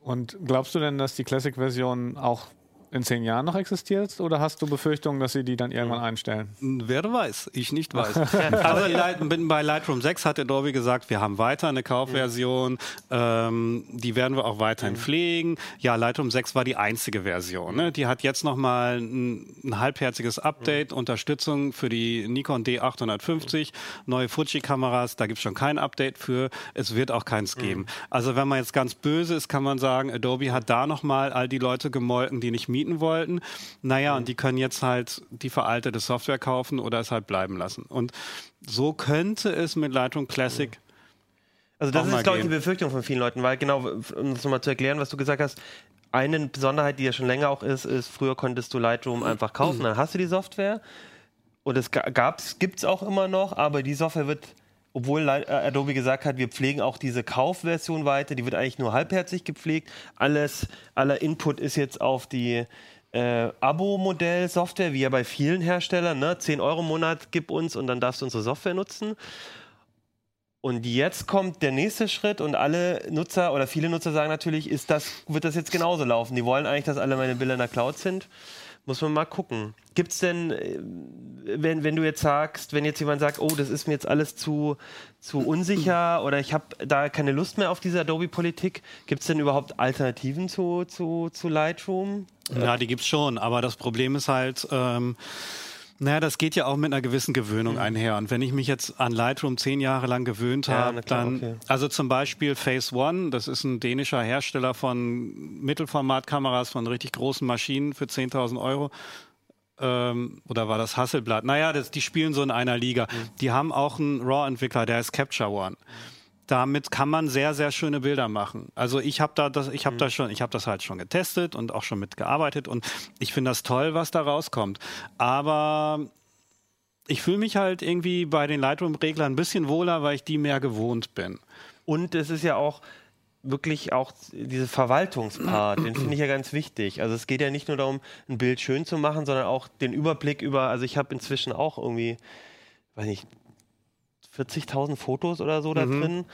Und 0.00 0.36
glaubst 0.44 0.74
du 0.74 0.80
denn, 0.80 0.98
dass 0.98 1.16
die 1.16 1.24
Classic-Version 1.24 2.18
auch 2.18 2.48
in 2.94 3.02
zehn 3.02 3.24
Jahren 3.24 3.44
noch 3.44 3.56
existiert? 3.56 4.20
Oder 4.20 4.38
hast 4.38 4.62
du 4.62 4.66
Befürchtungen, 4.66 5.18
dass 5.18 5.32
sie 5.32 5.42
die 5.42 5.56
dann 5.56 5.72
irgendwann 5.72 6.00
einstellen? 6.00 6.48
Wer 6.60 7.02
weiß, 7.02 7.50
ich 7.52 7.72
nicht 7.72 7.92
weiß. 7.94 8.16
also 8.16 8.86
Light, 8.86 9.18
bei 9.20 9.62
Lightroom 9.62 10.00
6 10.00 10.24
hat 10.24 10.38
Adobe 10.38 10.72
gesagt, 10.72 11.10
wir 11.10 11.20
haben 11.20 11.36
weiter 11.36 11.68
eine 11.68 11.82
Kaufversion, 11.82 12.78
ähm, 13.10 13.84
die 13.90 14.14
werden 14.14 14.36
wir 14.36 14.44
auch 14.44 14.60
weiterhin 14.60 14.94
pflegen. 14.94 15.56
Ja, 15.80 15.96
Lightroom 15.96 16.30
6 16.30 16.54
war 16.54 16.62
die 16.62 16.76
einzige 16.76 17.22
Version. 17.22 17.74
Ne? 17.74 17.90
Die 17.90 18.06
hat 18.06 18.22
jetzt 18.22 18.44
nochmal 18.44 18.98
ein, 19.00 19.46
ein 19.64 19.80
halbherziges 19.80 20.38
Update, 20.38 20.92
Unterstützung 20.92 21.72
für 21.72 21.88
die 21.88 22.28
Nikon 22.28 22.62
D850, 22.62 23.72
neue 24.06 24.28
Fuji-Kameras, 24.28 25.16
da 25.16 25.26
gibt 25.26 25.38
es 25.38 25.42
schon 25.42 25.54
kein 25.54 25.78
Update 25.78 26.16
für, 26.16 26.48
es 26.74 26.94
wird 26.94 27.10
auch 27.10 27.24
keins 27.24 27.56
geben. 27.56 27.86
Also 28.08 28.36
wenn 28.36 28.46
man 28.46 28.58
jetzt 28.58 28.72
ganz 28.72 28.94
böse 28.94 29.34
ist, 29.34 29.48
kann 29.48 29.64
man 29.64 29.78
sagen, 29.78 30.12
Adobe 30.12 30.52
hat 30.52 30.70
da 30.70 30.86
nochmal 30.86 31.32
all 31.32 31.48
die 31.48 31.58
Leute 31.58 31.90
gemolken, 31.90 32.40
die 32.40 32.52
nicht 32.52 32.68
mieten 32.68 32.83
wollten. 33.00 33.40
Naja, 33.82 34.16
und 34.16 34.28
die 34.28 34.34
können 34.34 34.58
jetzt 34.58 34.82
halt 34.82 35.22
die 35.30 35.50
veraltete 35.50 36.00
Software 36.00 36.38
kaufen 36.38 36.78
oder 36.78 37.00
es 37.00 37.10
halt 37.10 37.26
bleiben 37.26 37.56
lassen. 37.56 37.82
Und 37.82 38.12
so 38.66 38.92
könnte 38.92 39.50
es 39.50 39.76
mit 39.76 39.92
Lightroom 39.92 40.28
Classic 40.28 40.78
Also 41.78 41.92
das 41.92 42.02
Auch 42.02 42.10
mal 42.10 42.18
ist, 42.18 42.24
glaube 42.24 42.38
ich, 42.38 42.44
die. 42.44 42.50
Befürchtung 42.50 42.90
von 42.90 43.02
vielen 43.02 43.18
Leuten, 43.18 43.42
weil 43.42 43.56
genau, 43.56 43.78
um 44.16 44.34
das 44.34 44.44
nochmal 44.44 44.60
zu 44.60 44.70
erklären, 44.70 44.98
was 44.98 45.08
du 45.10 45.16
gesagt 45.16 45.40
hast, 45.40 45.60
eine 46.12 46.46
Besonderheit, 46.46 46.98
die 46.98 47.04
ja 47.04 47.12
schon 47.12 47.26
länger 47.26 47.50
auch 47.50 47.62
ist, 47.62 47.84
ist, 47.84 48.08
früher 48.08 48.36
konntest 48.36 48.72
du 48.72 48.78
Lightroom 48.78 49.24
einfach 49.24 49.52
kaufen, 49.52 49.82
dann 49.82 49.96
hast 49.96 50.14
du 50.14 50.18
die 50.18 50.26
Software 50.26 50.80
und 51.64 51.76
es 51.76 51.90
gibt 52.58 52.78
es 52.78 52.84
auch 52.84 53.02
immer 53.02 53.26
noch, 53.26 53.56
aber 53.56 53.82
die 53.82 53.94
Software 53.94 54.28
wird, 54.28 54.46
obwohl 54.94 55.28
äh, 55.28 55.44
Adobe 55.50 55.92
gesagt 55.92 56.24
hat, 56.24 56.38
wir 56.38 56.48
pflegen 56.48 56.80
auch 56.80 56.96
diese 56.96 57.22
Kaufversion 57.24 58.04
weiter, 58.06 58.34
die 58.36 58.44
wird 58.44 58.54
eigentlich 58.54 58.78
nur 58.78 58.92
halbherzig 58.92 59.44
gepflegt. 59.44 59.90
Alles, 60.16 60.68
aller 60.94 61.20
Input 61.20 61.60
ist 61.60 61.76
jetzt 61.76 62.00
auf 62.00 62.26
die 62.26 62.64
äh, 63.12 63.50
Abo-Modell-Software, 63.60 64.92
wie 64.92 65.00
ja 65.00 65.08
bei 65.08 65.24
vielen 65.24 65.60
Herstellern, 65.60 66.20
ne? 66.20 66.38
10 66.38 66.60
Euro 66.60 66.80
im 66.80 66.86
Monat 66.86 67.32
gib 67.32 67.50
uns 67.50 67.76
und 67.76 67.88
dann 67.88 68.00
darfst 68.00 68.20
du 68.20 68.24
unsere 68.24 68.44
Software 68.44 68.74
nutzen. 68.74 69.16
Und 70.60 70.86
jetzt 70.86 71.26
kommt 71.26 71.60
der 71.62 71.72
nächste 71.72 72.08
Schritt 72.08 72.40
und 72.40 72.54
alle 72.54 73.02
Nutzer 73.10 73.52
oder 73.52 73.66
viele 73.66 73.88
Nutzer 73.88 74.12
sagen 74.12 74.30
natürlich, 74.30 74.70
ist 74.70 74.90
das, 74.90 75.24
wird 75.26 75.44
das 75.44 75.56
jetzt 75.56 75.72
genauso 75.72 76.04
laufen? 76.04 76.36
Die 76.36 76.44
wollen 76.44 76.66
eigentlich, 76.66 76.84
dass 76.84 76.98
alle 76.98 77.16
meine 77.16 77.34
Bilder 77.34 77.54
in 77.54 77.58
der 77.58 77.68
Cloud 77.68 77.98
sind. 77.98 78.28
Muss 78.86 79.00
man 79.00 79.12
mal 79.12 79.24
gucken. 79.24 79.74
Gibt 79.94 80.12
es 80.12 80.18
denn, 80.18 80.50
äh, 80.50 80.78
wenn, 81.44 81.84
wenn 81.84 81.96
du 81.96 82.02
jetzt 82.02 82.20
sagst, 82.20 82.72
wenn 82.72 82.84
jetzt 82.84 83.00
jemand 83.00 83.20
sagt, 83.20 83.38
oh, 83.38 83.48
das 83.48 83.70
ist 83.70 83.86
mir 83.86 83.94
jetzt 83.94 84.06
alles 84.06 84.36
zu, 84.36 84.76
zu 85.20 85.38
unsicher 85.38 86.22
oder 86.24 86.38
ich 86.38 86.52
habe 86.52 86.64
da 86.84 87.08
keine 87.08 87.32
Lust 87.32 87.58
mehr 87.58 87.70
auf 87.70 87.80
diese 87.80 88.00
Adobe-Politik, 88.00 88.82
gibt 89.06 89.22
es 89.22 89.26
denn 89.26 89.40
überhaupt 89.40 89.78
Alternativen 89.78 90.48
zu, 90.48 90.84
zu, 90.84 91.30
zu 91.32 91.48
Lightroom? 91.48 92.26
Ja, 92.54 92.76
die 92.76 92.86
gibt's 92.86 93.06
schon, 93.06 93.38
aber 93.38 93.62
das 93.62 93.76
Problem 93.76 94.16
ist 94.16 94.28
halt, 94.28 94.68
ähm, 94.70 95.16
naja, 95.98 96.20
das 96.20 96.38
geht 96.38 96.56
ja 96.56 96.66
auch 96.66 96.76
mit 96.76 96.92
einer 96.92 97.02
gewissen 97.02 97.32
Gewöhnung 97.34 97.78
einher. 97.78 98.16
Und 98.16 98.30
wenn 98.30 98.42
ich 98.42 98.52
mich 98.52 98.66
jetzt 98.66 99.00
an 99.00 99.12
Lightroom 99.12 99.56
zehn 99.56 99.80
Jahre 99.80 100.06
lang 100.06 100.24
gewöhnt 100.24 100.66
Ja, 100.66 100.74
habe, 100.74 101.02
klar, 101.02 101.24
dann, 101.24 101.36
okay. 101.36 101.54
also 101.68 101.88
zum 101.88 102.08
Beispiel 102.08 102.54
Phase 102.54 102.94
One, 102.94 103.30
das 103.30 103.48
ist 103.48 103.64
ein 103.64 103.80
dänischer 103.80 104.22
Hersteller 104.22 104.74
von 104.74 105.60
Mittelformatkameras 105.60 106.70
von 106.70 106.86
richtig 106.86 107.12
großen 107.12 107.46
Maschinen 107.46 107.94
für 107.94 108.04
10.000 108.04 108.60
Euro. 108.60 108.90
Ähm, 109.78 110.40
oder 110.48 110.68
war 110.68 110.78
das 110.78 110.96
Hasselblatt? 110.96 111.44
Naja, 111.44 111.72
das, 111.72 111.90
die 111.90 112.00
spielen 112.00 112.34
so 112.34 112.42
in 112.42 112.50
einer 112.50 112.76
Liga. 112.76 113.06
Die 113.40 113.50
haben 113.50 113.72
auch 113.72 113.98
einen 113.98 114.20
RAW-Entwickler, 114.20 114.86
der 114.86 115.00
ist 115.00 115.12
Capture 115.12 115.50
One 115.50 115.76
damit 116.46 116.90
kann 116.90 117.08
man 117.08 117.28
sehr 117.28 117.54
sehr 117.54 117.72
schöne 117.72 118.00
Bilder 118.00 118.28
machen. 118.28 118.68
Also 118.74 119.00
ich 119.00 119.20
habe 119.20 119.32
da 119.34 119.48
das 119.48 119.68
ich 119.68 119.86
habe 119.86 119.96
da 119.96 120.10
schon 120.10 120.30
ich 120.30 120.42
habe 120.42 120.50
das 120.50 120.66
halt 120.66 120.82
schon 120.82 120.98
getestet 120.98 121.54
und 121.54 121.72
auch 121.72 121.82
schon 121.82 121.98
mitgearbeitet 121.98 122.68
und 122.68 122.84
ich 123.18 123.32
finde 123.32 123.50
das 123.50 123.62
toll, 123.62 123.94
was 123.94 124.10
da 124.10 124.22
rauskommt. 124.22 124.78
Aber 125.18 126.00
ich 127.06 127.22
fühle 127.22 127.38
mich 127.38 127.56
halt 127.56 127.82
irgendwie 127.82 128.24
bei 128.24 128.46
den 128.46 128.60
Lightroom 128.60 128.94
Reglern 128.94 129.32
ein 129.32 129.36
bisschen 129.36 129.68
wohler, 129.68 130.02
weil 130.02 130.16
ich 130.16 130.24
die 130.24 130.38
mehr 130.38 130.60
gewohnt 130.60 131.14
bin. 131.14 131.38
Und 131.84 132.14
es 132.14 132.30
ist 132.30 132.42
ja 132.42 132.56
auch 132.56 132.80
wirklich 133.42 133.92
auch 133.92 134.12
diese 134.32 134.66
Verwaltungspart, 134.66 135.78
den 135.78 135.94
finde 135.94 136.14
ich 136.14 136.20
ja 136.20 136.26
ganz 136.26 136.54
wichtig. 136.54 137.02
Also 137.02 137.14
es 137.14 137.26
geht 137.26 137.42
ja 137.42 137.50
nicht 137.50 137.68
nur 137.68 137.76
darum, 137.76 138.00
ein 138.26 138.38
Bild 138.38 138.58
schön 138.58 138.86
zu 138.86 138.96
machen, 138.96 139.26
sondern 139.26 139.44
auch 139.44 139.68
den 139.68 139.92
Überblick 139.92 140.40
über, 140.40 140.62
also 140.62 140.84
ich 140.84 140.96
habe 140.96 141.14
inzwischen 141.14 141.52
auch 141.52 141.76
irgendwie, 141.76 142.16
weiß 142.94 143.04
nicht, 143.04 143.26
40.000 144.36 144.96
Fotos 144.96 145.40
oder 145.40 145.62
so 145.62 145.74
da 145.74 145.86
drin. 145.86 146.24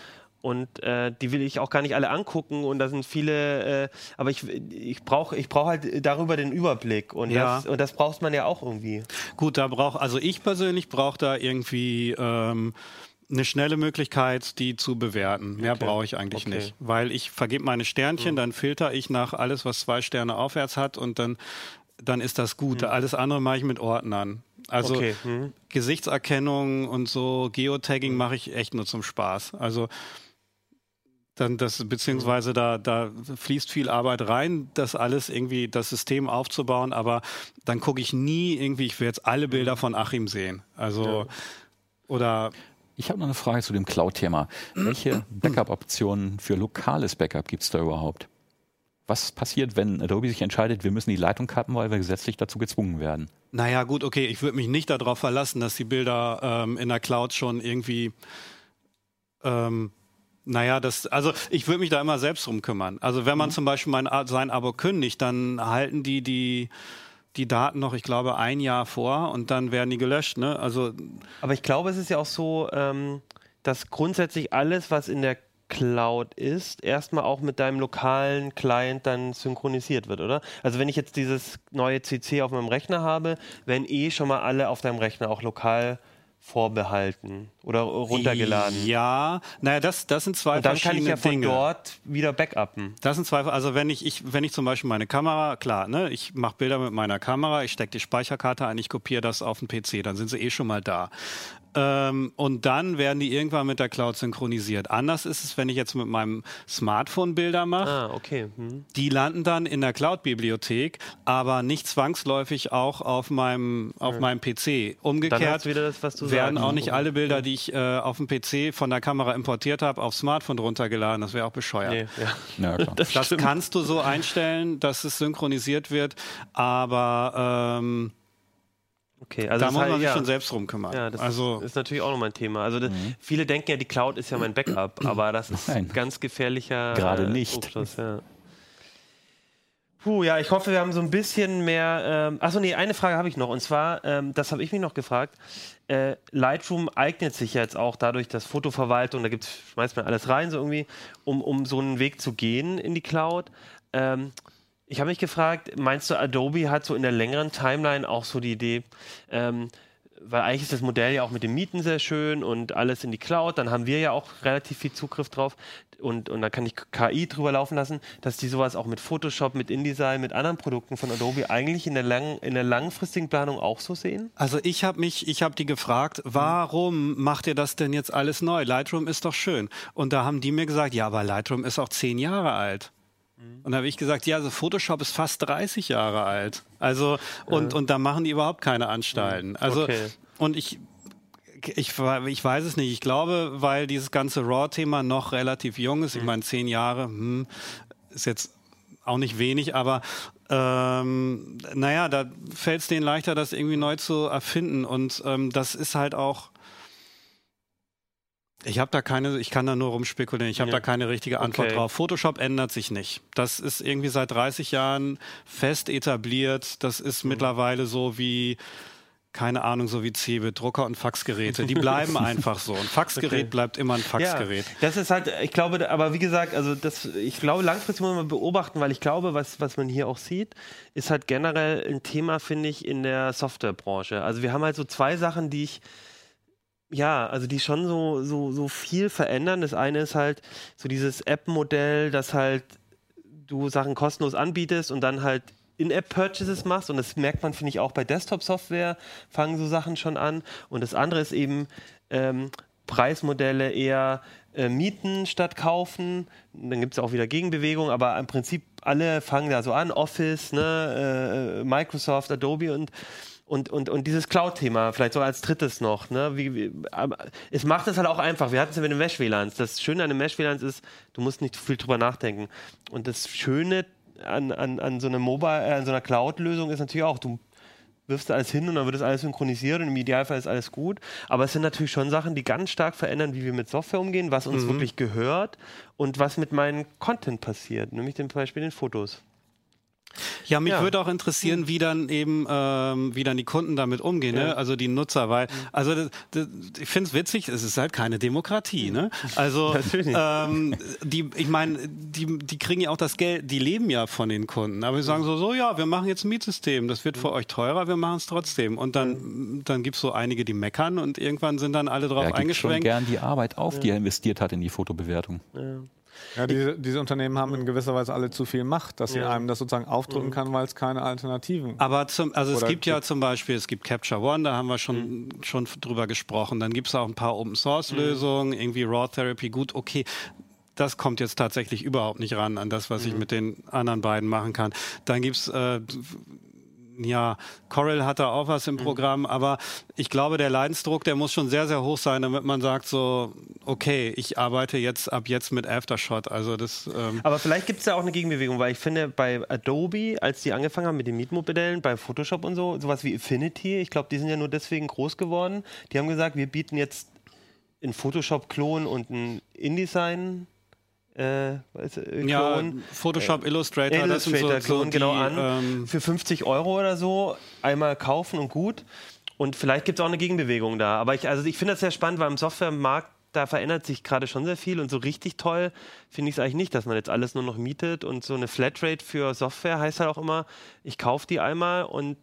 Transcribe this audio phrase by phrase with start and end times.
[0.43, 3.89] Und äh, die will ich auch gar nicht alle angucken und da sind viele, äh,
[4.17, 7.57] aber ich, ich brauche ich brauch halt darüber den Überblick und, Ja.
[7.57, 9.03] das, und das braucht man ja auch irgendwie.
[9.37, 12.73] Gut, da braucht, also ich persönlich brauche da irgendwie ähm,
[13.31, 15.57] eine schnelle Möglichkeit, die zu bewerten.
[15.57, 15.85] Mehr Okay.
[15.85, 16.57] brauche ich eigentlich Okay.
[16.57, 16.75] nicht.
[16.79, 20.97] Weil ich vergebe meine Sternchen, dann filter ich nach alles, was zwei Sterne aufwärts hat
[20.97, 21.37] und dann,
[22.03, 22.83] dann ist das gut.
[22.83, 24.43] Alles andere mache ich mit Ordnern.
[24.71, 25.53] Also Okay, mhm.
[25.69, 29.55] Gesichtserkennung und so Geotagging mache ich echt nur zum Spaß.
[29.55, 29.89] Also
[31.41, 36.93] dann das, beziehungsweise da, da fließt viel Arbeit rein, das alles irgendwie, das System aufzubauen,
[36.93, 37.23] aber
[37.65, 40.63] dann gucke ich nie irgendwie, ich will jetzt alle Bilder von Achim sehen.
[40.77, 41.27] Also,
[42.09, 42.51] oder
[42.97, 44.49] Ich habe noch eine Frage zu dem Cloud-Thema.
[44.75, 48.29] Welche Backup-Optionen für lokales Backup gibt es da überhaupt?
[49.07, 52.59] Was passiert, wenn Adobe sich entscheidet, wir müssen die Leitung cutten, weil wir gesetzlich dazu
[52.59, 53.29] gezwungen werden?
[53.51, 57.01] Naja, gut, okay, ich würde mich nicht darauf verlassen, dass die Bilder ähm, in der
[57.01, 58.13] Cloud schon irgendwie.
[59.43, 59.91] Ähm,
[60.45, 62.99] naja, das, also ich würde mich da immer selbst drum kümmern.
[63.01, 66.69] Also wenn man zum Beispiel mein, sein Abo kündigt, dann halten die die
[67.37, 70.37] die Daten noch, ich glaube, ein Jahr vor und dann werden die gelöscht.
[70.37, 70.59] Ne?
[70.59, 70.93] Also
[71.41, 73.23] Aber ich glaube, es ist ja auch so, ähm,
[73.63, 75.39] dass grundsätzlich alles, was in der
[75.71, 80.43] Cloud ist, erstmal auch mit deinem lokalen Client dann synchronisiert wird, oder?
[80.63, 84.41] Also wenn ich jetzt dieses neue CC auf meinem Rechner habe, werden eh schon mal
[84.41, 85.99] alle auf deinem Rechner auch lokal
[86.43, 88.87] vorbehalten oder runtergeladen.
[88.87, 91.47] Ja, naja, das, das sind zwei Und dann kann ich verschiedene ja von Dinge.
[91.47, 92.95] dort wieder backuppen.
[93.03, 96.09] Das sind zwei, also wenn ich, ich, wenn ich zum Beispiel meine Kamera, klar, ne,
[96.09, 99.61] ich mache Bilder mit meiner Kamera, ich stecke die Speicherkarte ein, ich kopiere das auf
[99.61, 101.11] den PC, dann sind sie eh schon mal da.
[101.75, 104.91] Ähm, und dann werden die irgendwann mit der Cloud synchronisiert.
[104.91, 107.91] Anders ist es, wenn ich jetzt mit meinem Smartphone Bilder mache.
[107.91, 108.49] Ah, okay.
[108.57, 108.85] Hm.
[108.97, 114.97] Die landen dann in der Cloud-Bibliothek, aber nicht zwangsläufig auch auf meinem, auf meinem PC.
[115.03, 116.67] Umgekehrt das, was du werden sagst.
[116.67, 120.03] auch nicht alle Bilder, die ich äh, auf dem PC von der Kamera importiert habe,
[120.03, 121.21] aufs Smartphone runtergeladen.
[121.21, 121.93] Das wäre auch bescheuert.
[121.93, 122.71] Nee, ja.
[122.71, 122.97] Ja, klar.
[123.11, 126.15] Das kannst du so einstellen, dass es synchronisiert wird,
[126.53, 128.13] aber ähm,
[129.31, 130.14] Okay, also da muss heißt, man sich ja.
[130.14, 130.93] schon selbst drum kümmern.
[130.93, 132.64] Ja, das also ist natürlich auch nochmal ein Thema.
[132.64, 132.90] Also das,
[133.21, 135.77] viele denken ja, die Cloud ist ja mein Backup, aber das ist Nein.
[135.77, 137.55] ein ganz gefährlicher Gerade äh, nicht.
[137.55, 138.19] Trugschluss, ja.
[140.03, 142.03] Puh, ja, ich hoffe, wir haben so ein bisschen mehr.
[142.05, 143.51] Ähm, achso, nee, eine Frage habe ich noch.
[143.51, 145.37] Und zwar, ähm, das habe ich mich noch gefragt.
[145.87, 150.29] Äh, Lightroom eignet sich ja jetzt auch dadurch, dass Fotoverwaltung, da gibt's, schmeißt man alles
[150.29, 150.87] rein, so irgendwie,
[151.25, 153.53] um, um so einen Weg zu gehen in die Cloud.
[153.93, 154.33] Ähm,
[154.90, 158.40] ich habe mich gefragt, meinst du, Adobe hat so in der längeren Timeline auch so
[158.40, 158.83] die Idee,
[159.31, 159.68] ähm,
[160.20, 163.12] weil eigentlich ist das Modell ja auch mit dem Mieten sehr schön und alles in
[163.12, 165.57] die Cloud, dann haben wir ja auch relativ viel Zugriff drauf
[166.00, 169.55] und, und da kann ich KI drüber laufen lassen, dass die sowas auch mit Photoshop,
[169.55, 173.61] mit InDesign, mit anderen Produkten von Adobe eigentlich in der, lang, in der langfristigen Planung
[173.61, 174.31] auch so sehen?
[174.35, 178.42] Also ich habe mich, ich habe die gefragt, warum macht ihr das denn jetzt alles
[178.42, 178.64] neu?
[178.64, 179.68] Lightroom ist doch schön.
[179.94, 182.90] Und da haben die mir gesagt, ja, aber Lightroom ist auch zehn Jahre alt.
[183.62, 186.64] Und da habe ich gesagt, ja, also Photoshop ist fast 30 Jahre alt.
[186.79, 189.57] Also und und da machen die überhaupt keine Anstalten.
[189.57, 190.09] Also Okay.
[190.38, 190.79] und ich
[191.66, 191.92] ich,
[192.26, 192.90] ich weiß es nicht.
[192.90, 196.16] Ich glaube, weil dieses ganze RAW-Thema noch relativ jung ist.
[196.16, 197.46] Ich meine, zehn Jahre hm,
[198.11, 198.55] ist jetzt
[199.05, 200.00] auch nicht wenig, aber
[200.48, 204.85] ähm, naja, da fällt es denen leichter, das irgendwie neu zu erfinden.
[204.85, 206.50] Und ähm, das ist halt auch.
[208.64, 210.77] Ich habe da keine, ich kann da nur rumspekulieren, ich habe Ja.
[210.77, 211.77] da keine richtige Antwort Okay.
[211.77, 211.92] drauf.
[211.92, 213.23] Photoshop ändert sich nicht.
[213.35, 216.83] Das ist irgendwie seit 30 Jahren fest etabliert.
[216.85, 217.31] Das ist Mhm.
[217.31, 218.59] mittlerweile so wie,
[219.33, 221.64] keine Ahnung, so wie Cebe, Drucker und Faxgeräte.
[221.64, 222.75] Die bleiben einfach so.
[222.75, 223.44] Ein Faxgerät Okay.
[223.44, 224.66] bleibt immer ein Faxgerät.
[224.66, 228.14] Ja, das ist halt, ich glaube, aber wie gesagt, also das, ich glaube, langfristig muss
[228.16, 230.55] man beobachten, weil ich glaube, was, was man hier auch sieht,
[230.94, 234.20] ist halt generell ein Thema, finde ich, in der Softwarebranche.
[234.23, 235.81] Also wir haben halt so zwei Sachen, die ich,
[236.90, 239.61] ja, also die schon so, so, so viel verändern.
[239.61, 240.42] Das eine ist halt
[240.76, 242.64] so dieses App-Modell, dass halt
[243.46, 245.42] du Sachen kostenlos anbietest und dann halt
[245.76, 248.96] In-App-Purchases machst und das merkt man, finde ich, auch bei Desktop-Software
[249.29, 250.42] fangen so Sachen schon an.
[250.68, 251.68] Und das andere ist eben
[252.11, 252.50] ähm,
[252.87, 254.20] Preismodelle eher
[254.55, 256.26] äh, mieten statt kaufen.
[256.53, 260.53] Dann gibt es auch wieder Gegenbewegung, aber im Prinzip alle fangen da so an, Office,
[260.53, 262.91] ne, äh, Microsoft, Adobe und
[263.51, 266.09] und, und, und dieses Cloud-Thema, vielleicht sogar als drittes noch.
[266.09, 266.36] Ne?
[266.36, 266.70] Wie, wie,
[267.51, 268.53] es macht es halt auch einfach.
[268.53, 269.57] Wir hatten es ja mit dem Mesh-WLANs.
[269.57, 270.84] Das Schöne an dem Mesh-WLANs ist,
[271.14, 272.48] du musst nicht viel drüber nachdenken.
[272.92, 273.86] Und das Schöne
[274.24, 277.40] an, an, an so einer Mobile, äh, an so einer Cloud-Lösung ist natürlich auch, du
[278.07, 281.01] wirfst alles hin und dann wird das alles synchronisiert und im Idealfall ist alles gut.
[281.28, 284.30] Aber es sind natürlich schon Sachen, die ganz stark verändern, wie wir mit Software umgehen,
[284.30, 285.59] was uns wirklich gehört
[285.96, 289.24] und was mit meinem Content passiert, nämlich zum Beispiel den Fotos.
[290.47, 290.83] Ja, mich Ja.
[290.83, 294.49] würde auch interessieren, wie dann eben, ähm, wie dann die Kunden damit umgehen, Ja.
[294.49, 294.57] ne?
[294.57, 296.49] also die Nutzer, weil, also das, das,
[296.81, 299.11] ich finde es witzig, es ist halt keine Demokratie, ne?
[299.37, 304.07] Also ähm, die, ich meine, die, die kriegen ja auch das Geld, die leben ja
[304.07, 307.05] von den Kunden, aber sie sagen so, so ja, wir machen jetzt ein Mietsystem, das
[307.05, 308.77] wird für euch teurer, wir machen es trotzdem.
[308.79, 312.25] Und dann, dann gibt es so einige, die meckern und irgendwann sind dann alle drauf
[312.25, 312.83] Er gibt schon eingeschränkt.
[312.85, 315.41] gern die Arbeit auf, die er investiert hat in die Fotobewertung.
[315.55, 315.81] Ja,
[316.49, 319.31] diese, diese Unternehmen haben in gewisser Weise alle zu viel Macht, dass sie Ja.
[319.31, 322.97] einem das sozusagen aufdrücken kann, weil es keine Alternativen Aber zum, also es gibt ja
[322.97, 326.61] gibt- zum Beispiel, es gibt Capture One, da haben wir schon, schon drüber gesprochen.
[326.61, 330.05] Dann gibt es auch ein paar Open Source Lösungen, irgendwie Raw Therapy, gut, okay.
[330.77, 334.27] Das kommt jetzt tatsächlich überhaupt nicht ran an das, was ich mit den anderen beiden
[334.29, 334.73] machen kann.
[335.05, 335.81] Dann gibt's äh,
[337.05, 337.36] ja,
[337.68, 339.59] Corel hat da auch was im Programm, aber
[339.96, 343.32] ich glaube, der Leidensdruck, der muss schon sehr, sehr hoch sein, damit man sagt so,
[343.64, 346.30] okay, ich arbeite jetzt ab jetzt mit Aftershot.
[346.30, 349.40] Also das ähm, Aber vielleicht gibt es ja auch eine Gegenbewegung, weil ich finde, bei
[349.48, 353.80] Adobe, als die angefangen haben mit den Mietmodellen, bei Photoshop und so, sowas wie Affinity,
[353.80, 355.64] ich glaube, die sind ja nur deswegen groß geworden.
[355.92, 357.09] Die haben gesagt, wir bieten jetzt
[357.82, 360.46] einen Photoshop-Klon und einen InDesign.
[361.17, 361.59] Äh, äh,
[362.25, 362.83] ja, Klon.
[362.93, 365.37] Photoshop, Illustrator, das sind so, so Illustrator-Klon, die, genau an.
[365.39, 368.85] ähm, für 50 Euro oder so einmal kaufen und gut.
[369.37, 371.01] Und vielleicht gibt es auch eine Gegenbewegung da.
[371.01, 374.27] Aber ich, also ich finde das sehr spannend, weil im Softwaremarkt, da verändert sich gerade
[374.27, 374.81] schon sehr viel.
[374.81, 375.73] Und so richtig toll
[376.09, 378.05] finde ich es eigentlich nicht, dass man jetzt alles nur noch mietet.
[378.05, 380.47] Und so eine Flatrate für Software heißt halt auch immer,
[380.85, 382.19] ich kaufe die einmal und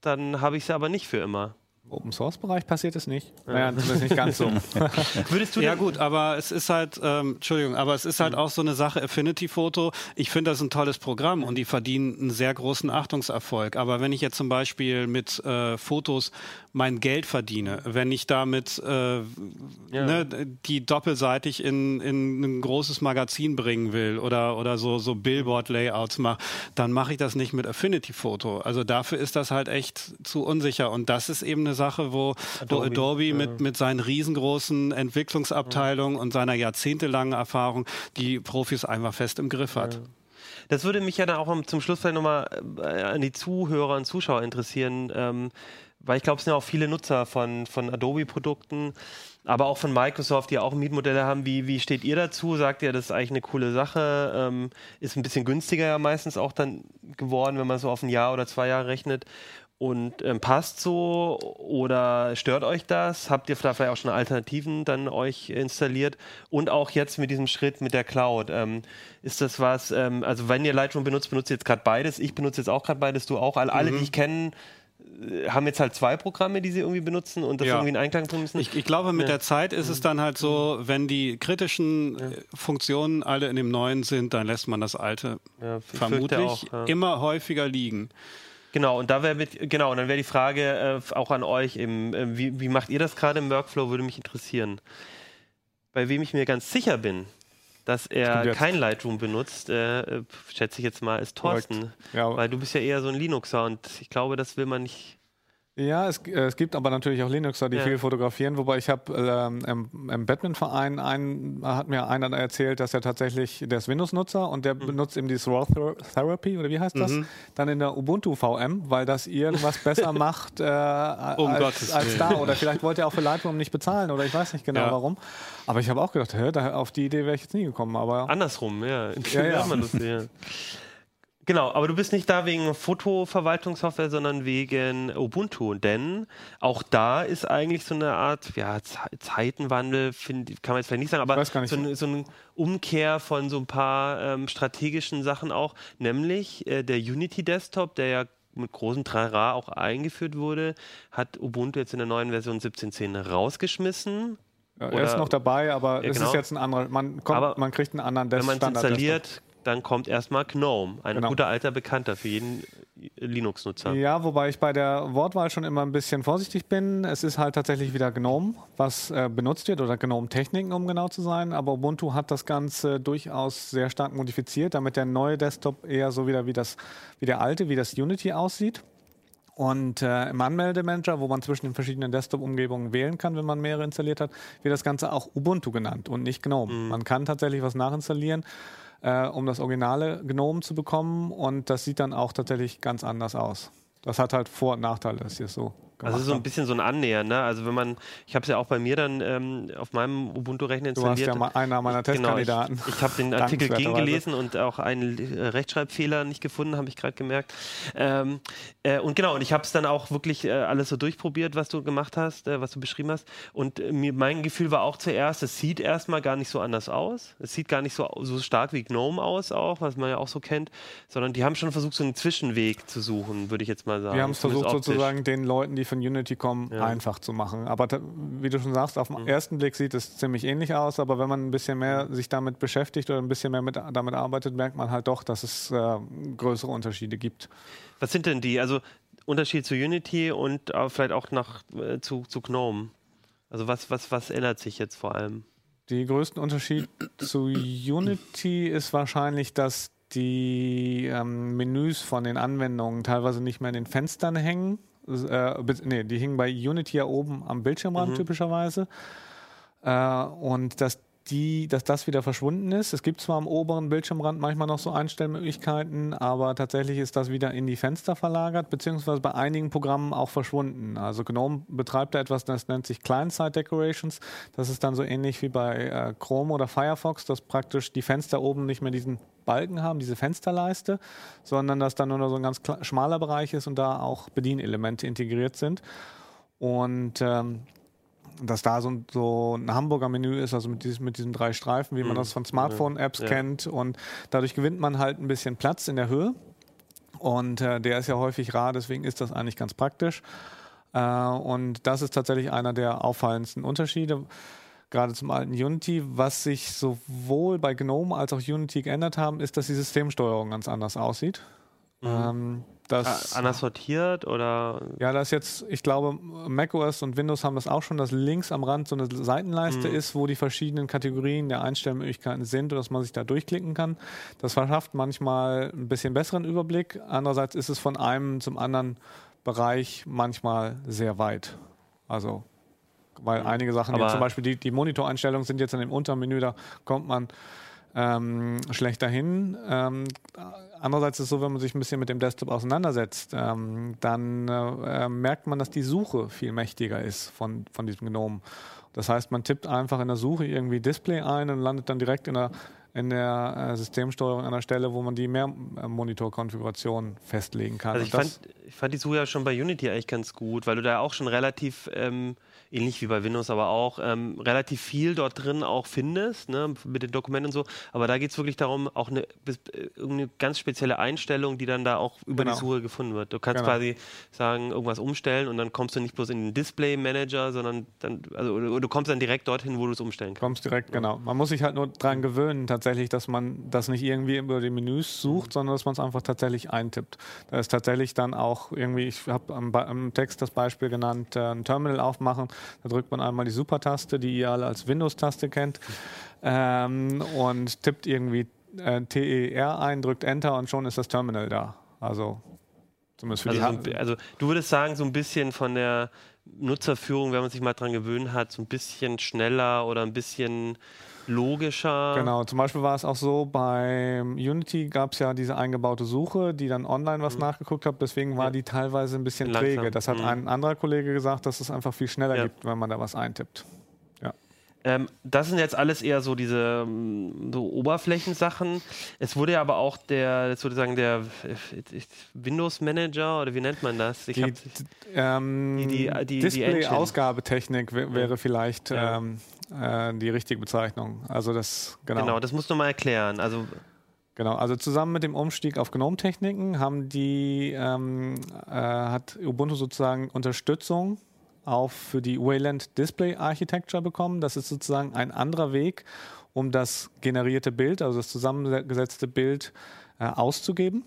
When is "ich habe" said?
108.78-109.14, 125.80-126.00, 198.26-198.42, 202.88-203.12, 209.42-209.64, 389.08-389.54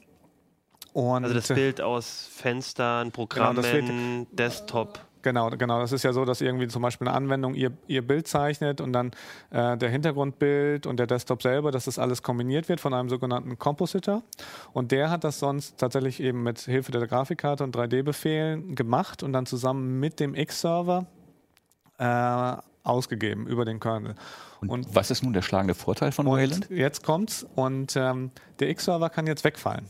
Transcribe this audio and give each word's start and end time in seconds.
Und 0.92 1.24
Also 1.24 1.34
das 1.34 1.48
Bild 1.48 1.82
aus 1.82 2.30
Fenstern, 2.32 3.12
Programmen, 3.12 3.56
Genau, 3.56 3.68
das 3.68 3.74
wird- 3.74 4.40
Desktop. 4.40 5.00
Genau, 5.24 5.50
genau. 5.50 5.80
Das 5.80 5.92
ist 5.92 6.04
ja 6.04 6.14
so, 6.14 6.26
dass 6.26 6.42
irgendwie 6.42 6.68
zum 6.68 6.82
Beispiel 6.84 7.08
eine 7.08 7.18
Anwendung 7.18 7.56
ihr, 7.56 7.72
ihr 7.88 8.06
Bild 8.06 8.28
zeichnet 8.28 8.80
und 8.82 8.94
dann 8.94 9.12
äh, 9.52 9.76
der 9.78 9.90
Hintergrundbild 9.90 10.86
und 10.86 10.98
der 10.98 11.08
Desktop 11.08 11.42
selber, 11.42 11.72
dass 11.72 11.86
das 11.86 11.98
alles 11.98 12.22
kombiniert 12.22 12.70
wird 12.70 12.80
von 12.82 12.94
einem 12.94 13.10
sogenannten 13.10 13.58
Compositor. 13.58 14.22
Und 14.74 14.92
der 14.92 15.10
hat 15.10 15.24
das 15.24 15.40
sonst 15.40 15.78
tatsächlich 15.80 16.20
eben 16.22 16.44
mit 16.44 16.60
Hilfe 16.60 16.92
der 16.92 17.08
Grafikkarte 17.08 17.64
und 17.64 17.76
3D-Befehlen 17.76 18.76
gemacht 18.76 19.24
und 19.24 19.34
dann 19.34 19.46
zusammen 19.46 20.00
mit 20.00 20.20
dem 20.20 20.36
X-Server 20.36 21.06
äh, 21.98 22.56
ausgegeben 22.84 23.48
über 23.48 23.66
den 23.66 23.80
Kernel. 23.80 24.16
Und, 24.62 24.70
Und- 24.70 24.96
was 24.96 25.10
ist 25.10 25.24
nun 25.24 25.34
der 25.34 25.42
schlagende 25.42 25.74
Vorteil 25.74 26.12
von 26.12 26.26
Wayland? 26.28 26.70
Jetzt 26.70 27.04
kommt's 27.04 27.46
und 27.56 27.96
ähm, 27.96 28.32
der 28.60 28.70
X-Server 28.70 29.10
kann 29.10 29.26
jetzt 29.28 29.44
wegfallen. 29.44 29.86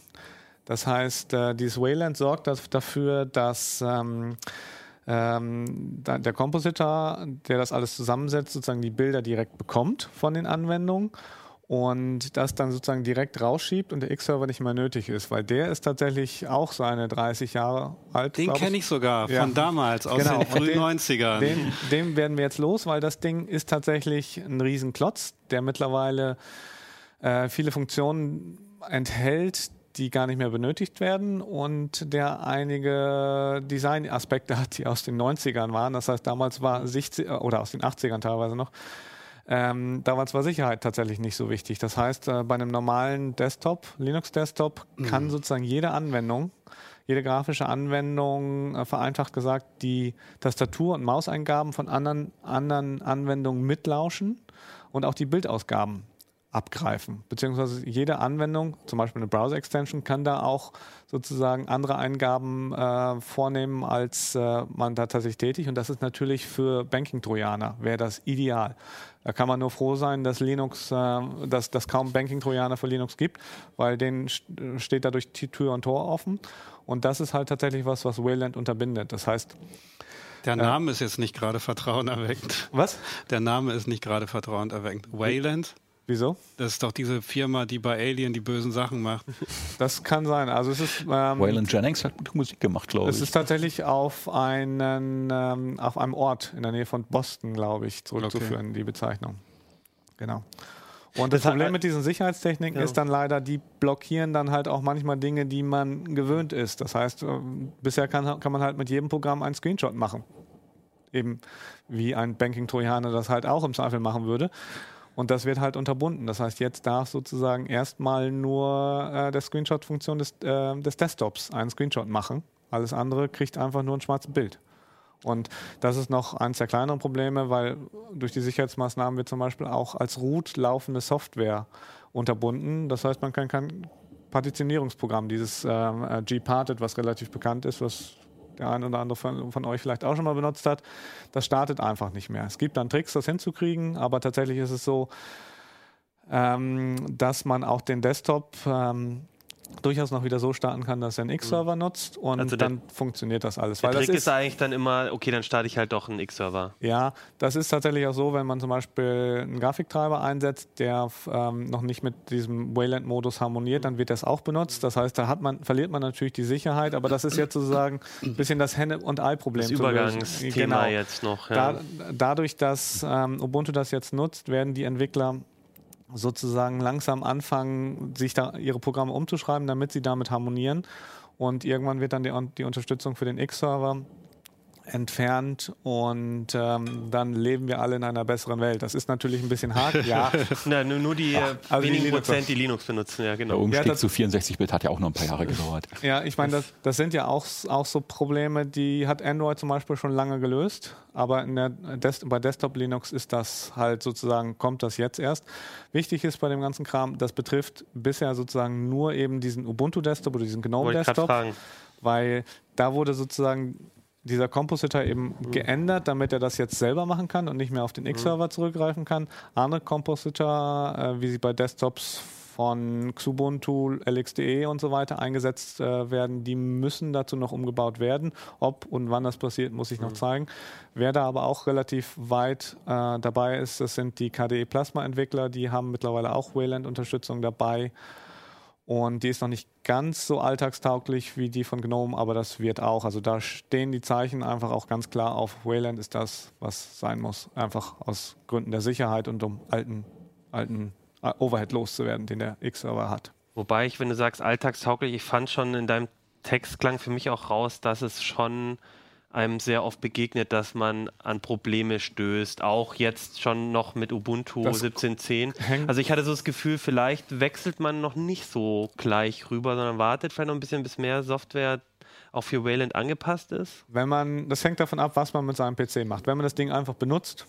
Das 0.66 0.88
heißt, 0.88 1.34
äh, 1.34 1.56
dieses 1.56 1.80
Wayland 1.82 2.16
sorgt 2.18 2.48
dafür, 2.48 3.26
dass 3.26 3.82
ähm, 3.86 4.38
ähm, 5.08 6.00
da- 6.04 6.18
der 6.18 6.34
Compositor, 6.34 7.26
der 7.48 7.58
das 7.58 7.72
alles 7.72 7.96
zusammensetzt, 7.96 8.54
sozusagen 8.54 8.82
die 8.82 8.90
Bilder 8.90 9.22
direkt 9.22 9.58
bekommt 9.58 10.10
von 10.14 10.34
den 10.34 10.46
Anwendungen 10.46 11.12
und 11.68 12.36
das 12.38 12.56
dann 12.56 12.72
sozusagen 12.72 13.04
direkt 13.04 13.42
rausschiebt 13.42 13.94
und 13.94 14.02
der 14.02 14.12
X-Server 14.12 14.46
nicht 14.48 14.60
mehr 14.60 14.74
nötig 14.74 15.10
ist, 15.10 15.32
weil 15.32 15.44
der 15.44 15.70
ist 15.70 15.82
tatsächlich 15.82 16.48
auch 16.48 16.72
seine 16.74 17.08
30 17.08 17.54
Jahre 17.54 17.96
alt. 18.12 18.38
Den 18.38 18.54
kenne 18.54 18.78
ich 18.78 18.86
sogar 18.86 19.30
Ja. 19.30 19.42
von 19.42 19.54
damals, 19.54 20.06
aus 20.06 20.20
Genau, 20.24 20.40
den 20.40 20.48
frühen 20.48 20.66
den- 20.68 20.80
90ern. 20.80 21.40
Den, 21.40 21.72
den 21.92 22.16
werden 22.16 22.38
wir 22.38 22.44
jetzt 22.44 22.58
los, 22.60 22.86
weil 22.86 23.00
das 23.00 23.20
Ding 23.20 23.48
ist 23.48 23.70
tatsächlich 23.70 24.38
ein 24.38 24.60
Riesenklotz, 24.62 25.34
der 25.52 25.62
mittlerweile 25.62 26.38
äh, 27.22 27.48
viele 27.50 27.72
Funktionen 27.72 28.58
enthält, 28.90 29.72
die 29.96 30.10
gar 30.10 30.28
nicht 30.28 30.38
mehr 30.38 30.50
benötigt 30.50 31.00
werden 31.00 31.42
und 31.42 32.12
der 32.14 32.46
einige 32.46 33.62
Designaspekte 33.64 34.60
hat, 34.60 34.78
die 34.78 34.88
aus 34.88 35.04
den 35.04 35.22
90ern 35.22 35.72
waren. 35.72 35.94
Das 35.94 36.08
heißt, 36.10 36.26
damals 36.26 36.62
war 36.62 36.88
60, 36.88 37.30
oder 37.30 37.62
aus 37.62 37.72
den 37.72 37.82
80ern 37.82 38.20
teilweise 38.20 38.56
noch. 38.56 38.72
Ähm, 39.46 40.02
damals 40.04 40.34
war 40.34 40.42
Sicherheit 40.42 40.82
tatsächlich 40.82 41.20
nicht 41.20 41.36
so 41.36 41.50
wichtig. 41.50 41.78
Das 41.78 41.98
heißt, 41.98 42.30
äh, 42.30 42.44
bei 42.44 42.56
einem 42.56 42.70
normalen 42.70 43.36
Desktop, 43.36 43.88
Linux-Desktop, 43.98 44.86
kann 45.04 45.30
sozusagen 45.30 45.66
jede 45.66 45.92
Anwendung, 45.92 46.52
jede 47.08 47.24
grafische 47.24 47.68
Anwendung, 47.68 48.76
äh, 48.76 48.86
vereinfacht 48.86 49.34
gesagt, 49.34 49.66
die 49.82 50.14
Tastatur- 50.40 50.96
und 50.96 51.04
Mauseingaben 51.04 51.74
von 51.74 51.90
anderen, 51.90 52.32
anderen 52.42 53.02
Anwendungen 53.02 53.64
mitlauschen 53.64 54.40
und 54.94 55.04
auch 55.04 55.14
die 55.14 55.26
Bildausgaben 55.26 56.04
abgreifen. 56.54 57.24
Beziehungsweise 57.30 57.88
jede 57.88 58.20
Anwendung, 58.20 58.78
zum 58.86 58.98
Beispiel 58.98 59.22
eine 59.22 59.28
Browser-Extension, 59.28 60.04
kann 60.04 60.24
da 60.24 60.42
auch 60.42 60.72
sozusagen 61.08 61.68
andere 61.68 61.98
Eingaben 61.98 62.74
äh, 62.74 63.20
vornehmen, 63.22 63.84
als 63.84 64.36
äh, 64.36 64.64
man 64.74 64.96
da 64.96 65.08
tatsächlich 65.08 65.38
tätig. 65.38 65.68
Und 65.68 65.76
das 65.76 65.90
ist 65.90 66.02
natürlich 66.02 66.46
für 66.46 66.86
Banking-Trojaner, 66.86 67.76
wäre 67.80 67.98
das 67.98 68.22
ideal. 68.26 68.76
Da 69.24 69.32
kann 69.32 69.48
man 69.48 69.60
nur 69.60 69.72
froh 69.72 69.96
sein, 69.96 70.24
dass 70.24 70.40
Linux, 70.40 70.92
äh, 70.92 71.22
dass, 71.48 71.70
dass 71.72 71.88
kaum 71.88 72.12
Banking-Trojaner 72.12 72.78
für 72.78 72.88
Linux 72.88 73.18
gibt, 73.18 73.40
weil 73.78 73.98
denen 73.98 74.28
st- 74.28 74.80
steht 74.80 75.06
dadurch 75.06 75.30
Tür 75.30 75.74
und 75.74 75.84
Tor 75.84 76.06
offen. 76.08 76.40
Und 76.86 77.06
das 77.06 77.20
ist 77.22 77.34
halt 77.34 77.50
tatsächlich 77.50 77.86
was, 77.86 78.06
was 78.06 78.22
Wayland 78.24 78.58
unterbindet. 78.58 79.12
Das 79.14 79.26
heißt, 79.28 79.56
Der 80.46 80.56
Name 80.58 80.92
ist 80.92 81.00
jetzt 81.00 81.18
nicht 81.20 81.34
gerade 81.34 81.60
vertrauenerweckend. 81.62 82.70
was? 82.74 82.98
Der 83.30 83.40
Name 83.40 83.72
ist 83.74 83.88
nicht 83.88 84.04
gerade 84.04 84.28
vertrauenerweckend. 84.28 85.08
Wayland, 85.14 85.76
Wieso? 86.06 86.36
das 86.58 86.74
ist 86.74 86.84
doch 86.84 86.92
diese 86.92 87.22
Firma, 87.22 87.66
die 87.66 87.80
bei 87.80 87.98
Alien 87.98 88.34
die 88.34 88.42
bösen 88.42 88.72
Sachen 88.74 89.02
macht. 89.02 89.26
Das 89.80 90.04
kann 90.04 90.26
sein. 90.26 90.50
Also 90.50 90.72
es 90.72 90.80
ist 90.82 91.02
ähm, 91.02 91.40
Waylon 91.40 91.66
Jennings 91.66 92.04
hat 92.04 92.18
gute 92.18 92.36
Musik 92.38 92.60
gemacht, 92.60 92.90
glaube 92.90 93.10
Es 93.10 93.18
ich. 93.18 93.24
ist 93.24 93.32
tatsächlich 93.32 93.84
auf, 93.84 94.28
einen, 94.30 95.30
ähm, 95.32 95.80
auf 95.80 95.98
einem 95.98 96.14
Ort 96.14 96.54
in 96.56 96.64
der 96.64 96.72
Nähe 96.74 96.86
von 96.86 97.04
Boston, 97.06 97.54
glaube 97.54 97.88
ich, 97.88 98.04
zurückzuführen, 98.04 98.74
die 98.74 98.84
Bezeichnung. 98.84 99.36
Genau. 100.18 100.44
Und 101.16 101.32
das, 101.32 101.42
Das 101.44 101.52
Problem 101.52 101.72
mit 101.72 101.84
diesen 101.84 102.02
Sicherheitstechniken 102.04 102.78
Ja. 102.80 102.84
ist 102.84 102.94
dann 102.98 103.08
leider, 103.08 103.40
die 103.40 103.60
blockieren 103.80 104.34
dann 104.34 104.52
halt 104.52 104.68
auch 104.68 104.82
manchmal 104.82 105.16
Dinge, 105.18 105.46
die 105.46 105.64
man 105.64 106.16
gewöhnt 106.16 106.54
ist. 106.54 106.82
Das 106.82 106.96
heißt, 106.96 107.24
ähm, 107.24 107.72
bisher 107.82 108.08
kann, 108.08 108.40
kann 108.40 108.52
man 108.52 108.62
halt 108.62 108.78
mit 108.78 108.90
jedem 108.90 109.10
Programm 109.10 109.42
einen 109.44 109.56
Screenshot 109.56 109.94
machen. 109.96 110.24
Eben 111.14 111.40
wie 111.88 112.16
ein 112.16 112.36
Banking-Trojaner 112.36 113.12
das 113.12 113.30
halt 113.30 113.46
auch 113.46 113.64
im 113.64 113.74
Zweifel 113.74 114.00
machen 114.00 114.26
würde. 114.26 114.50
Und 115.16 115.30
das 115.30 115.46
wird 115.46 115.60
halt 115.60 115.78
unterbunden. 115.78 116.26
Das 116.26 116.40
heißt, 116.40 116.60
jetzt 116.60 116.88
darf 116.88 117.10
sozusagen 117.10 117.68
erstmal 117.68 118.32
nur 118.32 119.12
äh, 119.14 119.32
der 119.32 119.42
Screenshot-Funktion 119.42 120.18
des, 120.18 120.34
äh, 120.44 120.76
des 120.80 120.98
Desktops 120.98 121.52
einen 121.52 121.70
Screenshot 121.70 122.08
machen. 122.08 122.44
Alles 122.72 122.94
andere 122.94 123.30
kriegt 123.30 123.58
einfach 123.58 123.84
nur 123.84 123.96
ein 123.96 124.02
schwarzes 124.02 124.34
Bild. 124.34 124.60
Und 125.24 125.50
das 125.80 125.96
ist 125.98 126.10
noch 126.10 126.34
eines 126.34 126.58
der 126.58 126.68
kleineren 126.68 127.00
Probleme, 127.00 127.50
weil 127.50 127.78
durch 128.14 128.32
die 128.32 128.42
Sicherheitsmaßnahmen 128.42 129.18
wird 129.18 129.30
zum 129.30 129.40
Beispiel 129.40 129.68
auch 129.68 129.96
als 129.96 130.20
Root 130.20 130.58
laufende 130.58 131.00
Software 131.00 131.68
unterbunden. 132.12 132.90
Das 132.90 133.06
heißt, 133.06 133.22
man 133.22 133.32
kann 133.32 133.48
kein 133.48 133.88
Partitionierungsprogramm, 134.32 135.30
dieses 135.30 135.66
ähm, 135.70 136.04
äh, 136.04 136.22
Gparted, 136.24 136.82
was 136.82 136.98
relativ 136.98 137.30
bekannt 137.30 137.66
ist, 137.66 137.82
was 137.82 138.16
der 138.60 138.70
ein 138.70 138.84
oder 138.84 139.00
andere 139.00 139.16
von, 139.16 139.52
von 139.52 139.66
euch 139.66 139.82
vielleicht 139.82 140.04
auch 140.04 140.16
schon 140.16 140.26
mal 140.26 140.36
benutzt 140.36 140.66
hat, 140.66 140.84
das 141.32 141.46
startet 141.46 141.80
einfach 141.80 142.12
nicht 142.12 142.30
mehr. 142.30 142.46
Es 142.46 142.58
gibt 142.58 142.78
dann 142.78 142.90
Tricks, 142.90 143.14
das 143.14 143.26
hinzukriegen, 143.26 143.98
aber 143.98 144.20
tatsächlich 144.20 144.58
ist 144.58 144.72
es 144.72 144.84
so, 144.84 145.10
ähm, 146.32 146.96
dass 147.10 147.46
man 147.46 147.64
auch 147.64 147.82
den 147.82 148.02
Desktop 148.02 148.56
ähm, 148.66 149.28
durchaus 149.82 150.12
noch 150.12 150.24
wieder 150.24 150.40
so 150.40 150.54
starten 150.54 150.84
kann, 150.84 151.02
dass 151.02 151.18
er 151.18 151.24
einen 151.24 151.32
X-Server 151.32 151.76
nutzt 151.76 152.18
und 152.18 152.40
Also 152.40 152.56
der- 152.56 152.70
dann 152.70 152.82
funktioniert 152.94 153.44
das 153.44 153.58
alles. 153.58 153.82
Der 153.82 153.92
Trick 153.92 154.10
ist, 154.10 154.16
ist 154.16 154.28
eigentlich 154.28 154.58
dann 154.58 154.72
immer, 154.72 155.10
okay, 155.12 155.32
dann 155.32 155.44
starte 155.44 155.68
ich 155.68 155.78
halt 155.78 155.92
doch 155.92 156.08
einen 156.10 156.20
X-Server. 156.20 156.74
ja, 156.80 157.14
das 157.40 157.56
ist 157.56 157.70
tatsächlich 157.70 158.06
auch 158.08 158.14
so, 158.14 158.34
wenn 158.34 158.46
man 158.46 158.60
zum 158.60 158.70
Beispiel 158.70 159.40
einen 159.44 159.60
Grafiktreiber 159.60 160.22
einsetzt, 160.22 160.70
der 160.80 161.08
ähm, 161.32 161.66
noch 161.66 161.82
nicht 161.82 162.04
mit 162.04 162.30
diesem 162.30 162.76
Wayland-Modus 162.76 163.42
harmoniert, 163.42 163.86
dann 163.86 163.98
wird 163.98 164.10
das 164.10 164.24
auch 164.24 164.42
benutzt. 164.42 164.84
Das 164.84 164.96
heißt, 164.96 165.18
da 165.18 165.28
hat 165.28 165.42
man, 165.42 165.64
verliert 165.64 165.92
man 165.92 166.02
natürlich 166.02 166.34
die 166.34 166.44
Sicherheit, 166.44 166.96
aber 166.96 167.10
das 167.10 167.24
ist 167.26 167.38
jetzt 167.38 167.54
sozusagen 167.54 168.00
ein 168.22 168.36
bisschen 168.36 168.60
das 168.60 168.78
Henne- 168.78 169.00
und 169.00 169.20
Ei-Problem. 169.20 169.64
Das. 169.64 169.72
Übergangsthema 169.72 170.54
Genau. 170.54 170.86
jetzt 170.86 171.24
noch. 171.24 171.50
Ja. 171.50 171.74
Da, 171.74 171.82
dadurch, 172.12 172.56
dass 172.58 173.06
ähm, 173.08 173.42
Ubuntu 173.42 173.72
das 173.72 173.92
jetzt 173.92 174.14
nutzt, 174.14 174.50
werden 174.50 174.74
die 174.74 174.84
Entwickler 174.84 175.36
sozusagen 176.14 176.80
langsam 176.80 177.24
anfangen, 177.24 178.14
sich 178.16 178.34
da 178.34 178.54
ihre 178.58 178.80
Programme 178.80 179.14
umzuschreiben, 179.14 179.68
damit 179.68 179.92
sie 179.92 180.02
damit 180.02 180.32
harmonieren. 180.32 180.86
Und 181.38 181.66
irgendwann 181.66 182.00
wird 182.00 182.14
dann 182.14 182.24
die, 182.24 182.32
die 182.58 182.64
Unterstützung 182.64 183.16
für 183.16 183.26
den 183.26 183.38
X-Server 183.38 184.02
entfernt 184.86 185.72
und 185.84 186.48
ähm, 186.54 187.08
dann 187.10 187.34
leben 187.34 187.68
wir 187.68 187.80
alle 187.80 187.96
in 187.96 188.04
einer 188.04 188.26
besseren 188.26 188.60
Welt. 188.60 188.82
Das 188.82 188.96
ist 188.96 189.08
natürlich 189.08 189.42
ein 189.42 189.50
bisschen 189.50 189.76
hart, 189.76 190.06
ja. 190.06 190.32
Na, 190.66 190.84
nur, 190.84 191.16
die 191.16 191.36
äh, 191.36 191.40
also 191.70 191.82
die 191.82 191.88
wenigen 191.90 192.04
Linuxer. 192.06 192.34
Prozent, 192.34 192.48
die 192.50 192.56
Linux 192.56 192.86
benutzen, 192.86 193.22
ja 193.24 193.28
Der 193.30 193.38
genau. 193.38 193.60
Umstieg 193.60 193.86
das- 193.86 194.00
zu 194.00 194.08
64-Bit 194.08 194.74
hat 194.74 194.84
ja 194.84 194.90
auch 194.90 195.00
noch 195.00 195.08
ein 195.10 195.14
paar 195.14 195.26
Jahre 195.26 195.46
gedauert. 195.46 195.88
Ja, 196.02 196.24
ich 196.24 196.38
meine, 196.38 196.52
das, 196.54 196.66
das 196.84 196.98
sind 196.98 197.14
ja 197.14 197.28
auch, 197.28 197.46
auch 197.70 197.86
so 197.86 198.02
Probleme, 198.02 198.66
die 198.66 199.08
hat 199.08 199.22
Android 199.22 199.58
zum 199.58 199.70
Beispiel 199.70 199.96
schon 199.96 200.12
lange 200.12 200.40
gelöst, 200.40 200.96
aber 201.14 201.44
in 201.44 201.56
der 201.56 201.70
Des 201.70 202.22
bei 202.26 202.40
Desktop 202.40 202.76
Linux 202.76 203.12
ist 203.14 203.32
das 203.32 203.72
halt 203.76 204.04
sozusagen, 204.04 204.58
kommt 204.58 204.84
das 204.84 204.98
jetzt 204.98 205.18
erst. 205.20 205.46
Wichtig 205.94 206.24
ist 206.26 206.40
bei 206.40 206.50
dem 206.50 206.60
ganzen 206.60 206.84
Kram, 206.86 207.18
das 207.18 207.32
betrifft 207.32 207.86
bisher 207.94 208.36
sozusagen 208.36 208.90
nur 208.90 209.14
eben 209.14 209.40
diesen 209.40 209.66
Ubuntu 209.66 210.02
Desktop 210.02 210.36
oder 210.36 210.44
diesen 210.44 210.62
GNOME 210.62 210.86
Wollte 210.88 211.00
ich 211.00 211.06
gerade 211.06 211.16
Desktop, 211.22 211.28
fragen. 211.30 211.56
weil 212.02 212.44
da 212.76 212.94
wurde 212.94 213.14
sozusagen 213.14 213.76
dieser 214.24 214.48
Compositor 214.48 215.04
eben 215.04 215.36
geändert, 215.52 216.08
damit 216.08 216.34
er 216.34 216.40
das 216.40 216.58
jetzt 216.58 216.78
selber 216.78 217.06
machen 217.06 217.28
kann 217.28 217.48
und 217.48 217.58
nicht 217.58 217.72
mehr 217.72 217.84
auf 217.84 217.94
den 217.94 218.06
X-Server 218.06 218.50
zurückgreifen 218.50 219.06
kann. 219.06 219.28
Andere 219.54 219.82
Compositor, 219.82 220.96
äh, 220.98 221.22
wie 221.22 221.28
sie 221.28 221.40
bei 221.40 221.54
Desktops 221.54 222.22
von 222.56 223.14
Xubuntu, 223.16 223.98
LXDE 224.06 224.70
und 224.70 224.80
so 224.80 224.92
weiter 224.92 225.20
eingesetzt 225.20 225.80
äh, 225.80 226.12
werden, 226.12 226.44
die 226.44 226.56
müssen 226.56 227.12
dazu 227.12 227.36
noch 227.36 227.52
umgebaut 227.52 228.00
werden. 228.00 228.32
Ob 228.60 228.86
und 228.86 229.10
wann 229.10 229.24
das 229.24 229.38
passiert, 229.38 229.74
muss 229.74 229.92
ich 229.92 230.00
noch 230.00 230.12
zeigen. 230.12 230.46
Wer 230.94 231.12
da 231.14 231.26
aber 231.26 231.44
auch 231.44 231.66
relativ 231.66 232.14
weit 232.16 232.78
äh, 232.86 233.20
dabei 233.20 233.58
ist, 233.58 233.82
das 233.82 233.96
sind 233.96 234.20
die 234.20 234.30
KDE 234.30 234.66
Plasma 234.66 235.04
Entwickler, 235.04 235.50
die 235.50 235.72
haben 235.72 235.90
mittlerweile 235.90 236.36
auch 236.36 236.54
Wayland-Unterstützung 236.54 237.42
dabei. 237.42 237.92
Und 238.86 239.24
die 239.24 239.30
ist 239.30 239.42
noch 239.42 239.48
nicht 239.48 239.70
ganz 239.84 240.28
so 240.28 240.42
alltagstauglich 240.42 241.38
wie 241.38 241.50
die 241.50 241.64
von 241.64 241.80
GNOME, 241.80 242.18
aber 242.18 242.34
das 242.34 242.60
wird 242.60 242.82
auch. 242.82 243.06
Also 243.06 243.22
da 243.22 243.40
stehen 243.40 243.94
die 243.94 244.02
Zeichen 244.02 244.44
einfach 244.44 244.72
auch 244.72 244.88
ganz 244.88 245.10
klar 245.10 245.36
auf. 245.36 245.66
Wayland 245.66 246.00
ist 246.00 246.16
das, 246.16 246.52
was 246.60 247.00
sein 247.00 247.22
muss. 247.22 247.50
Einfach 247.56 248.02
aus 248.02 248.36
Gründen 248.48 248.72
der 248.72 248.82
Sicherheit 248.82 249.30
und 249.30 249.42
um 249.42 249.62
alten, 249.70 250.04
alten 250.52 250.94
äh, 251.22 251.32
Overhead 251.40 251.72
loszuwerden, 251.72 252.26
den 252.26 252.40
der 252.40 252.58
X-Server 252.60 253.10
hat. 253.10 253.32
Wobei 253.56 253.86
ich, 253.86 254.00
wenn 254.00 254.10
du 254.10 254.16
sagst 254.16 254.42
alltagstauglich, 254.42 255.14
ich 255.14 255.24
fand 255.24 255.50
schon 255.50 255.76
in 255.76 255.88
deinem 255.88 256.10
Text 256.42 256.80
klang 256.80 257.00
für 257.00 257.12
mich 257.12 257.30
auch 257.30 257.50
raus, 257.50 257.80
dass 257.80 258.02
es 258.02 258.22
schon 258.22 258.78
einem 259.34 259.60
sehr 259.60 259.84
oft 259.84 260.00
begegnet, 260.00 260.54
dass 260.54 260.74
man 260.76 261.10
an 261.18 261.42
Probleme 261.42 262.00
stößt. 262.00 262.62
Auch 262.62 262.96
jetzt 262.96 263.42
schon 263.42 263.72
noch 263.72 263.96
mit 263.96 264.12
Ubuntu 264.14 264.64
Das 264.64 264.82
17.10. 264.84 265.60
hängt- 265.60 265.90
Also 265.90 266.00
ich 266.02 266.12
hatte 266.12 266.24
so 266.24 266.32
das 266.32 266.44
Gefühl, 266.44 266.78
vielleicht 266.78 267.40
wechselt 267.40 267.80
man 267.80 268.00
noch 268.00 268.16
nicht 268.16 268.46
so 268.50 268.92
gleich 268.98 269.50
rüber, 269.52 269.76
sondern 269.76 269.98
wartet 269.98 270.32
vielleicht 270.34 270.48
noch 270.48 270.54
ein 270.56 270.60
bisschen, 270.60 270.84
bis 270.84 270.98
mehr 270.98 271.24
Software 271.24 271.82
auch 272.32 272.44
für 272.44 272.64
Wayland 272.64 272.96
angepasst 272.96 273.52
ist. 273.52 273.86
Wenn 273.88 274.08
man, 274.08 274.50
das 274.50 274.64
hängt 274.64 274.80
davon 274.80 275.00
ab, 275.00 275.16
was 275.16 275.34
man 275.34 275.46
mit 275.46 275.58
seinem 275.58 275.76
PC 275.76 276.06
macht. 276.06 276.28
Wenn 276.28 276.38
man 276.38 276.44
das 276.44 276.56
Ding 276.56 276.72
einfach 276.72 276.94
benutzt, 276.96 277.46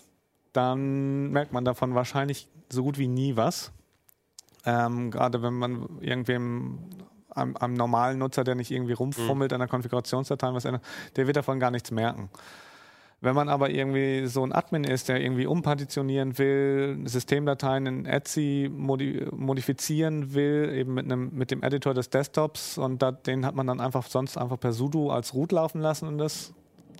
dann 0.53 1.29
merkt 1.31 1.53
man 1.53 1.65
davon 1.65 1.93
wahrscheinlich 1.95 2.47
so 2.69 2.83
gut 2.83 2.97
wie 2.97 3.07
nie 3.07 3.35
was. 3.35 3.71
Ähm, 4.65 5.11
gerade 5.11 5.41
wenn 5.43 5.53
man 5.53 5.87
irgendwem 6.01 6.79
am, 7.35 7.55
am 7.57 7.73
normalen 7.73 8.17
Nutzer, 8.17 8.43
der 8.43 8.55
nicht 8.55 8.71
irgendwie 8.71 8.93
rumfummelt 8.93 9.53
an 9.53 9.59
der 9.59 9.67
Konfigurationsdatei, 9.67 10.53
was 10.53 10.65
ändert, 10.65 10.83
der 11.15 11.27
wird 11.27 11.37
davon 11.37 11.59
gar 11.59 11.71
nichts 11.71 11.91
merken. 11.91 12.29
Wenn 13.21 13.33
man 13.33 13.49
aber 13.49 13.69
irgendwie 13.69 14.27
so 14.27 14.43
ein 14.43 14.51
Admin 14.51 14.83
ist, 14.83 15.09
der 15.09 15.21
irgendwie 15.21 15.45
umpartitionieren 15.45 16.37
will, 16.37 16.99
Systemdateien 17.05 17.85
in 17.85 18.05
Etsy 18.05 18.69
modi 18.71 19.25
modifizieren 19.31 20.33
will, 20.33 20.71
eben 20.73 20.93
mit, 20.93 21.05
einem, 21.05 21.31
mit 21.33 21.49
dem 21.49 21.63
Editor 21.63 21.93
des 21.93 22.09
Desktops 22.09 22.77
und 22.77 23.01
da, 23.01 23.11
den 23.11 23.45
hat 23.45 23.55
man 23.55 23.67
dann 23.67 23.79
einfach 23.79 24.05
sonst 24.07 24.37
einfach 24.37 24.59
per 24.59 24.73
sudo 24.73 25.11
als 25.11 25.33
root 25.33 25.53
laufen 25.53 25.81
lassen 25.81 26.07
und 26.07 26.17
das 26.17 26.53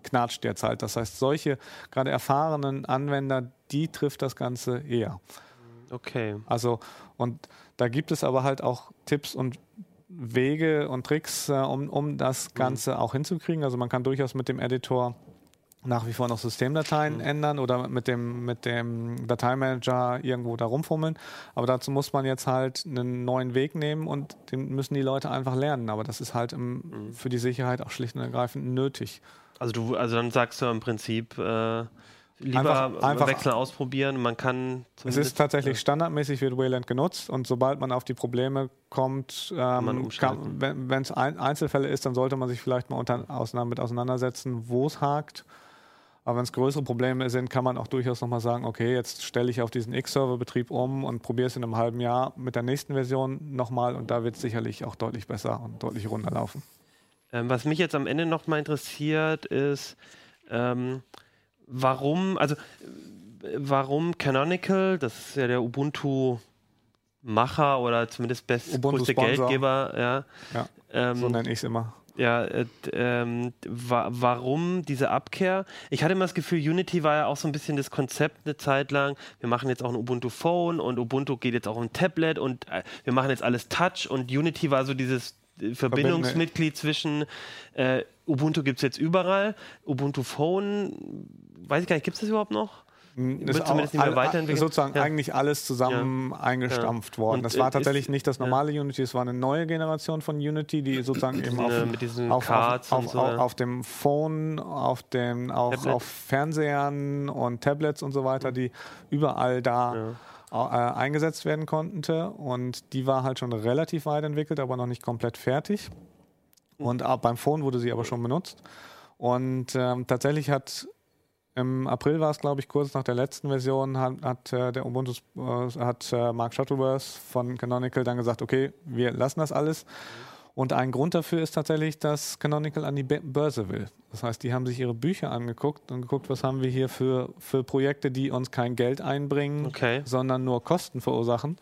knatscht 0.03 0.45
jetzt 0.45 0.63
halt. 0.63 0.81
Das 0.81 0.95
heißt, 0.95 1.19
solche 1.19 1.57
gerade 1.91 2.11
erfahrenen 2.11 2.86
Anwender, 2.86 3.51
die 3.71 3.89
trifft 3.89 4.21
das 4.21 4.36
Ganze 4.36 4.79
eher. 4.79 5.19
Okay. 5.91 6.38
Also, 6.45 6.79
und 7.17 7.47
da 7.77 7.88
gibt 7.88 8.11
es 8.11 8.23
aber 8.23 8.43
halt 8.43 8.63
auch 8.63 8.91
Tipps 9.05 9.36
und 9.36 9.59
Wege 10.08 10.89
und 10.89 11.06
Tricks, 11.06 11.49
äh, 11.49 11.53
um, 11.53 11.89
um 11.89 12.18
das 12.18 12.53
Ganze 12.53 12.99
auch 12.99 13.14
hinzukriegen. 13.14 13.64
Also 13.64 13.78
man 13.78 13.89
kann 13.89 14.03
durchaus 14.03 14.34
mit 14.34 14.47
dem 14.47 14.60
Editor 14.60 15.16
nach 15.86 16.08
wie 16.08 16.14
vor 16.14 16.28
noch 16.28 16.38
Systemdateien 16.38 17.20
ändern 17.20 17.60
oder 17.60 17.88
mit 17.88 18.08
dem, 18.08 18.45
mit 18.45 18.66
dem 18.66 19.28
Dateimanager 19.28 20.20
irgendwo 20.24 20.58
da 20.58 20.66
rumfummeln. 20.66 21.18
Aber 21.53 21.68
dazu 21.68 21.91
muss 21.91 22.14
man 22.14 22.26
jetzt 22.26 22.47
halt 22.47 22.86
einen 22.86 23.26
neuen 23.26 23.53
Weg 23.53 23.76
nehmen 23.76 24.08
und 24.08 24.36
den 24.51 24.70
müssen 24.70 24.95
die 24.95 25.01
Leute 25.01 25.30
einfach 25.30 25.56
lernen. 25.56 25.89
Aber 25.89 26.03
das 26.03 26.22
ist 26.22 26.34
halt 26.34 26.53
im, 26.53 27.14
für 27.14 27.30
die 27.30 27.38
Sicherheit 27.38 27.82
auch 27.82 27.91
schlicht 27.91 28.16
und 28.16 28.22
ergreifend 28.22 28.66
nötig. 28.66 29.22
Also 29.60 29.72
du, 29.72 29.95
also 29.95 30.16
dann 30.16 30.32
sagst 30.32 30.62
du 30.62 30.66
im 30.66 30.80
Prinzip 30.80 31.38
äh, 31.38 31.86
lieber 32.39 32.59
Einfach- 32.59 33.03
einfach- 33.03 33.27
Wechsel 33.27 33.51
ausprobieren. 33.51 34.21
Man 34.21 34.38
kann 34.38 34.86
Es 35.03 35.17
ist 35.17 35.38
tatsächlich 35.38 35.79
standardmäßig 35.79 36.41
wird 36.41 36.57
Wayland 36.57 36.88
genutzt 36.88 37.29
und 37.29 37.47
sobald 37.47 37.79
man 37.79 37.91
auf 37.91 38.03
die 38.03 38.13
Probleme 38.13 38.69
kommt, 38.89 39.53
ähm, 39.57 40.09
kann, 40.17 40.59
wenn 40.59 41.01
es 41.01 41.11
ein, 41.11 41.39
Einzelfälle 41.39 41.88
ist, 41.88 42.05
dann 42.05 42.15
sollte 42.15 42.36
man 42.36 42.49
sich 42.49 42.61
vielleicht 42.61 42.89
mal 42.89 42.97
unter, 42.97 43.25
auseinander, 43.29 43.69
mit 43.69 43.79
auseinandersetzen, 43.79 44.67
wo 44.67 44.88
es 44.88 45.01
hakt. 45.01 45.45
Aber 46.27 46.38
wenn 46.38 46.43
es 46.43 46.51
größere 46.53 46.81
Probleme 46.83 47.29
sind, 47.29 47.51
kann 47.51 47.63
man 47.63 47.77
auch 47.77 47.86
durchaus 47.86 48.19
nochmal 48.19 48.39
sagen, 48.39 48.65
okay, 48.65 48.91
jetzt 48.93 49.23
stelle 49.23 49.51
ich 49.51 49.61
auf 49.61 49.69
diesen 49.69 49.93
X-Server-Betrieb 49.93 50.71
um 50.71 51.03
und 51.03 51.21
probiere 51.21 51.45
es 51.47 51.55
in 51.55 51.63
einem 51.63 51.77
halben 51.77 52.01
Jahr 52.01 52.33
mit 52.36 52.55
der 52.55 52.63
nächsten 52.63 52.95
Version 52.95 53.39
nochmal 53.55 53.95
und 53.95 54.09
da 54.09 54.23
wird 54.23 54.36
es 54.36 54.41
sicherlich 54.41 54.86
auch 54.86 54.95
deutlich 54.95 55.27
besser 55.27 55.61
und 55.63 55.83
deutlich 55.83 56.09
runder 56.09 56.31
laufen. 56.31 56.63
Ähm, 57.31 57.47
was 57.47 57.65
mich 57.65 57.77
jetzt 57.77 57.93
am 57.93 58.07
Ende 58.07 58.25
noch 58.25 58.47
mal 58.47 58.57
interessiert, 58.57 59.45
ist, 59.45 59.97
ähm, 60.49 61.03
warum, 61.68 62.38
also 62.38 62.55
warum 63.57 64.18
Canonical, 64.18 64.97
das 64.97 65.30
ist 65.30 65.36
ja 65.36 65.47
der 65.47 65.61
Ubuntu-Macher 65.61 67.80
oder 67.80 68.07
zumindest 68.07 68.47
best, 68.47 68.74
Ubuntu 68.74 68.99
größte. 68.99 69.16
Geldgeber, 69.16 69.93
ja. 69.97 70.26
Ja, 70.53 70.70
Ähm, 70.91 71.18
so 71.18 71.28
nenne 71.30 71.51
ich 71.51 71.59
es 71.59 71.63
immer. 71.63 71.93
Ja, 72.18 72.45
äh, 72.45 72.66
ähm, 72.93 73.51
wa 73.68 74.07
warum 74.09 74.84
diese 74.86 75.09
Abkehr? 75.09 75.66
Ich 75.89 76.01
hatte 76.01 76.13
immer 76.13 76.24
das 76.24 76.34
Gefühl, 76.34 76.59
Unity 76.59 77.03
war 77.03 77.16
ja 77.16 77.26
auch 77.26 77.36
so 77.36 77.45
ein 77.47 77.51
bisschen 77.51 77.76
das 77.76 77.91
Konzept 77.91 78.45
eine 78.45 78.55
Zeit 78.55 78.91
lang. 78.91 79.18
Wir 79.41 79.49
machen 79.49 79.68
jetzt 79.68 79.84
auch 79.84 79.89
ein 79.89 79.97
Ubuntu 79.97 80.30
Phone 80.30 80.80
und 80.80 80.97
Ubuntu 80.97 81.36
geht 81.36 81.53
jetzt 81.53 81.68
auch 81.68 81.78
ein 81.78 81.91
Tablet 81.91 82.39
und 82.39 82.70
äh, 82.70 82.84
wir 83.03 83.11
machen 83.11 83.32
jetzt 83.32 83.43
alles 83.43 83.68
Touch 83.68 84.09
und 84.09 84.32
Unity 84.32 84.72
war 84.72 84.86
so 84.86 84.93
dieses 84.93 85.36
äh, 85.59 85.76
Verbindungsmitglied 85.76 86.78
zwischen 86.78 87.26
äh, 87.74 88.03
Ubuntu 88.26 88.63
gibt 88.63 88.80
es 88.80 88.82
jetzt 88.82 88.97
überall, 88.97 89.53
Ubuntu 89.86 90.24
Phone, 90.24 91.28
weiß 91.68 91.84
ich 91.84 91.88
gar 91.88 91.95
nicht, 91.95 92.03
gibt 92.03 92.16
es 92.16 92.22
das 92.22 92.30
überhaupt 92.30 92.51
noch? 92.51 92.84
Ist 93.18 93.47
Wird 93.47 93.61
auch 93.61 93.66
zumindest 93.68 93.93
nicht 93.93 94.03
mehr 94.05 94.16
weiterentwickelt. 94.18 94.59
Sozusagen 94.59 94.93
Ja. 94.93 95.01
eigentlich 95.03 95.34
alles 95.34 95.63
zusammen 95.66 96.34
eingestampft 96.34 97.18
worden. 97.18 97.38
Und, 97.38 97.43
Das 97.43 97.55
äh, 97.55 97.59
war 97.59 97.68
ist- 97.70 97.74
tatsächlich 97.74 98.09
nicht 98.09 98.28
das 98.28 98.39
ja. 98.39 98.45
normale 98.45 98.74
Unity, 98.78 99.03
es 99.03 99.13
war 99.13 99.22
eine 99.22 99.34
neue 99.34 99.66
Generation 99.68 100.20
von 100.22 100.36
Unity, 100.36 100.82
die 100.82 101.01
sozusagen 101.01 101.41
eben 101.41 101.57
auf, 101.57 101.72
Äh, 101.72 101.86
mit 101.86 102.01
diesen 102.01 102.30
auf, 102.30 102.49
auf, 102.49 102.91
auf, 102.91 103.07
so, 103.07 103.20
auf, 103.22 103.51
ja. 103.51 103.55
dem 103.55 103.86
Phone, 103.86 104.59
auf 104.59 105.01
dem, 105.03 105.49
auch 105.49 105.86
auf 105.86 106.03
Fernsehern 106.03 107.30
und 107.30 107.61
Tablets 107.61 108.03
und 108.03 108.11
so 108.11 108.26
weiter, 108.26 108.51
die 108.51 108.72
überall 109.09 109.61
da 109.61 110.16
äh, 110.51 110.55
eingesetzt 110.57 111.45
werden 111.45 111.66
konnte. 111.66 112.30
Und 112.32 112.91
die 112.93 113.07
war 113.07 113.24
halt 113.24 113.39
schon 113.39 113.53
relativ 113.53 114.05
weit 114.05 114.26
entwickelt, 114.26 114.59
aber 114.59 114.76
noch 114.76 114.88
nicht 114.88 115.01
komplett 115.01 115.38
fertig. 115.38 115.89
Und 116.78 117.01
auch 117.03 117.20
beim 117.20 117.38
Phone 117.38 117.63
wurde 117.63 117.80
sie 117.80 117.93
aber 117.93 118.03
schon 118.03 118.22
benutzt. 118.22 118.61
Und 119.18 119.68
ähm, 119.76 120.05
tatsächlich 120.07 120.49
hat 120.49 120.88
im 121.56 121.88
April 121.88 122.20
war 122.20 122.32
es, 122.32 122.39
glaube 122.39 122.60
ich, 122.62 122.68
kurz 122.68 122.93
nach 122.93 123.03
der 123.03 123.16
letzten 123.16 123.47
Version, 123.47 123.97
hat, 123.97 124.22
hat 124.22 124.53
äh, 124.53 124.72
der 124.72 124.86
Ubuntu, 124.86 125.14
äh, 125.38 125.41
hat 125.80 126.12
äh, 126.12 126.34
Mark 126.34 126.53
Shuttleworth 126.53 127.01
von 127.03 127.58
Canonical 127.58 128.03
dann 128.03 128.18
gesagt, 128.18 128.41
okay, 128.41 128.72
wir 128.86 129.12
lassen 129.12 129.39
das 129.39 129.51
alles. 129.51 129.86
Und 130.53 130.72
ein 130.72 130.91
Grund 130.91 131.14
dafür 131.14 131.41
ist 131.41 131.51
tatsächlich, 131.51 131.99
dass 131.99 132.39
Canonical 132.39 132.86
an 132.86 132.95
die 132.95 133.03
Börse 133.03 133.68
will. 133.68 133.88
Das 134.12 134.24
heißt, 134.24 134.41
die 134.41 134.53
haben 134.53 134.66
sich 134.66 134.80
ihre 134.80 134.93
Bücher 134.93 135.30
angeguckt 135.30 135.91
und 135.91 136.01
geguckt, 136.03 136.30
was 136.30 136.45
haben 136.45 136.62
wir 136.62 136.70
hier 136.70 136.88
für, 136.88 137.34
für 137.39 137.66
Projekte, 137.66 138.10
die 138.10 138.32
uns 138.32 138.51
kein 138.51 138.78
Geld 138.78 139.01
einbringen, 139.01 139.66
Okay. 139.66 140.01
sondern 140.06 140.45
nur 140.45 140.64
Kosten 140.64 141.01
verursachen. 141.01 141.58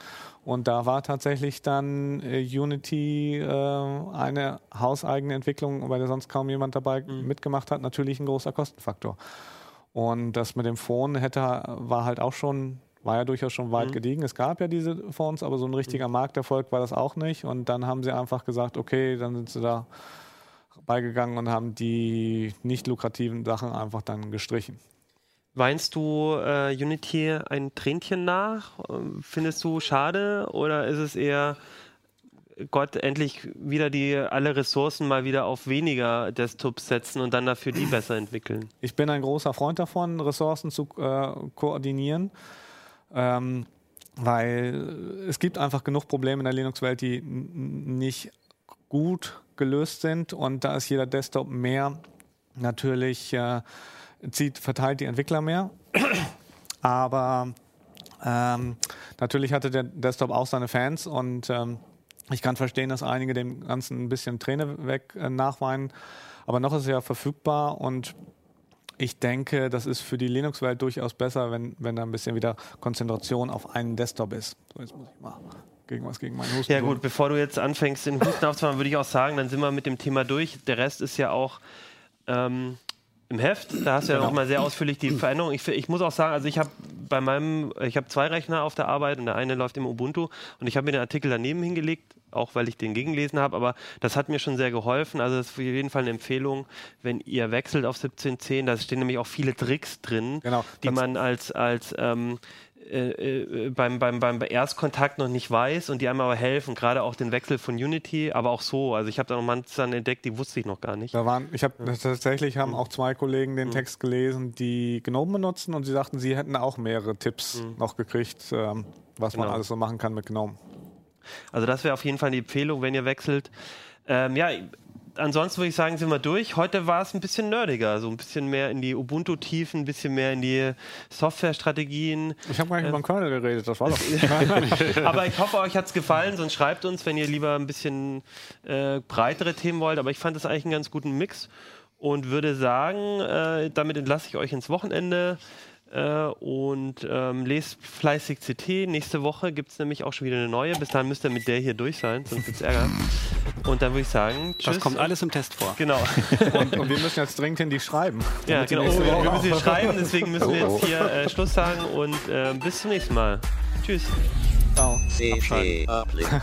Und 0.45 0.67
da 0.67 0.85
war 0.85 1.01
tatsächlich 1.01 1.63
dann 1.63 2.21
äh, 2.21 2.43
Unity 2.43 3.39
äh, 3.39 3.47
eine 3.47 4.59
hauseigene 4.77 5.33
Entwicklung, 5.33 5.89
weil 5.89 5.99
da 5.99 6.05
sonst 6.05 6.29
kaum 6.29 6.47
jemand 6.49 6.75
dabei 6.75 7.01
mitgemacht 7.01 7.71
hat, 7.71 7.81
natürlich 7.81 8.19
ein 8.19 8.27
großer 8.27 8.51
Kostenfaktor. 8.51 9.17
Und 9.93 10.33
das 10.33 10.55
mit 10.55 10.65
dem 10.65 10.75
Phone 10.75 11.15
hätte, 11.15 11.39
war 11.39 12.03
halt 12.03 12.19
auch 12.19 12.33
schon, 12.33 12.79
war 13.03 13.17
ja 13.17 13.25
durchaus 13.25 13.53
schon 13.53 13.71
weit 13.71 13.91
gediegen. 13.91 14.23
Es 14.23 14.33
gab 14.33 14.59
ja 14.59 14.67
diese 14.67 15.11
Phones, 15.11 15.43
aber 15.43 15.59
so 15.59 15.67
ein 15.67 15.73
richtiger 15.73 16.07
Markterfolg 16.07 16.71
war 16.71 16.79
das 16.79 16.91
auch 16.91 17.15
nicht. 17.15 17.45
Und 17.45 17.69
dann 17.69 17.85
haben 17.85 18.01
sie 18.03 18.11
einfach 18.11 18.43
gesagt, 18.43 18.77
okay, 18.77 19.17
dann 19.17 19.35
sind 19.35 19.49
sie 19.49 19.61
da 19.61 19.85
beigegangen 20.85 21.37
und 21.37 21.47
haben 21.49 21.75
die 21.75 22.53
nicht 22.63 22.87
lukrativen 22.87 23.45
Sachen 23.45 23.71
einfach 23.71 24.01
dann 24.01 24.31
gestrichen. 24.31 24.79
Weinst 25.55 25.93
du 25.93 26.35
äh, 26.43 26.75
Unity 26.75 27.31
ein 27.31 27.75
Tränchen 27.75 28.25
nach? 28.25 28.79
Ähm, 28.89 29.21
Findest 29.21 29.63
du 29.63 29.79
schade 29.79 30.47
oder 30.51 30.87
ist 30.87 30.97
es 30.97 31.15
eher 31.15 31.57
Gott 32.71 32.95
endlich 32.95 33.49
wieder 33.55 33.89
die 33.89 34.15
alle 34.15 34.55
Ressourcen 34.55 35.07
mal 35.07 35.23
wieder 35.23 35.45
auf 35.45 35.67
weniger 35.67 36.31
Desktops 36.31 36.87
setzen 36.87 37.21
und 37.21 37.33
dann 37.33 37.45
dafür 37.45 37.71
die 37.71 37.85
besser 37.85 38.15
entwickeln? 38.15 38.69
Ich 38.81 38.95
bin 38.95 39.09
ein 39.09 39.21
großer 39.21 39.53
Freund 39.53 39.79
davon, 39.79 40.19
Ressourcen 40.19 40.69
zu 40.69 40.87
äh, 40.97 41.31
koordinieren, 41.55 42.31
ähm, 43.13 43.65
weil 44.15 45.25
es 45.27 45.39
gibt 45.39 45.57
einfach 45.57 45.83
genug 45.83 46.07
Probleme 46.07 46.41
in 46.41 46.45
der 46.45 46.53
Linux-Welt, 46.53 47.01
die 47.01 47.21
nicht 47.21 48.31
gut 48.89 49.41
gelöst 49.55 50.01
sind 50.01 50.33
und 50.33 50.63
da 50.63 50.75
ist 50.75 50.89
jeder 50.89 51.05
Desktop 51.05 51.47
mehr 51.49 51.99
natürlich 52.55 53.33
äh, 53.33 53.61
zieht, 54.31 54.59
verteilt 54.59 54.99
die 54.99 55.05
Entwickler 55.05 55.41
mehr. 55.41 55.71
Aber 56.81 57.53
ähm, 58.23 58.77
natürlich 59.19 59.53
hatte 59.53 59.71
der 59.71 59.83
Desktop 59.83 60.29
auch 60.31 60.47
seine 60.47 60.67
Fans 60.67 61.07
und 61.07 61.49
ähm, 61.49 61.79
ich 62.31 62.41
kann 62.41 62.55
verstehen, 62.55 62.89
dass 62.89 63.03
einige 63.03 63.33
dem 63.33 63.67
Ganzen 63.67 64.03
ein 64.03 64.09
bisschen 64.09 64.39
Träne 64.39 64.85
weg 64.85 65.13
äh, 65.15 65.29
nachweinen. 65.29 65.91
Aber 66.45 66.59
noch 66.59 66.73
ist 66.73 66.81
es 66.81 66.87
ja 66.87 67.01
verfügbar 67.01 67.79
und 67.79 68.15
ich 68.97 69.19
denke, 69.19 69.69
das 69.69 69.85
ist 69.85 70.01
für 70.01 70.17
die 70.17 70.27
Linux-Welt 70.27 70.81
durchaus 70.81 71.13
besser, 71.13 71.51
wenn, 71.51 71.75
wenn 71.79 71.95
da 71.95 72.03
ein 72.03 72.11
bisschen 72.11 72.35
wieder 72.35 72.55
Konzentration 72.79 73.49
auf 73.49 73.75
einen 73.75 73.95
Desktop 73.95 74.33
ist. 74.33 74.55
So, 74.73 74.81
jetzt 74.81 74.95
muss 74.95 75.07
ich 75.13 75.21
mal 75.21 75.39
gegen 75.87 76.05
was 76.05 76.19
gegen 76.19 76.35
meinen 76.35 76.55
Husten 76.57 76.71
Ja 76.71 76.79
gut, 76.79 77.01
bevor 77.01 77.29
du 77.29 77.37
jetzt 77.37 77.59
anfängst, 77.59 78.05
den 78.05 78.23
Husten 78.23 78.45
aufzumachen, 78.45 78.79
würde 78.79 78.89
ich 78.89 78.97
auch 78.97 79.03
sagen, 79.03 79.37
dann 79.37 79.49
sind 79.49 79.59
wir 79.59 79.71
mit 79.71 79.85
dem 79.85 79.97
Thema 79.97 80.23
durch. 80.23 80.63
Der 80.65 80.77
Rest 80.77 81.01
ist 81.01 81.17
ja 81.17 81.31
auch 81.31 81.59
ähm, 82.27 82.77
im 83.33 83.39
Heft. 83.39 83.69
Da 83.85 83.95
hast 83.95 84.07
du 84.07 84.13
ja 84.13 84.19
Genau. 84.19 84.29
noch 84.29 84.35
mal 84.35 84.47
sehr 84.47 84.61
ausführlich 84.61 84.97
die 84.99 85.11
Veränderung. 85.11 85.51
Ich, 85.53 85.67
ich 85.67 85.89
muss 85.89 86.01
auch 86.01 86.11
sagen, 86.11 86.33
also 86.33 86.47
ich 86.47 86.57
habe 86.57 86.69
bei 87.09 87.19
meinem, 87.21 87.73
ich 87.81 87.97
habe 87.97 88.07
zwei 88.07 88.27
Rechner 88.27 88.63
auf 88.63 88.75
der 88.75 88.87
Arbeit 88.87 89.19
und 89.19 89.25
der 89.25 89.35
eine 89.35 89.55
läuft 89.55 89.75
im 89.77 89.85
Ubuntu 89.85 90.29
und 90.59 90.67
ich 90.67 90.77
habe 90.77 90.85
mir 90.85 90.91
den 90.93 91.01
Artikel 91.01 91.29
daneben 91.29 91.61
hingelegt, 91.61 92.15
auch 92.31 92.55
weil 92.55 92.67
ich 92.69 92.77
den 92.77 92.93
gegengelesen 92.93 93.39
habe, 93.39 93.55
aber 93.55 93.75
das 93.99 94.15
hat 94.15 94.29
mir 94.29 94.39
schon 94.39 94.57
sehr 94.57 94.71
geholfen. 94.71 95.21
Also 95.21 95.37
das 95.37 95.47
ist 95.47 95.53
auf 95.53 95.59
jeden 95.59 95.89
Fall 95.89 96.03
eine 96.03 96.11
Empfehlung, 96.11 96.65
wenn 97.03 97.19
ihr 97.19 97.51
wechselt 97.51 97.85
auf 97.85 97.97
17.10. 97.97 98.65
Da 98.65 98.77
stehen 98.77 98.99
nämlich 98.99 99.17
auch 99.19 99.27
viele 99.27 99.55
Tricks 99.55 100.01
drin, 100.01 100.39
Genau. 100.41 100.63
die 100.83 100.89
man 100.89 101.17
als, 101.17 101.51
als 101.51 101.93
ähm, 101.97 102.39
äh, 102.89 103.65
äh, 103.65 103.69
beim, 103.69 103.99
beim, 103.99 104.19
beim 104.19 104.39
Erstkontakt 104.41 105.17
noch 105.17 105.27
nicht 105.27 105.49
weiß 105.49 105.89
und 105.89 106.01
die 106.01 106.09
einem 106.09 106.21
aber 106.21 106.35
helfen, 106.35 106.75
gerade 106.75 107.03
auch 107.03 107.15
den 107.15 107.31
Wechsel 107.31 107.57
von 107.57 107.75
Unity, 107.75 108.31
aber 108.31 108.49
auch 108.51 108.61
so. 108.61 108.95
Also 108.95 109.09
ich 109.09 109.19
habe 109.19 109.27
da 109.27 109.35
noch 109.35 109.41
manche 109.43 109.81
entdeckt, 109.83 110.25
die 110.25 110.37
wusste 110.37 110.59
ich 110.59 110.65
noch 110.65 110.81
gar 110.81 110.95
nicht. 110.95 111.13
Da 111.13 111.25
waren, 111.25 111.49
ich 111.51 111.63
habe 111.63 111.73
tatsächlich 111.85 112.55
Mhm. 112.55 112.59
haben 112.59 112.75
auch 112.75 112.87
zwei 112.87 113.13
Kollegen 113.15 113.55
den 113.55 113.71
Text 113.71 113.99
gelesen, 113.99 114.53
die 114.55 115.01
GNOME 115.03 115.33
benutzen 115.33 115.73
und 115.73 115.83
sie 115.85 115.91
sagten, 115.91 116.19
sie 116.19 116.35
hätten 116.35 116.55
auch 116.55 116.77
mehrere 116.77 117.15
Tipps 117.15 117.63
noch 117.77 117.95
gekriegt, 117.97 118.51
ähm, 118.51 118.85
was 119.17 119.33
man 119.35 119.41
Mhm. 119.41 119.47
Genau. 119.47 119.53
alles 119.55 119.67
so 119.67 119.75
machen 119.75 119.97
kann 119.97 120.13
mit 120.13 120.25
GNOME. 120.25 120.55
Also 121.51 121.65
das 121.67 121.83
wäre 121.83 121.93
auf 121.93 122.03
jeden 122.03 122.17
Fall 122.17 122.31
die 122.31 122.39
Empfehlung, 122.39 122.81
wenn 122.81 122.93
ihr 122.93 123.05
wechselt. 123.05 123.49
Ähm, 124.07 124.35
ja, 124.35 124.49
ansonsten 125.15 125.59
würde 125.59 125.69
ich 125.69 125.75
sagen, 125.75 125.97
sind 125.97 126.09
wir 126.09 126.19
durch. 126.19 126.55
Heute 126.55 126.87
war 126.87 127.01
es 127.01 127.13
ein 127.13 127.19
bisschen 127.19 127.49
nerdiger, 127.49 127.99
so 127.99 128.09
ein 128.09 128.17
bisschen 128.17 128.47
mehr 128.47 128.69
in 128.69 128.81
die 128.81 128.95
Ubuntu-Tiefen, 128.95 129.81
ein 129.81 129.85
bisschen 129.85 130.13
mehr 130.13 130.33
in 130.33 130.41
die 130.41 130.71
Software-Strategien. 131.09 132.33
Ich 132.49 132.59
habe 132.59 132.69
gar 132.69 132.77
nicht 132.81 132.89
über 132.89 132.99
den 132.99 133.03
Kernel 133.03 133.29
geredet, 133.41 133.67
das 133.67 133.79
war 133.79 133.89
doch. 133.89 133.99
Aber 135.05 135.25
ich 135.25 135.37
hoffe, 135.39 135.59
euch 135.59 135.75
hat 135.75 135.85
es 135.85 135.93
gefallen, 135.93 136.37
sonst 136.37 136.53
schreibt 136.53 136.85
uns, 136.85 137.05
wenn 137.05 137.17
ihr 137.17 137.27
lieber 137.27 137.55
ein 137.55 137.67
bisschen 137.67 138.23
äh, 138.63 138.99
breitere 139.07 139.53
Themen 139.53 139.79
wollt. 139.79 139.99
Aber 139.99 140.11
ich 140.11 140.19
fand 140.19 140.35
das 140.35 140.45
eigentlich 140.45 140.65
einen 140.65 140.73
ganz 140.73 140.91
guten 140.91 141.11
Mix. 141.17 141.49
und 142.03 142.29
würde 142.29 142.53
sagen, 142.53 143.21
äh, 143.21 143.69
damit 143.69 143.95
entlasse 143.95 144.27
ich 144.27 144.35
euch 144.35 144.51
ins 144.51 144.69
Wochenende. 144.69 145.37
Äh, 145.93 146.25
und 146.43 147.07
ähm, 147.07 147.45
lest 147.45 147.77
fleißig 147.85 148.39
CT. 148.39 148.67
Nächste 148.89 149.21
Woche 149.21 149.51
gibt 149.51 149.69
es 149.71 149.77
nämlich 149.77 150.03
auch 150.03 150.11
schon 150.11 150.25
wieder 150.25 150.37
eine 150.37 150.47
neue. 150.49 150.73
Bis 150.75 150.89
dahin 150.89 151.07
müsst 151.07 151.23
ihr 151.23 151.29
mit 151.29 151.47
der 151.47 151.59
hier 151.59 151.75
durch 151.75 151.99
sein, 151.99 152.25
sonst 152.25 152.45
gibt 152.45 152.55
es 152.55 152.61
Ärger. 152.63 152.89
Und 153.67 153.83
dann 153.83 153.91
würde 153.91 154.01
ich 154.01 154.07
sagen, 154.07 154.55
tschüss. 154.57 154.73
Das 154.73 154.79
kommt 154.79 154.97
alles 154.97 155.21
im 155.21 155.29
Test 155.29 155.53
vor. 155.53 155.75
Genau. 155.77 155.99
Und, 156.53 156.75
und 156.77 156.89
wir 156.89 156.97
müssen 156.97 157.19
jetzt 157.19 157.37
dringend 157.39 157.59
hin 157.59 157.69
die 157.69 157.79
schreiben. 157.79 158.19
ja, 158.47 158.65
die 158.65 158.73
genau. 158.75 158.87
Oh, 158.89 158.99
wir 159.23 159.31
müssen 159.31 159.41
hier 159.43 159.55
auch- 159.55 159.61
schreiben, 159.61 159.93
deswegen 159.99 160.31
müssen 160.31 160.51
wir 160.51 160.67
Oh, 160.67 160.77
jetzt 160.77 160.85
hier 160.87 160.99
äh, 161.11 161.29
Schluss 161.29 161.53
sagen 161.53 161.81
und 161.93 162.15
äh, 162.27 162.53
bis 162.55 162.81
zum 162.81 162.89
nächsten 162.91 163.13
Mal. 163.13 163.39
Tschüss. 163.85 164.03
Ciao. 164.75 164.97
Uplink. 166.01 166.41